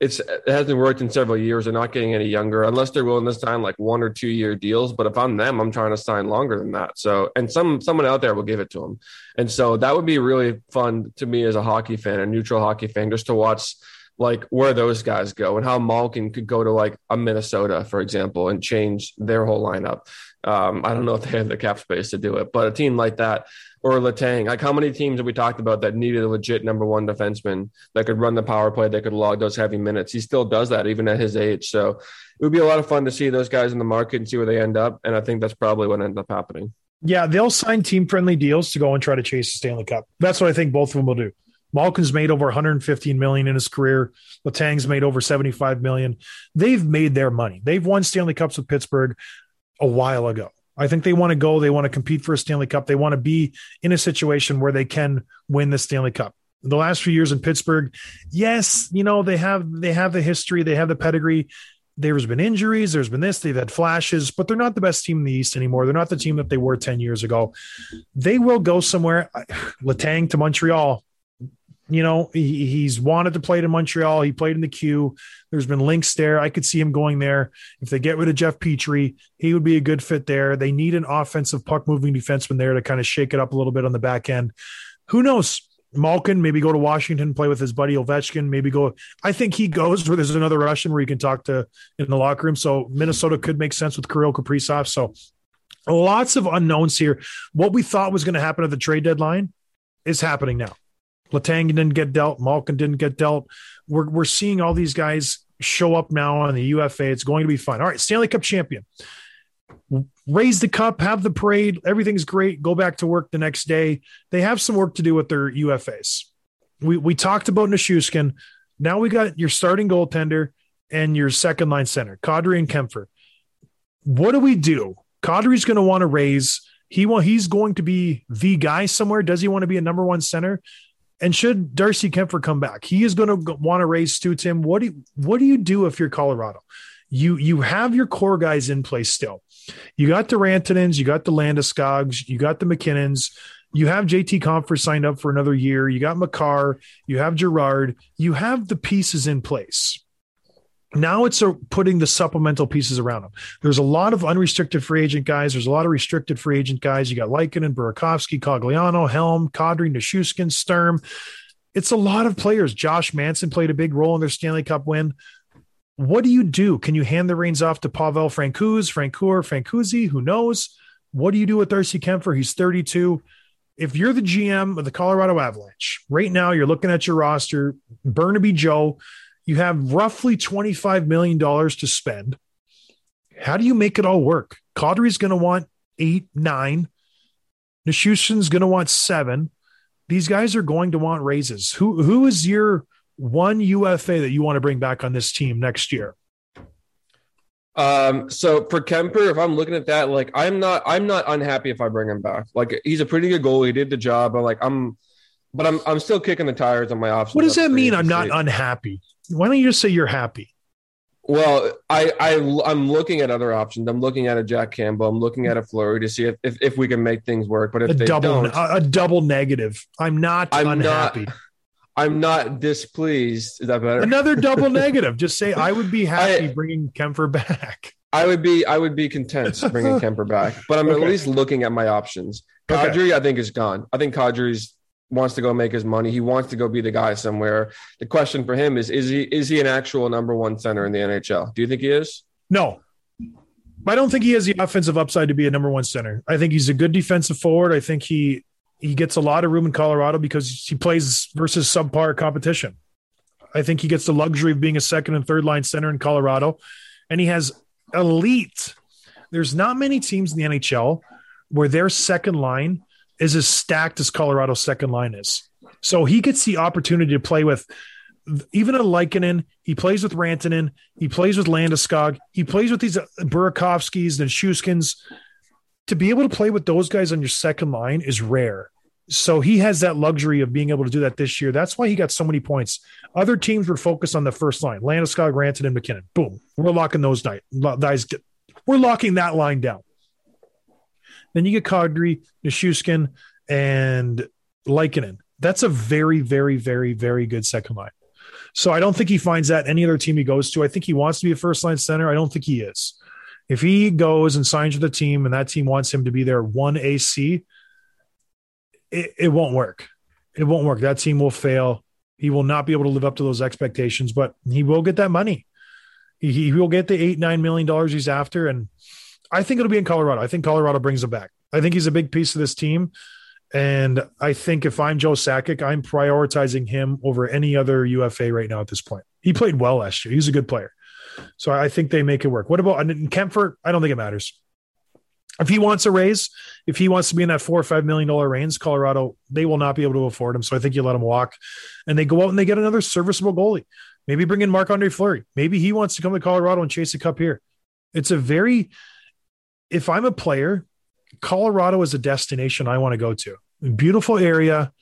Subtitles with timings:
[0.00, 1.64] it's it hasn't worked in several years.
[1.64, 4.56] They're not getting any younger unless they're willing to sign like one or two year
[4.56, 4.94] deals.
[4.94, 6.98] But if I'm them, I'm trying to sign longer than that.
[6.98, 9.00] So and some someone out there will give it to them.
[9.36, 12.60] And so that would be really fun to me as a hockey fan, a neutral
[12.60, 13.74] hockey fan, just to watch
[14.16, 18.00] like where those guys go and how Malkin could go to like a Minnesota, for
[18.00, 20.06] example, and change their whole lineup.
[20.42, 22.70] Um, I don't know if they have the cap space to do it, but a
[22.70, 23.46] team like that
[23.82, 26.84] or Letang, like how many teams have we talked about that needed a legit number
[26.84, 30.12] one defenseman that could run the power play, that could log those heavy minutes?
[30.12, 31.68] He still does that even at his age.
[31.68, 32.00] So it
[32.40, 34.36] would be a lot of fun to see those guys in the market and see
[34.36, 35.00] where they end up.
[35.04, 36.72] And I think that's probably what ends up happening.
[37.02, 40.06] Yeah, they'll sign team friendly deals to go and try to chase the Stanley Cup.
[40.20, 41.32] That's what I think both of them will do.
[41.72, 44.12] Malkin's made over 115 million in his career.
[44.44, 46.16] Letang's made over 75 million.
[46.54, 47.60] They've made their money.
[47.62, 49.16] They've won Stanley Cups with Pittsburgh
[49.80, 50.50] a while ago.
[50.76, 51.60] I think they want to go.
[51.60, 52.86] They want to compete for a Stanley Cup.
[52.86, 53.52] They want to be
[53.82, 56.34] in a situation where they can win the Stanley Cup.
[56.62, 57.94] The last few years in Pittsburgh,
[58.30, 61.48] yes, you know they have they have the history, they have the pedigree.
[61.96, 65.18] There's been injuries, there's been this, they've had flashes, but they're not the best team
[65.18, 65.84] in the East anymore.
[65.84, 67.52] They're not the team that they were 10 years ago.
[68.14, 69.30] They will go somewhere.
[69.82, 71.04] Letang to Montreal.
[71.90, 74.22] You know, he, he's wanted to play in Montreal.
[74.22, 75.16] He played in the Q.
[75.50, 76.38] There's been links there.
[76.38, 77.50] I could see him going there.
[77.80, 80.56] If they get rid of Jeff Petry, he would be a good fit there.
[80.56, 83.56] They need an offensive puck moving defenseman there to kind of shake it up a
[83.56, 84.52] little bit on the back end.
[85.08, 85.66] Who knows?
[85.92, 88.94] Malkin, maybe go to Washington, play with his buddy Ovechkin, maybe go.
[89.24, 91.66] I think he goes where there's another Russian where you can talk to
[91.98, 92.56] in the locker room.
[92.56, 94.86] So Minnesota could make sense with Kirill Kaprizov.
[94.86, 95.14] So
[95.88, 97.20] lots of unknowns here.
[97.52, 99.52] What we thought was going to happen at the trade deadline
[100.04, 100.74] is happening now.
[101.32, 102.40] Letang didn't get dealt.
[102.40, 103.48] Malkin didn't get dealt.
[103.88, 107.10] We're, we're seeing all these guys show up now on the UFA.
[107.10, 107.80] It's going to be fun.
[107.80, 108.84] All right, Stanley Cup champion.
[110.26, 111.80] Raise the cup, have the parade.
[111.84, 112.62] Everything's great.
[112.62, 114.02] Go back to work the next day.
[114.30, 116.24] They have some work to do with their UFAs.
[116.80, 118.34] We we talked about Nichushkin.
[118.78, 120.48] Now we got your starting goaltender
[120.90, 123.06] and your second line center, Kadri and Kuemper.
[124.04, 124.96] What do we do?
[125.22, 126.62] Kadri's going to want to raise.
[126.88, 129.22] He want, he's going to be the guy somewhere.
[129.22, 130.60] Does he want to be a number one center?
[131.20, 134.62] And should Darcy Kuemper come back, he is going to want to raise Stu Tim.
[134.62, 136.60] What do you, what do you do if you're Colorado?
[137.10, 139.42] You you have your core guys in place still.
[139.96, 143.32] You got the Rantanens, you got the Landeskog's, you got the MacKinnons,
[143.72, 145.88] you have JT Compher signed up for another year.
[145.88, 150.02] You got Makar, you have Girard, you have the pieces in place.
[150.94, 153.30] Now it's a, putting the supplemental pieces around them.
[153.62, 155.52] There's a lot of unrestricted free agent guys.
[155.52, 157.10] There's a lot of restricted free agent guys.
[157.10, 161.00] You got Lehkonen, Burakovsky, Cogliano, Helm, Kadri, Nichushkin, Sturm.
[161.74, 162.74] It's a lot of players.
[162.74, 165.14] Josh Manson played a big role in their Stanley Cup win.
[165.94, 166.78] What do you do?
[166.78, 170.08] Can you hand the reins off to Pavel Francouz, Francoeur, Francuzi?
[170.08, 170.76] Who knows?
[171.12, 172.36] What do you do with Darcy Kuemper?
[172.36, 173.22] He's 32.
[173.76, 177.76] If you're the GM of the Colorado Avalanche, right now you're looking at your roster,
[178.04, 178.98] Burnaby Joe,
[179.50, 182.38] you have roughly $25 million to spend.
[183.36, 184.58] How do you make it all work?
[184.76, 185.66] Kadri's going to want
[185.98, 186.88] eight, nine.
[187.84, 189.50] Nichushkin's going to want seven.
[190.08, 191.72] These guys are going to want raises.
[191.72, 192.84] Who who is your
[193.16, 196.14] one UFA that you want to bring back on this team next year?
[197.74, 201.70] Um, so for Kuemper, if I'm looking at that, like I'm not, I'm not unhappy
[201.70, 202.46] if I bring him back.
[202.54, 204.32] Like he's a pretty good goalie, he did the job.
[204.32, 204.96] But like I'm,
[205.52, 207.34] but I'm, I'm still kicking the tires on my options.
[207.34, 207.94] What does that mean?
[207.94, 209.00] I'm not unhappy.
[209.30, 210.54] Why don't you just say you're happy?
[211.22, 213.88] Well, I, I, I'm looking at other options.
[213.88, 215.06] I'm looking at a Jack Campbell.
[215.08, 217.72] I'm looking at a Fleury to see if, if, if we can make things work.
[217.72, 219.86] But if A they double, don't, a, a double negative.
[219.98, 221.24] I'm not I'm unhappy.
[221.26, 221.34] not.
[221.96, 223.60] I'm not displeased.
[223.60, 224.00] Is that better?
[224.00, 225.16] Another double negative.
[225.16, 227.92] Just say I would be happy I- bringing Kuemper back.
[228.12, 231.00] I would be I would be content bringing Kuemper back, but I'm Okay.
[231.00, 232.42] at least looking at my options.
[232.68, 233.12] Okay.
[233.12, 233.86] I think, is gone.
[233.92, 234.74] I think Kadri's
[235.10, 236.10] wants to go make his money.
[236.10, 237.72] He wants to go be the guy somewhere.
[237.98, 240.92] The question for him is: is he is he an actual number one center in
[240.92, 241.54] the NHL?
[241.54, 242.22] Do you think he is?
[242.48, 242.80] No,
[243.86, 246.22] I don't think he has the offensive upside to be a number one center.
[246.28, 247.72] I think he's a good defensive forward.
[247.72, 248.44] I think he
[248.78, 252.76] he gets a lot of room in Colorado because he plays versus subpar competition.
[253.54, 255.98] I think he gets the luxury of being a second and third line center in
[255.98, 256.58] Colorado,
[257.08, 257.52] and he has
[257.92, 258.74] elite.
[259.30, 261.00] There's not many teams in the NHL
[261.48, 262.82] where their second line
[263.20, 265.48] is as stacked as Colorado's second line is.
[265.82, 267.66] So he gets the opportunity to play with
[268.52, 269.44] even a Lehkonen.
[269.62, 270.70] He plays with Rantanen.
[270.98, 272.18] He plays with Landeskog.
[272.32, 274.96] He plays with these uh, Burakovskis and Shuskins.
[275.86, 278.70] To be able to play with those guys on your second line is rare.
[279.08, 281.50] So he has that luxury of being able to do that this year.
[281.50, 282.78] That's why he got so many points.
[283.14, 286.04] Other teams were focused on the first line: Landeskog, Rantanen, MacKinnon.
[286.14, 288.06] Boom, we're locking those guys
[288.66, 289.82] we're locking that line down.
[291.34, 293.10] Then you get Kadri, Nichushkin,
[293.48, 294.28] and
[294.66, 295.18] Lehkonen.
[295.38, 297.90] That's a very, very, very, very good second line.
[298.54, 300.64] So I don't think he finds that any other team he goes to.
[300.64, 302.10] I think he wants to be a first line center.
[302.10, 302.94] I don't think he is.
[303.48, 306.22] If he goes and signs with a team and that team wants him to be
[306.22, 307.44] their one AC,
[308.90, 309.88] it, it won't work.
[310.36, 310.80] It won't work.
[310.80, 311.84] That team will fail.
[312.16, 314.96] He will not be able to live up to those expectations, but he will get
[314.96, 315.46] that money.
[316.18, 318.46] He, he will get the eight, nine million dollars he's after.
[318.46, 318.68] And
[319.30, 320.20] I think it'll be in Colorado.
[320.20, 321.30] I think Colorado brings him back.
[321.52, 322.92] I think he's a big piece of this team.
[323.52, 328.48] And I think if I'm Joe Sakic, I'm prioritizing him over any other UFA right
[328.48, 329.04] now at this point.
[329.20, 330.14] He played well last year.
[330.14, 330.72] He's a good player.
[331.36, 332.48] So I think they make it work.
[332.48, 333.54] What about and Kuemper?
[333.64, 334.38] I don't think it matters.
[335.40, 336.30] If he wants a raise,
[336.66, 339.46] if he wants to be in that four or five million dollar range, Colorado, they
[339.46, 340.42] will not be able to afford him.
[340.42, 341.34] So I think you let him walk
[341.86, 343.64] and they go out and they get another serviceable goalie.
[344.06, 345.24] Maybe bring in Marc Andre Fleury.
[345.34, 347.40] Maybe he wants to come to Colorado and chase a cup here.
[347.94, 348.70] It's a very,
[349.70, 350.66] if I'm a player,
[351.20, 353.36] Colorado is a destination I want to go to.
[353.76, 354.72] Beautiful area,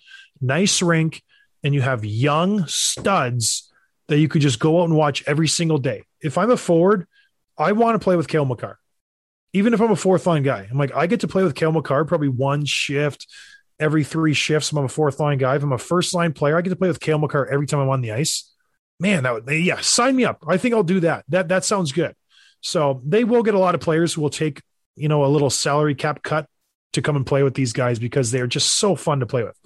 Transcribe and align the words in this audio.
nice 0.40 0.82
rink, 0.82 1.22
and 1.62 1.74
you 1.74 1.80
have 1.82 2.04
young 2.04 2.66
studs 2.66 3.72
that 4.08 4.18
you 4.18 4.28
could 4.28 4.42
just 4.42 4.60
go 4.60 4.80
out 4.80 4.84
and 4.84 4.96
watch 4.96 5.24
every 5.26 5.48
single 5.48 5.78
day. 5.78 6.04
If 6.20 6.38
I'm 6.38 6.50
a 6.50 6.56
forward, 6.56 7.06
I 7.56 7.72
want 7.72 7.94
to 7.94 8.02
play 8.02 8.16
with 8.16 8.28
Cale 8.28 8.44
Makar. 8.44 8.78
Even 9.52 9.74
if 9.74 9.80
I'm 9.80 9.90
a 9.90 9.96
fourth 9.96 10.26
line 10.26 10.42
guy, 10.42 10.68
I'm 10.70 10.78
like, 10.78 10.94
I 10.94 11.06
get 11.06 11.20
to 11.20 11.28
play 11.28 11.42
with 11.42 11.54
Cale 11.54 11.72
Makar 11.72 12.04
probably 12.04 12.28
one 12.28 12.64
shift 12.64 13.26
every 13.80 14.04
three 14.04 14.34
shifts. 14.34 14.72
I'm 14.72 14.84
a 14.84 14.88
fourth 14.88 15.20
line 15.20 15.38
guy. 15.38 15.56
If 15.56 15.62
I'm 15.62 15.72
a 15.72 15.78
first 15.78 16.14
line 16.14 16.32
player, 16.32 16.56
I 16.56 16.62
get 16.62 16.70
to 16.70 16.76
play 16.76 16.88
with 16.88 17.00
Cale 17.00 17.18
Makar 17.18 17.46
every 17.46 17.66
time 17.66 17.80
I'm 17.80 17.88
on 17.88 18.00
the 18.00 18.12
ice. 18.12 18.52
Man, 19.00 19.22
that 19.22 19.32
would, 19.32 19.50
yeah, 19.50 19.80
sign 19.80 20.16
me 20.16 20.24
up. 20.24 20.42
I 20.48 20.56
think 20.56 20.74
I'll 20.74 20.82
do 20.82 21.00
that. 21.00 21.24
That 21.28 21.48
that 21.48 21.64
sounds 21.64 21.92
good. 21.92 22.14
So 22.60 23.00
they 23.06 23.24
will 23.24 23.42
get 23.42 23.54
a 23.54 23.58
lot 23.58 23.74
of 23.74 23.80
players 23.80 24.12
who 24.12 24.20
will 24.20 24.30
take, 24.30 24.62
you 25.00 25.08
know, 25.08 25.24
a 25.24 25.26
little 25.26 25.50
salary 25.50 25.94
cap 25.94 26.22
cut 26.22 26.46
to 26.92 27.02
come 27.02 27.16
and 27.16 27.26
play 27.26 27.42
with 27.42 27.54
these 27.54 27.72
guys 27.72 27.98
because 27.98 28.30
they're 28.30 28.46
just 28.46 28.76
so 28.76 28.96
fun 28.96 29.20
to 29.20 29.26
play 29.26 29.42
with. 29.42 29.56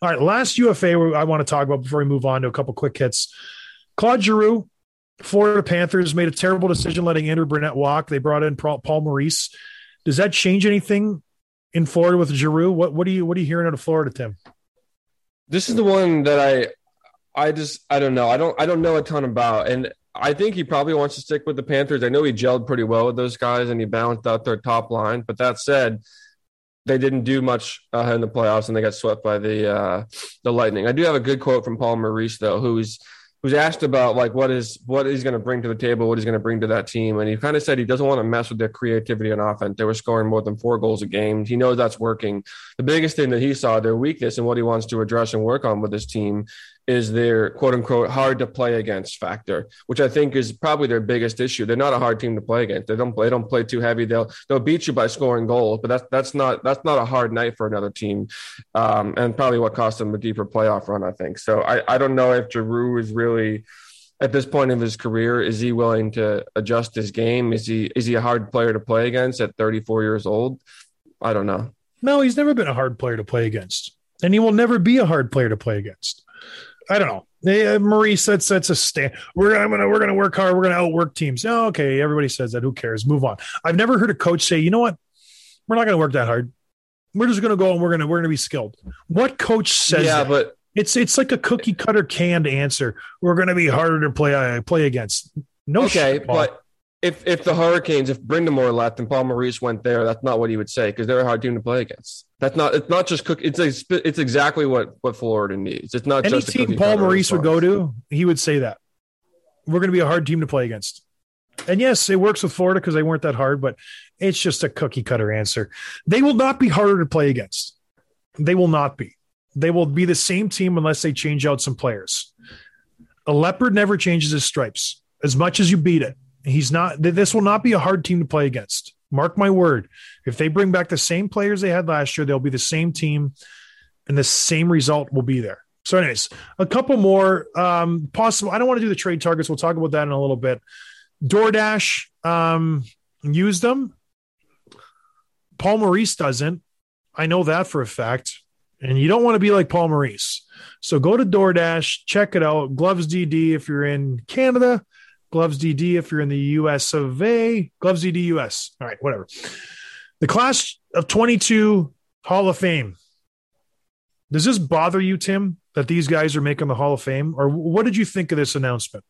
All 0.00 0.08
right, 0.08 0.20
last 0.20 0.58
UFA 0.58 0.92
I 1.14 1.24
want 1.24 1.40
to 1.40 1.44
talk 1.50 1.66
about 1.66 1.82
before 1.82 1.98
we 1.98 2.04
move 2.04 2.24
on 2.24 2.42
to 2.42 2.48
a 2.48 2.52
couple 2.52 2.72
quick 2.74 2.96
hits. 2.96 3.34
Claude 3.96 4.22
Giroux, 4.22 4.68
Florida 5.22 5.62
Panthers 5.62 6.14
made 6.14 6.28
a 6.28 6.32
terrible 6.32 6.68
decision 6.68 7.04
letting 7.04 7.28
Andrew 7.28 7.46
Brunette 7.46 7.74
walk. 7.74 8.08
They 8.08 8.18
brought 8.18 8.42
in 8.42 8.56
Paul 8.56 9.00
Maurice. 9.00 9.54
Does 10.04 10.18
that 10.18 10.32
change 10.32 10.64
anything 10.64 11.22
in 11.72 11.84
Florida 11.84 12.16
with 12.16 12.30
Giroux? 12.30 12.70
What 12.70 12.94
what 12.94 13.06
are 13.06 13.10
you 13.10 13.26
what 13.26 13.36
are 13.36 13.40
you 13.40 13.46
hearing 13.46 13.66
out 13.66 13.74
of 13.74 13.80
Florida, 13.80 14.10
Tim? 14.10 14.36
This 15.48 15.68
is 15.68 15.74
the 15.74 15.84
one 15.84 16.22
that 16.24 16.38
I 16.38 16.68
I 17.34 17.52
just 17.52 17.80
I 17.90 17.98
don't 17.98 18.14
know. 18.14 18.28
I 18.28 18.36
don't 18.36 18.60
I 18.60 18.66
don't 18.66 18.82
know 18.82 18.96
a 18.96 19.02
ton 19.02 19.24
about. 19.24 19.68
And 19.68 19.92
I 20.20 20.34
think 20.34 20.54
he 20.54 20.64
probably 20.64 20.94
wants 20.94 21.14
to 21.14 21.20
stick 21.20 21.42
with 21.46 21.56
the 21.56 21.62
Panthers. 21.62 22.02
I 22.02 22.08
know 22.08 22.24
he 22.24 22.32
gelled 22.32 22.66
pretty 22.66 22.82
well 22.82 23.06
with 23.06 23.16
those 23.16 23.36
guys 23.36 23.70
and 23.70 23.80
he 23.80 23.86
balanced 23.86 24.26
out 24.26 24.44
their 24.44 24.56
top 24.56 24.90
line. 24.90 25.22
But 25.22 25.38
that 25.38 25.58
said, 25.60 26.02
they 26.86 26.98
didn't 26.98 27.22
do 27.22 27.40
much 27.40 27.80
uh, 27.92 28.12
in 28.14 28.20
the 28.20 28.28
playoffs 28.28 28.68
and 28.68 28.76
they 28.76 28.80
got 28.80 28.94
swept 28.94 29.22
by 29.22 29.38
the 29.38 29.72
uh, 29.72 30.04
the 30.42 30.52
Lightning. 30.52 30.86
I 30.86 30.92
do 30.92 31.04
have 31.04 31.14
a 31.14 31.20
good 31.20 31.40
quote 31.40 31.64
from 31.64 31.76
Paul 31.76 31.96
Maurice 31.96 32.38
though, 32.38 32.60
who's 32.60 32.98
who's 33.42 33.54
asked 33.54 33.82
about 33.82 34.16
like 34.16 34.34
what 34.34 34.50
is 34.50 34.78
what 34.86 35.06
he's 35.06 35.22
going 35.22 35.32
to 35.32 35.38
bring 35.38 35.62
to 35.62 35.68
the 35.68 35.74
table, 35.74 36.08
what 36.08 36.18
he's 36.18 36.24
going 36.24 36.34
to 36.34 36.38
bring 36.38 36.60
to 36.60 36.66
that 36.68 36.86
team, 36.86 37.18
and 37.18 37.28
he 37.28 37.36
kind 37.36 37.56
of 37.56 37.62
said 37.62 37.78
he 37.78 37.84
doesn't 37.84 38.06
want 38.06 38.18
to 38.18 38.24
mess 38.24 38.48
with 38.48 38.58
their 38.58 38.68
creativity 38.68 39.32
on 39.32 39.40
offense. 39.40 39.76
They 39.76 39.84
were 39.84 39.94
scoring 39.94 40.28
more 40.28 40.42
than 40.42 40.56
four 40.56 40.78
goals 40.78 41.02
a 41.02 41.06
game. 41.06 41.44
He 41.44 41.56
knows 41.56 41.76
that's 41.76 42.00
working. 42.00 42.44
The 42.76 42.82
biggest 42.82 43.16
thing 43.16 43.30
that 43.30 43.40
he 43.40 43.54
saw 43.54 43.80
their 43.80 43.96
weakness 43.96 44.38
and 44.38 44.46
what 44.46 44.56
he 44.56 44.62
wants 44.62 44.86
to 44.86 45.00
address 45.00 45.34
and 45.34 45.42
work 45.42 45.64
on 45.64 45.80
with 45.80 45.92
his 45.92 46.06
team 46.06 46.46
is 46.88 47.12
their 47.12 47.50
quote 47.50 47.74
unquote 47.74 48.08
hard 48.08 48.38
to 48.38 48.46
play 48.46 48.76
against 48.76 49.18
factor, 49.18 49.68
which 49.86 50.00
I 50.00 50.08
think 50.08 50.34
is 50.34 50.52
probably 50.52 50.88
their 50.88 51.02
biggest 51.02 51.38
issue. 51.38 51.66
They're 51.66 51.76
not 51.76 51.92
a 51.92 51.98
hard 51.98 52.18
team 52.18 52.34
to 52.34 52.40
play 52.40 52.62
against. 52.62 52.88
They 52.88 52.96
don't 52.96 53.12
play, 53.12 53.26
they 53.26 53.30
don't 53.30 53.48
play 53.48 53.62
too 53.62 53.80
heavy. 53.80 54.06
They'll 54.06 54.32
they'll 54.48 54.58
beat 54.58 54.86
you 54.86 54.94
by 54.94 55.06
scoring 55.06 55.46
goals, 55.46 55.80
but 55.82 55.88
that's 55.88 56.04
that's 56.10 56.34
not 56.34 56.64
that's 56.64 56.82
not 56.84 56.98
a 56.98 57.04
hard 57.04 57.32
night 57.32 57.58
for 57.58 57.66
another 57.66 57.90
team, 57.90 58.28
um, 58.74 59.12
and 59.18 59.36
probably 59.36 59.58
what 59.58 59.74
cost 59.74 59.98
them 59.98 60.14
a 60.14 60.18
deeper 60.18 60.46
playoff 60.46 60.88
run. 60.88 61.04
I 61.04 61.12
think 61.12 61.38
so. 61.38 61.60
I 61.62 61.82
I 61.86 61.98
don't 61.98 62.14
know 62.14 62.32
if 62.32 62.50
Giroux 62.50 62.98
is 62.98 63.12
really 63.12 63.27
at 64.20 64.32
this 64.32 64.46
point 64.46 64.70
of 64.70 64.80
his 64.80 64.96
career 64.96 65.40
is 65.40 65.60
he 65.60 65.70
willing 65.72 66.10
to 66.12 66.44
adjust 66.56 66.94
his 66.94 67.10
game 67.10 67.52
is 67.52 67.66
he 67.66 67.90
is 67.94 68.06
he 68.06 68.14
a 68.14 68.20
hard 68.20 68.50
player 68.50 68.72
to 68.72 68.80
play 68.80 69.06
against 69.06 69.40
at 69.40 69.54
34 69.56 70.02
years 70.02 70.26
old 70.26 70.60
i 71.20 71.32
don't 71.32 71.46
know 71.46 71.70
No, 72.02 72.20
he's 72.20 72.36
never 72.36 72.54
been 72.54 72.68
a 72.68 72.74
hard 72.74 72.98
player 72.98 73.16
to 73.16 73.24
play 73.24 73.46
against, 73.46 73.96
and 74.22 74.32
he 74.32 74.38
will 74.40 74.52
never 74.52 74.78
be 74.78 74.98
a 74.98 75.06
hard 75.06 75.30
player 75.32 75.48
to 75.48 75.56
play 75.56 75.78
against. 75.78 76.24
I 76.88 76.98
don't 76.98 77.08
know. 77.08 77.26
They, 77.42 77.66
uh, 77.66 77.78
Maurice 77.80 78.22
sets 78.24 78.50
a 78.50 78.74
stand. 78.74 79.12
We're 79.34 79.56
I'm 79.56 79.70
gonna 79.70 79.88
we're 79.88 79.98
gonna 79.98 80.14
work 80.14 80.36
hard. 80.36 80.54
We're 80.54 80.62
gonna 80.62 80.76
outwork 80.76 81.14
teams. 81.14 81.44
Oh, 81.44 81.66
okay, 81.66 82.00
everybody 82.00 82.28
says 82.28 82.52
that. 82.52 82.62
Who 82.62 82.72
cares? 82.72 83.04
Move 83.04 83.24
on. 83.24 83.36
I've 83.64 83.76
never 83.76 83.98
heard 83.98 84.10
a 84.10 84.14
coach 84.14 84.42
say, 84.42 84.58
you 84.58 84.70
know 84.70 84.78
what, 84.78 84.96
we're 85.66 85.76
not 85.76 85.86
gonna 85.86 85.98
work 85.98 86.12
that 86.12 86.26
hard. 86.26 86.52
We're 87.14 87.26
just 87.26 87.42
gonna 87.42 87.56
go 87.56 87.72
and 87.72 87.80
we're 87.82 87.90
gonna 87.90 88.06
we're 88.06 88.18
gonna 88.18 88.28
be 88.28 88.36
skilled. 88.36 88.76
What 89.08 89.38
coach 89.38 89.72
says? 89.72 90.04
yeah 90.04 90.22
that? 90.22 90.28
but 90.28 90.56
it's 90.74 90.96
it's 90.96 91.18
like 91.18 91.32
a 91.32 91.38
cookie 91.38 91.74
cutter 91.74 92.04
canned 92.04 92.46
answer. 92.46 92.96
We're 93.20 93.34
gonna 93.34 93.54
be 93.54 93.66
harder 93.66 94.00
to 94.02 94.10
play 94.10 94.34
uh, 94.34 94.62
play 94.62 94.86
against. 94.86 95.32
No 95.66 95.82
okay 95.84 96.18
but 96.18 96.62
if 97.02 97.26
if 97.26 97.44
the 97.44 97.54
hurricanes 97.54 98.10
if 98.10 98.20
Brind'Amour 98.20 98.72
left 98.72 98.98
and 98.98 99.08
paul 99.08 99.22
maurice 99.22 99.62
went 99.62 99.84
there 99.84 100.04
that's 100.04 100.24
not 100.24 100.40
what 100.40 100.50
he 100.50 100.56
would 100.56 100.70
say 100.70 100.86
because 100.90 101.06
they're 101.06 101.20
a 101.20 101.24
hard 101.24 101.42
team 101.42 101.54
to 101.54 101.60
play 101.60 101.82
against 101.82 102.26
that's 102.40 102.56
not 102.56 102.74
it's 102.74 102.88
not 102.88 103.06
just 103.06 103.24
cook 103.24 103.40
it's 103.42 103.60
a, 103.60 103.70
it's 104.04 104.18
exactly 104.18 104.66
what 104.66 104.96
what 105.02 105.14
florida 105.14 105.56
needs 105.56 105.94
it's 105.94 106.06
not 106.06 106.24
any 106.24 106.40
just 106.40 106.48
a 106.48 106.52
team 106.52 106.76
Paul 106.76 106.96
Maurice 106.98 107.30
would 107.30 107.44
go 107.44 107.60
to, 107.60 107.94
he 108.10 108.24
would 108.24 108.40
say 108.40 108.60
that 108.60 108.78
we're 109.68 109.80
going 109.80 109.88
to 109.88 109.92
be 109.92 110.00
a 110.00 110.06
hard 110.06 110.26
team 110.26 110.40
to 110.40 110.46
play 110.46 110.64
against. 110.64 111.02
And 111.68 111.80
yes, 111.80 112.08
it 112.08 112.18
works 112.18 112.42
with 112.42 112.52
Florida 112.52 112.80
because 112.80 112.94
they 112.94 113.02
weren't 113.02 113.22
that 113.22 113.34
hard, 113.34 113.60
but 113.60 113.76
it's 114.18 114.40
just 114.40 114.64
a 114.64 114.68
cookie 114.68 115.02
cutter 115.02 115.30
answer. 115.30 115.70
They 116.06 116.22
will 116.22 116.34
not 116.34 116.58
be 116.58 116.68
harder 116.68 116.98
to 117.00 117.06
play 117.06 117.28
against. 117.30 117.76
They 118.38 118.54
will 118.54 118.68
not 118.68 118.96
be. 118.96 119.16
They 119.60 119.70
will 119.70 119.86
be 119.86 120.04
the 120.04 120.14
same 120.14 120.48
team 120.48 120.78
unless 120.78 121.02
they 121.02 121.12
change 121.12 121.44
out 121.44 121.60
some 121.60 121.74
players. 121.74 122.32
A 123.26 123.32
leopard 123.32 123.74
never 123.74 123.96
changes 123.96 124.30
his 124.30 124.44
stripes 124.44 125.02
as 125.22 125.36
much 125.36 125.60
as 125.60 125.70
you 125.70 125.76
beat 125.76 126.02
it. 126.02 126.16
He's 126.44 126.70
not, 126.70 127.02
this 127.02 127.34
will 127.34 127.42
not 127.42 127.62
be 127.62 127.72
a 127.72 127.78
hard 127.78 128.04
team 128.04 128.20
to 128.20 128.24
play 128.24 128.46
against. 128.46 128.94
Mark 129.10 129.36
my 129.36 129.50
word. 129.50 129.88
If 130.26 130.36
they 130.36 130.48
bring 130.48 130.70
back 130.70 130.88
the 130.88 130.96
same 130.96 131.28
players 131.28 131.60
they 131.60 131.70
had 131.70 131.88
last 131.88 132.16
year, 132.16 132.24
they'll 132.24 132.38
be 132.38 132.50
the 132.50 132.58
same 132.58 132.92
team 132.92 133.34
and 134.06 134.16
the 134.16 134.24
same 134.24 134.70
result 134.70 135.12
will 135.12 135.22
be 135.22 135.40
there. 135.40 135.62
So, 135.84 135.98
anyways, 135.98 136.28
a 136.58 136.66
couple 136.66 136.96
more 136.96 137.46
um, 137.56 138.10
possible. 138.12 138.50
I 138.50 138.58
don't 138.58 138.68
want 138.68 138.78
to 138.78 138.84
do 138.84 138.88
the 138.88 138.94
trade 138.94 139.20
targets. 139.20 139.48
We'll 139.48 139.56
talk 139.56 139.76
about 139.76 139.92
that 139.92 140.02
in 140.02 140.10
a 140.10 140.20
little 140.20 140.36
bit. 140.36 140.60
DoorDash 141.24 142.06
um, 142.24 142.84
used 143.22 143.62
them. 143.62 143.94
Paul 145.58 145.78
Maurice 145.78 146.14
doesn't. 146.14 146.62
I 147.14 147.26
know 147.26 147.42
that 147.44 147.66
for 147.66 147.80
a 147.80 147.86
fact. 147.86 148.40
And 148.80 148.98
you 148.98 149.08
don't 149.08 149.24
want 149.24 149.34
to 149.34 149.40
be 149.40 149.50
like 149.50 149.68
Paul 149.68 149.88
Maurice. 149.88 150.46
So 150.80 151.00
go 151.00 151.16
to 151.16 151.24
DoorDash, 151.24 152.00
check 152.06 152.36
it 152.36 152.42
out. 152.42 152.76
Gloves 152.76 153.06
DD 153.08 153.54
if 153.54 153.68
you're 153.68 153.84
in 153.84 154.20
Canada, 154.28 154.84
Gloves 155.32 155.58
DD 155.58 155.94
if 155.98 156.10
you're 156.12 156.20
in 156.20 156.28
the 156.28 156.38
US 156.38 156.94
of 156.94 157.20
A, 157.22 157.70
Gloves 157.80 158.04
DD 158.04 158.24
US. 158.26 158.70
All 158.80 158.86
right, 158.86 158.98
whatever. 159.00 159.26
The 160.20 160.26
class 160.26 160.78
of 160.94 161.08
22 161.08 161.92
Hall 162.24 162.48
of 162.48 162.56
Fame. 162.56 162.96
Does 164.30 164.44
this 164.44 164.58
bother 164.58 165.00
you, 165.00 165.16
Tim, 165.16 165.56
that 165.74 165.88
these 165.88 166.06
guys 166.06 166.36
are 166.36 166.40
making 166.40 166.68
the 166.68 166.74
Hall 166.74 166.92
of 166.92 167.02
Fame? 167.02 167.34
Or 167.36 167.48
what 167.48 167.84
did 167.84 167.96
you 167.96 168.04
think 168.04 168.30
of 168.30 168.36
this 168.36 168.54
announcement? 168.54 169.04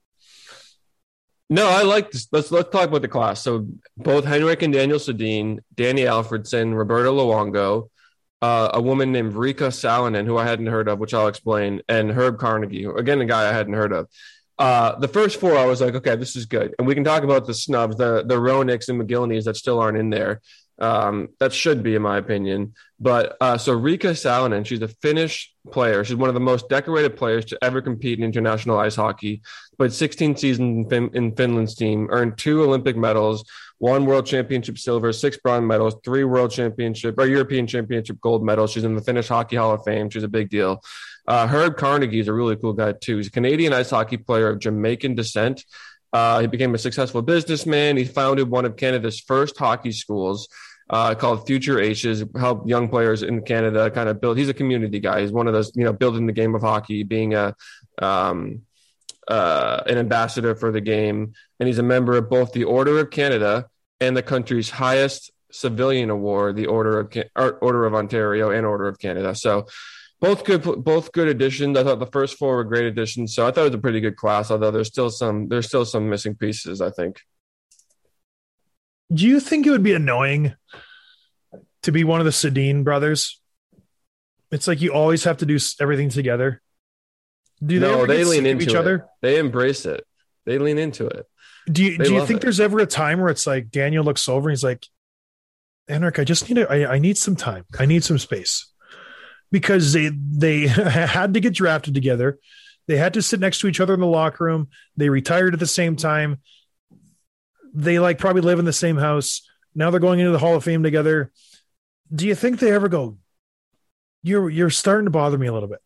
No, 1.50 1.66
I 1.66 1.82
like 1.82 2.10
this. 2.10 2.28
Let's 2.30 2.52
let's 2.52 2.70
talk 2.70 2.88
about 2.88 3.02
the 3.02 3.08
class. 3.08 3.42
So 3.42 3.66
both 3.96 4.24
Henrik 4.24 4.62
and 4.62 4.72
Daniel 4.72 4.98
Sedin, 4.98 5.60
Danny 5.74 6.02
Alfredsson, 6.02 6.76
Roberto 6.76 7.16
Luongo, 7.16 7.88
uh, 8.42 8.70
a 8.74 8.80
woman 8.80 9.12
named 9.12 9.34
Riikka 9.34 9.68
Sallinen, 9.68 10.26
who 10.26 10.36
I 10.36 10.44
hadn't 10.44 10.66
heard 10.66 10.88
of, 10.88 10.98
which 10.98 11.14
I'll 11.14 11.28
explain, 11.28 11.82
and 11.88 12.10
Herb 12.10 12.38
Carnegie, 12.38 12.84
again, 12.84 13.20
a 13.20 13.26
guy 13.26 13.48
I 13.48 13.52
hadn't 13.52 13.74
heard 13.74 13.92
of. 13.92 14.08
Uh, 14.58 14.98
the 14.98 15.08
first 15.08 15.38
four, 15.38 15.56
I 15.56 15.66
was 15.66 15.80
like, 15.80 15.94
okay, 15.94 16.16
this 16.16 16.34
is 16.34 16.46
good, 16.46 16.74
and 16.78 16.86
we 16.86 16.94
can 16.94 17.04
talk 17.04 17.22
about 17.22 17.46
the 17.46 17.54
snubs, 17.54 17.96
the 17.96 18.24
the 18.24 18.36
Roenicks 18.36 18.88
and 18.88 19.00
Mogilnys 19.00 19.44
that 19.44 19.56
still 19.56 19.78
aren't 19.78 19.98
in 19.98 20.10
there. 20.10 20.40
Um, 20.80 21.30
that 21.40 21.52
should 21.52 21.82
be, 21.82 21.94
in 21.94 22.02
my 22.02 22.18
opinion. 22.18 22.74
But 23.00 23.36
uh, 23.40 23.58
so 23.58 23.78
Riikka 23.78 24.12
Sallinen, 24.12 24.64
she's 24.64 24.82
a 24.82 24.88
Finnish 24.88 25.52
player. 25.70 26.04
She's 26.04 26.16
one 26.16 26.28
of 26.28 26.34
the 26.34 26.40
most 26.40 26.68
decorated 26.68 27.16
players 27.16 27.44
to 27.46 27.58
ever 27.62 27.82
compete 27.82 28.18
in 28.18 28.24
international 28.24 28.78
ice 28.78 28.94
hockey. 28.94 29.42
Played 29.76 29.92
16 29.92 30.36
seasons 30.36 30.84
in, 30.84 30.88
fin- 30.88 31.10
in 31.14 31.34
Finland's 31.34 31.74
team, 31.74 32.08
earned 32.10 32.38
two 32.38 32.62
Olympic 32.62 32.96
medals, 32.96 33.44
one 33.78 34.06
world 34.06 34.26
championship 34.26 34.78
silver, 34.78 35.12
six 35.12 35.36
bronze 35.36 35.66
medals, 35.66 35.96
three 36.04 36.24
world 36.24 36.50
championship 36.50 37.14
or 37.18 37.26
European 37.26 37.66
championship 37.66 38.20
gold 38.20 38.44
medals. 38.44 38.72
She's 38.72 38.84
in 38.84 38.94
the 38.94 39.02
Finnish 39.02 39.28
Hockey 39.28 39.56
Hall 39.56 39.72
of 39.72 39.84
Fame. 39.84 40.10
She's 40.10 40.24
a 40.24 40.28
big 40.28 40.50
deal. 40.50 40.82
Uh, 41.26 41.46
Herb 41.46 41.76
Carnegie 41.76 42.20
is 42.20 42.28
a 42.28 42.32
really 42.32 42.56
cool 42.56 42.72
guy 42.72 42.92
too. 42.92 43.18
He's 43.18 43.28
a 43.28 43.30
Canadian 43.30 43.72
ice 43.72 43.90
hockey 43.90 44.16
player 44.16 44.48
of 44.48 44.58
Jamaican 44.58 45.14
descent. 45.14 45.64
Uh, 46.12 46.40
he 46.40 46.46
became 46.46 46.74
a 46.74 46.78
successful 46.78 47.22
businessman. 47.22 47.96
He 47.96 48.04
founded 48.04 48.48
one 48.48 48.64
of 48.64 48.76
Canada's 48.76 49.20
first 49.20 49.58
hockey 49.58 49.92
schools 49.92 50.48
uh, 50.90 51.14
called 51.14 51.46
Future 51.46 51.78
Aces, 51.78 52.24
help 52.38 52.66
young 52.66 52.88
players 52.88 53.22
in 53.22 53.42
Canada 53.42 53.90
kind 53.90 54.08
of 54.08 54.20
build. 54.20 54.38
He's 54.38 54.48
a 54.48 54.54
community 54.54 55.00
guy. 55.00 55.20
He's 55.20 55.32
one 55.32 55.46
of 55.46 55.52
those, 55.52 55.70
you 55.76 55.84
know, 55.84 55.92
building 55.92 56.26
the 56.26 56.32
game 56.32 56.54
of 56.54 56.62
hockey, 56.62 57.02
being 57.02 57.34
a 57.34 57.54
um, 58.00 58.62
uh, 59.28 59.82
an 59.86 59.98
ambassador 59.98 60.54
for 60.54 60.72
the 60.72 60.80
game, 60.80 61.34
and 61.60 61.66
he's 61.66 61.78
a 61.78 61.82
member 61.82 62.16
of 62.16 62.30
both 62.30 62.52
the 62.52 62.64
Order 62.64 62.98
of 62.98 63.10
Canada 63.10 63.66
and 64.00 64.16
the 64.16 64.22
country's 64.22 64.70
highest 64.70 65.30
civilian 65.52 66.10
award, 66.10 66.56
the 66.56 66.66
Order 66.66 67.00
of 67.00 67.10
Can- 67.10 67.28
Order 67.36 67.84
of 67.84 67.94
Ontario 67.94 68.50
and 68.50 68.66
Order 68.66 68.88
of 68.88 68.98
Canada. 68.98 69.34
So 69.34 69.66
both 70.20 70.44
good 70.44 70.62
both 70.62 71.12
good 71.12 71.28
additions. 71.28 71.76
I 71.76 71.84
thought 71.84 71.98
the 71.98 72.06
first 72.06 72.38
four 72.38 72.56
were 72.56 72.64
great 72.64 72.86
additions, 72.86 73.34
so 73.34 73.46
I 73.46 73.50
thought 73.50 73.62
it 73.62 73.70
was 73.70 73.74
a 73.74 73.78
pretty 73.78 74.00
good 74.00 74.16
class. 74.16 74.50
Although 74.50 74.70
there's 74.70 74.88
still 74.88 75.10
some 75.10 75.48
there's 75.48 75.66
still 75.66 75.84
some 75.84 76.08
missing 76.08 76.34
pieces. 76.34 76.80
I 76.80 76.90
think. 76.90 77.20
Do 79.12 79.26
you 79.26 79.40
think 79.40 79.66
it 79.66 79.70
would 79.70 79.82
be 79.82 79.94
annoying 79.94 80.54
to 81.82 81.92
be 81.92 82.04
one 82.04 82.20
of 82.20 82.26
the 82.26 82.30
Sedin 82.32 82.84
brothers? 82.84 83.40
It's 84.50 84.66
like 84.66 84.80
you 84.80 84.92
always 84.92 85.24
have 85.24 85.38
to 85.38 85.46
do 85.46 85.58
everything 85.80 86.08
together. 86.08 86.62
Do 87.64 87.80
they, 87.80 87.86
no, 87.86 88.06
they 88.06 88.24
lean 88.24 88.46
into 88.46 88.64
each 88.64 88.70
it. 88.70 88.76
other? 88.76 89.06
They 89.20 89.38
embrace 89.38 89.84
it. 89.86 90.04
They 90.46 90.58
lean 90.58 90.78
into 90.78 91.06
it. 91.06 91.26
Do 91.70 91.84
you 91.84 91.98
They 91.98 92.04
do 92.04 92.14
you 92.14 92.26
think 92.26 92.38
it. 92.38 92.42
there's 92.42 92.60
ever 92.60 92.78
a 92.78 92.86
time 92.86 93.20
where 93.20 93.30
it's 93.30 93.46
like 93.46 93.70
Daniel 93.70 94.04
looks 94.04 94.28
over 94.28 94.48
and 94.48 94.56
he's 94.56 94.64
like, 94.64 94.86
Henrik, 95.88 96.18
I 96.18 96.24
just 96.24 96.48
need 96.48 96.58
a, 96.58 96.70
I, 96.70 96.94
I 96.94 96.98
need 96.98 97.18
some 97.18 97.36
time. 97.36 97.64
I 97.78 97.86
need 97.86 98.04
some 98.04 98.18
space. 98.18 98.70
Because 99.50 99.92
they 99.92 100.10
they 100.10 100.66
had 100.66 101.34
to 101.34 101.40
get 101.40 101.54
drafted 101.54 101.94
together. 101.94 102.38
They 102.86 102.96
had 102.96 103.14
to 103.14 103.22
sit 103.22 103.40
next 103.40 103.58
to 103.60 103.68
each 103.68 103.80
other 103.80 103.94
in 103.94 104.00
the 104.00 104.06
locker 104.06 104.44
room. 104.44 104.68
They 104.96 105.08
retired 105.10 105.54
at 105.54 105.60
the 105.60 105.66
same 105.66 105.96
time. 105.96 106.40
They 107.74 107.98
like 107.98 108.18
probably 108.18 108.42
live 108.42 108.58
in 108.58 108.64
the 108.64 108.72
same 108.72 108.96
house. 108.96 109.42
Now 109.74 109.90
they're 109.90 110.00
going 110.00 110.20
into 110.20 110.32
the 110.32 110.38
Hall 110.38 110.54
of 110.54 110.64
Fame 110.64 110.82
together. 110.82 111.30
Do 112.14 112.26
you 112.26 112.34
think 112.34 112.58
they 112.58 112.72
ever 112.72 112.88
go, 112.88 113.18
You're 114.22 114.48
you're 114.48 114.70
starting 114.70 115.04
to 115.04 115.10
bother 115.10 115.36
me 115.36 115.46
a 115.46 115.52
little 115.52 115.68
bit? 115.68 115.80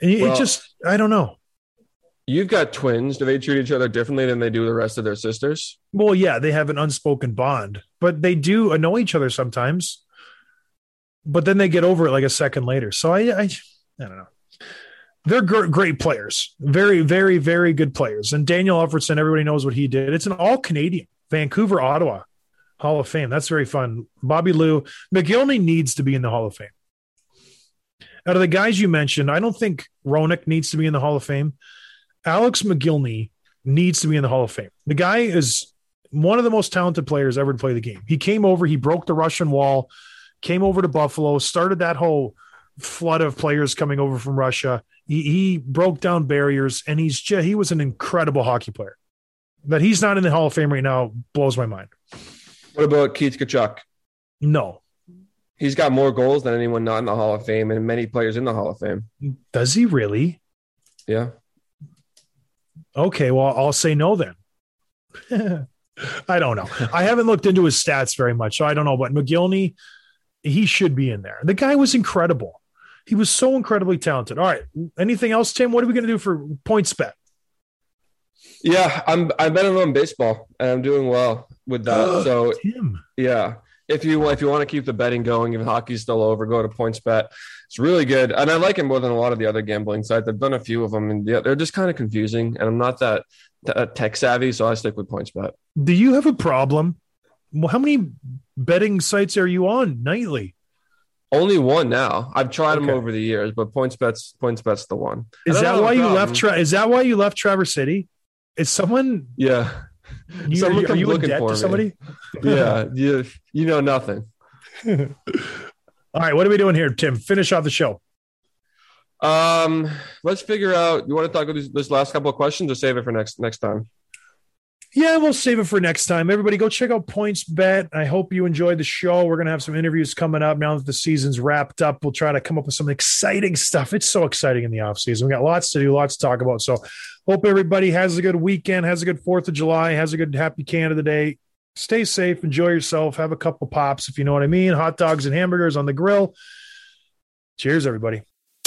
And 0.00 0.10
it 0.10 0.22
Well- 0.22 0.36
just 0.36 0.74
I 0.84 0.96
don't 0.96 1.10
know. 1.10 1.36
You've 2.26 2.48
got 2.48 2.72
twins. 2.72 3.18
Do 3.18 3.24
they 3.24 3.38
treat 3.38 3.58
each 3.58 3.72
other 3.72 3.88
differently 3.88 4.24
than 4.24 4.38
they 4.38 4.50
do 4.50 4.64
the 4.64 4.72
rest 4.74 4.98
of 4.98 5.04
their 5.04 5.16
sisters? 5.16 5.78
Well, 5.92 6.14
yeah, 6.14 6.38
they 6.38 6.52
have 6.52 6.70
an 6.70 6.78
unspoken 6.78 7.32
bond, 7.32 7.82
but 8.00 8.22
they 8.22 8.36
do 8.36 8.70
annoy 8.72 9.00
each 9.00 9.16
other 9.16 9.30
sometimes. 9.30 10.04
But 11.26 11.44
then 11.44 11.58
they 11.58 11.68
get 11.68 11.82
over 11.82 12.06
it 12.06 12.12
like 12.12 12.22
a 12.22 12.30
second 12.30 12.66
later. 12.66 12.92
So 12.92 13.12
I, 13.12 13.20
I, 13.20 13.42
I 13.42 13.48
don't 13.98 14.16
know. 14.16 14.26
They're 15.24 15.42
gr- 15.42 15.66
great 15.66 15.98
players, 15.98 16.54
very, 16.60 17.00
very, 17.02 17.38
very 17.38 17.72
good 17.72 17.94
players. 17.94 18.32
And 18.32 18.46
Daniel 18.46 18.78
Alfredsson, 18.78 19.18
everybody 19.18 19.42
knows 19.44 19.64
what 19.64 19.74
he 19.74 19.88
did. 19.88 20.14
It's 20.14 20.26
an 20.26 20.32
all 20.32 20.58
Canadian, 20.58 21.08
Vancouver, 21.30 21.80
Ottawa 21.80 22.22
Hall 22.78 23.00
of 23.00 23.08
Fame. 23.08 23.28
That's 23.28 23.48
very 23.48 23.66
fun. 23.66 24.06
Bobby 24.22 24.52
Lou 24.52 24.84
Mogilny 25.14 25.60
needs 25.60 25.96
to 25.96 26.02
be 26.04 26.14
in 26.14 26.22
the 26.22 26.30
Hall 26.30 26.46
of 26.46 26.54
Fame. 26.54 26.68
Out 28.26 28.36
of 28.36 28.40
the 28.40 28.46
guys 28.46 28.78
you 28.78 28.88
mentioned, 28.88 29.30
I 29.30 29.40
don't 29.40 29.56
think 29.56 29.86
Roenick 30.06 30.46
needs 30.46 30.70
to 30.70 30.76
be 30.76 30.86
in 30.86 30.92
the 30.92 31.00
Hall 31.00 31.16
of 31.16 31.24
Fame. 31.24 31.54
Alex 32.24 32.62
Mogilny 32.62 33.30
needs 33.64 34.00
to 34.00 34.08
be 34.08 34.16
in 34.16 34.22
the 34.22 34.28
Hall 34.28 34.44
of 34.44 34.50
Fame. 34.50 34.70
The 34.86 34.94
guy 34.94 35.18
is 35.18 35.72
one 36.10 36.38
of 36.38 36.44
the 36.44 36.50
most 36.50 36.72
talented 36.72 37.06
players 37.06 37.38
ever 37.38 37.52
to 37.52 37.58
play 37.58 37.72
the 37.72 37.80
game. 37.80 38.02
He 38.06 38.18
came 38.18 38.44
over, 38.44 38.66
he 38.66 38.76
broke 38.76 39.06
the 39.06 39.14
Russian 39.14 39.50
wall, 39.50 39.90
came 40.42 40.62
over 40.62 40.82
to 40.82 40.88
Buffalo, 40.88 41.38
started 41.38 41.78
that 41.78 41.96
whole 41.96 42.34
flood 42.78 43.20
of 43.20 43.36
players 43.36 43.74
coming 43.74 44.00
over 44.00 44.18
from 44.18 44.38
Russia. 44.38 44.82
He, 45.06 45.22
he 45.22 45.58
broke 45.58 46.00
down 46.00 46.26
barriers, 46.26 46.82
and 46.86 46.98
he's 46.98 47.18
just, 47.20 47.44
he 47.44 47.54
was 47.54 47.72
an 47.72 47.80
incredible 47.80 48.42
hockey 48.42 48.72
player. 48.72 48.96
That 49.66 49.82
he's 49.82 50.00
not 50.00 50.16
in 50.16 50.22
the 50.22 50.30
Hall 50.30 50.46
of 50.46 50.54
Fame 50.54 50.72
right 50.72 50.82
now 50.82 51.12
blows 51.34 51.56
my 51.56 51.66
mind. 51.66 51.88
What 52.74 52.84
about 52.84 53.14
Keith 53.14 53.36
Tkachuk? 53.36 53.78
No, 54.40 54.80
He's 55.60 55.74
got 55.74 55.92
more 55.92 56.10
goals 56.10 56.42
than 56.42 56.54
anyone 56.54 56.84
not 56.84 56.98
in 56.98 57.04
the 57.04 57.14
Hall 57.14 57.34
of 57.34 57.44
Fame, 57.44 57.70
and 57.70 57.86
many 57.86 58.06
players 58.06 58.38
in 58.38 58.44
the 58.44 58.54
Hall 58.54 58.70
of 58.70 58.78
Fame. 58.78 59.04
does 59.52 59.74
he 59.74 59.84
really? 59.84 60.40
Yeah. 61.06 61.28
Okay, 62.96 63.30
well, 63.30 63.54
I'll 63.54 63.74
say 63.74 63.94
no 63.94 64.16
then. 64.16 64.34
I 66.28 66.38
don't 66.38 66.56
know. 66.56 66.68
I 66.94 67.02
haven't 67.02 67.26
looked 67.26 67.44
into 67.44 67.66
his 67.66 67.76
stats 67.76 68.16
very 68.16 68.34
much, 68.34 68.56
so 68.56 68.64
I 68.64 68.72
don't 68.72 68.86
know. 68.86 68.96
But 68.96 69.12
Mogilny, 69.12 69.74
he 70.42 70.64
should 70.64 70.94
be 70.94 71.10
in 71.10 71.20
there. 71.20 71.40
The 71.42 71.52
guy 71.52 71.76
was 71.76 71.94
incredible. 71.94 72.62
He 73.04 73.14
was 73.14 73.28
so 73.28 73.54
incredibly 73.54 73.98
talented. 73.98 74.38
All 74.38 74.46
right. 74.46 74.62
Anything 74.98 75.30
else, 75.30 75.52
Tim? 75.52 75.72
What 75.72 75.84
are 75.84 75.86
we 75.86 75.92
going 75.92 76.06
to 76.06 76.12
do 76.12 76.18
for 76.18 76.46
points 76.64 76.94
bet? 76.94 77.14
Yeah, 78.62 79.02
I'm. 79.06 79.30
I'm 79.38 79.52
betting 79.52 79.76
on 79.76 79.92
baseball, 79.92 80.48
and 80.58 80.70
I'm 80.70 80.82
doing 80.82 81.08
well 81.08 81.48
with 81.66 81.84
that. 81.84 82.06
so 82.24 82.52
Tim. 82.62 83.02
yeah, 83.16 83.56
if 83.90 84.04
you 84.04 84.28
if 84.30 84.40
you 84.40 84.48
want 84.48 84.62
to 84.62 84.66
keep 84.66 84.84
the 84.84 84.92
betting 84.92 85.22
going, 85.22 85.52
if 85.52 85.60
hockey's 85.62 86.02
still 86.02 86.22
over, 86.22 86.46
go 86.46 86.62
to 86.62 86.68
points 86.68 87.00
bet. 87.00 87.32
It's 87.66 87.78
really 87.78 88.04
good, 88.04 88.32
and 88.32 88.50
I 88.50 88.56
like 88.56 88.78
it 88.78 88.84
more 88.84 89.00
than 89.00 89.10
a 89.12 89.16
lot 89.16 89.32
of 89.32 89.38
the 89.38 89.46
other 89.46 89.62
gambling 89.62 90.02
sites. 90.02 90.28
I've 90.28 90.38
done 90.38 90.54
a 90.54 90.60
few 90.60 90.84
of 90.84 90.92
them, 90.92 91.10
and 91.10 91.26
yeah, 91.26 91.40
they're 91.40 91.56
just 91.56 91.72
kind 91.72 91.90
of 91.90 91.96
confusing, 91.96 92.56
and 92.58 92.68
I'm 92.68 92.78
not 92.78 93.00
that 93.00 93.24
uh, 93.68 93.86
tech 93.86 94.16
savvy, 94.16 94.52
so 94.52 94.66
I 94.66 94.74
stick 94.74 94.96
with 94.96 95.08
points 95.08 95.30
bet. 95.32 95.54
Do 95.82 95.92
you 95.92 96.14
have 96.14 96.26
a 96.26 96.32
problem? 96.32 96.96
Well, 97.52 97.68
how 97.68 97.78
many 97.78 98.10
betting 98.56 99.00
sites 99.00 99.36
are 99.36 99.46
you 99.46 99.68
on 99.68 100.02
nightly? 100.02 100.54
Only 101.32 101.58
one 101.58 101.88
now. 101.88 102.32
I've 102.34 102.50
tried 102.50 102.76
them 102.76 102.90
over 102.90 103.12
the 103.12 103.20
years, 103.20 103.52
but 103.52 103.72
points 103.72 103.96
bets 103.96 104.34
points 104.40 104.62
bet's 104.62 104.86
the 104.86 104.96
one. 104.96 105.26
Is 105.46 105.60
that 105.60 105.80
why 105.80 105.92
you 105.92 106.00
problem. 106.00 106.16
left? 106.16 106.34
Tra- 106.34 106.58
is 106.58 106.72
that 106.72 106.90
why 106.90 107.02
you 107.02 107.16
left 107.16 107.36
Traverse 107.36 107.72
City? 107.72 108.08
Is 108.56 108.68
someone 108.68 109.28
Yeah, 109.36 109.70
you, 110.48 110.64
are 110.64 110.72
you 110.72 110.86
in 110.86 111.06
looking 111.06 111.28
debt 111.28 111.40
for 111.40 111.56
somebody? 111.56 111.92
yeah, 112.42 112.86
you 112.92 113.24
you 113.52 113.66
know 113.66 113.80
nothing. 113.80 114.26
All 114.86 116.22
right, 116.22 116.34
what 116.34 116.46
are 116.46 116.50
we 116.50 116.56
doing 116.56 116.74
here, 116.74 116.90
Tim? 116.90 117.16
Finish 117.16 117.52
off 117.52 117.64
the 117.64 117.70
show. 117.70 118.00
Um, 119.20 119.90
let's 120.24 120.42
figure 120.42 120.74
out. 120.74 121.08
You 121.08 121.14
want 121.14 121.26
to 121.26 121.32
talk 121.32 121.44
about 121.44 121.54
these, 121.54 121.70
this 121.70 121.90
last 121.90 122.12
couple 122.12 122.30
of 122.30 122.36
questions, 122.36 122.70
or 122.70 122.74
save 122.74 122.96
it 122.96 123.04
for 123.04 123.12
next 123.12 123.38
next 123.38 123.58
time? 123.58 123.88
Yeah, 124.92 125.18
we'll 125.18 125.32
save 125.32 125.60
it 125.60 125.68
for 125.68 125.80
next 125.80 126.06
time. 126.06 126.30
Everybody, 126.30 126.56
go 126.56 126.68
check 126.68 126.90
out 126.90 127.06
Points 127.06 127.44
Bet. 127.44 127.88
I 127.92 128.06
hope 128.06 128.32
you 128.32 128.44
enjoyed 128.44 128.78
the 128.78 128.84
show. 128.84 129.24
We're 129.24 129.36
going 129.36 129.46
to 129.46 129.52
have 129.52 129.62
some 129.62 129.76
interviews 129.76 130.14
coming 130.14 130.42
up 130.42 130.58
now 130.58 130.76
that 130.76 130.84
the 130.84 130.92
season's 130.92 131.38
wrapped 131.38 131.80
up. 131.80 132.02
We'll 132.02 132.12
try 132.12 132.32
to 132.32 132.40
come 132.40 132.58
up 132.58 132.66
with 132.66 132.74
some 132.74 132.88
exciting 132.88 133.54
stuff. 133.54 133.94
It's 133.94 134.08
so 134.08 134.24
exciting 134.24 134.64
in 134.64 134.72
the 134.72 134.80
off 134.80 134.98
season. 134.98 135.28
We 135.28 135.32
got 135.32 135.44
lots 135.44 135.70
to 135.72 135.80
do, 135.80 135.92
lots 135.92 136.16
to 136.16 136.26
talk 136.26 136.42
about. 136.42 136.60
So, 136.60 136.82
hope 137.28 137.46
everybody 137.46 137.92
has 137.92 138.18
a 138.18 138.22
good 138.22 138.34
weekend, 138.34 138.84
has 138.84 139.00
a 139.02 139.04
good 139.04 139.20
Fourth 139.20 139.46
of 139.46 139.54
July, 139.54 139.92
has 139.92 140.12
a 140.12 140.16
good 140.16 140.34
Happy 140.34 140.64
Canada 140.64 141.04
Day. 141.04 141.38
Stay 141.76 142.04
safe, 142.04 142.42
enjoy 142.42 142.68
yourself, 142.68 143.16
have 143.16 143.30
a 143.30 143.36
couple 143.36 143.68
pops 143.68 144.08
if 144.08 144.18
you 144.18 144.24
know 144.24 144.32
what 144.32 144.42
I 144.42 144.48
mean. 144.48 144.72
Hot 144.72 144.96
dogs 144.96 145.24
and 145.24 145.34
hamburgers 145.34 145.76
on 145.76 145.86
the 145.86 145.92
grill. 145.92 146.34
Cheers, 147.58 147.86
everybody. 147.86 148.22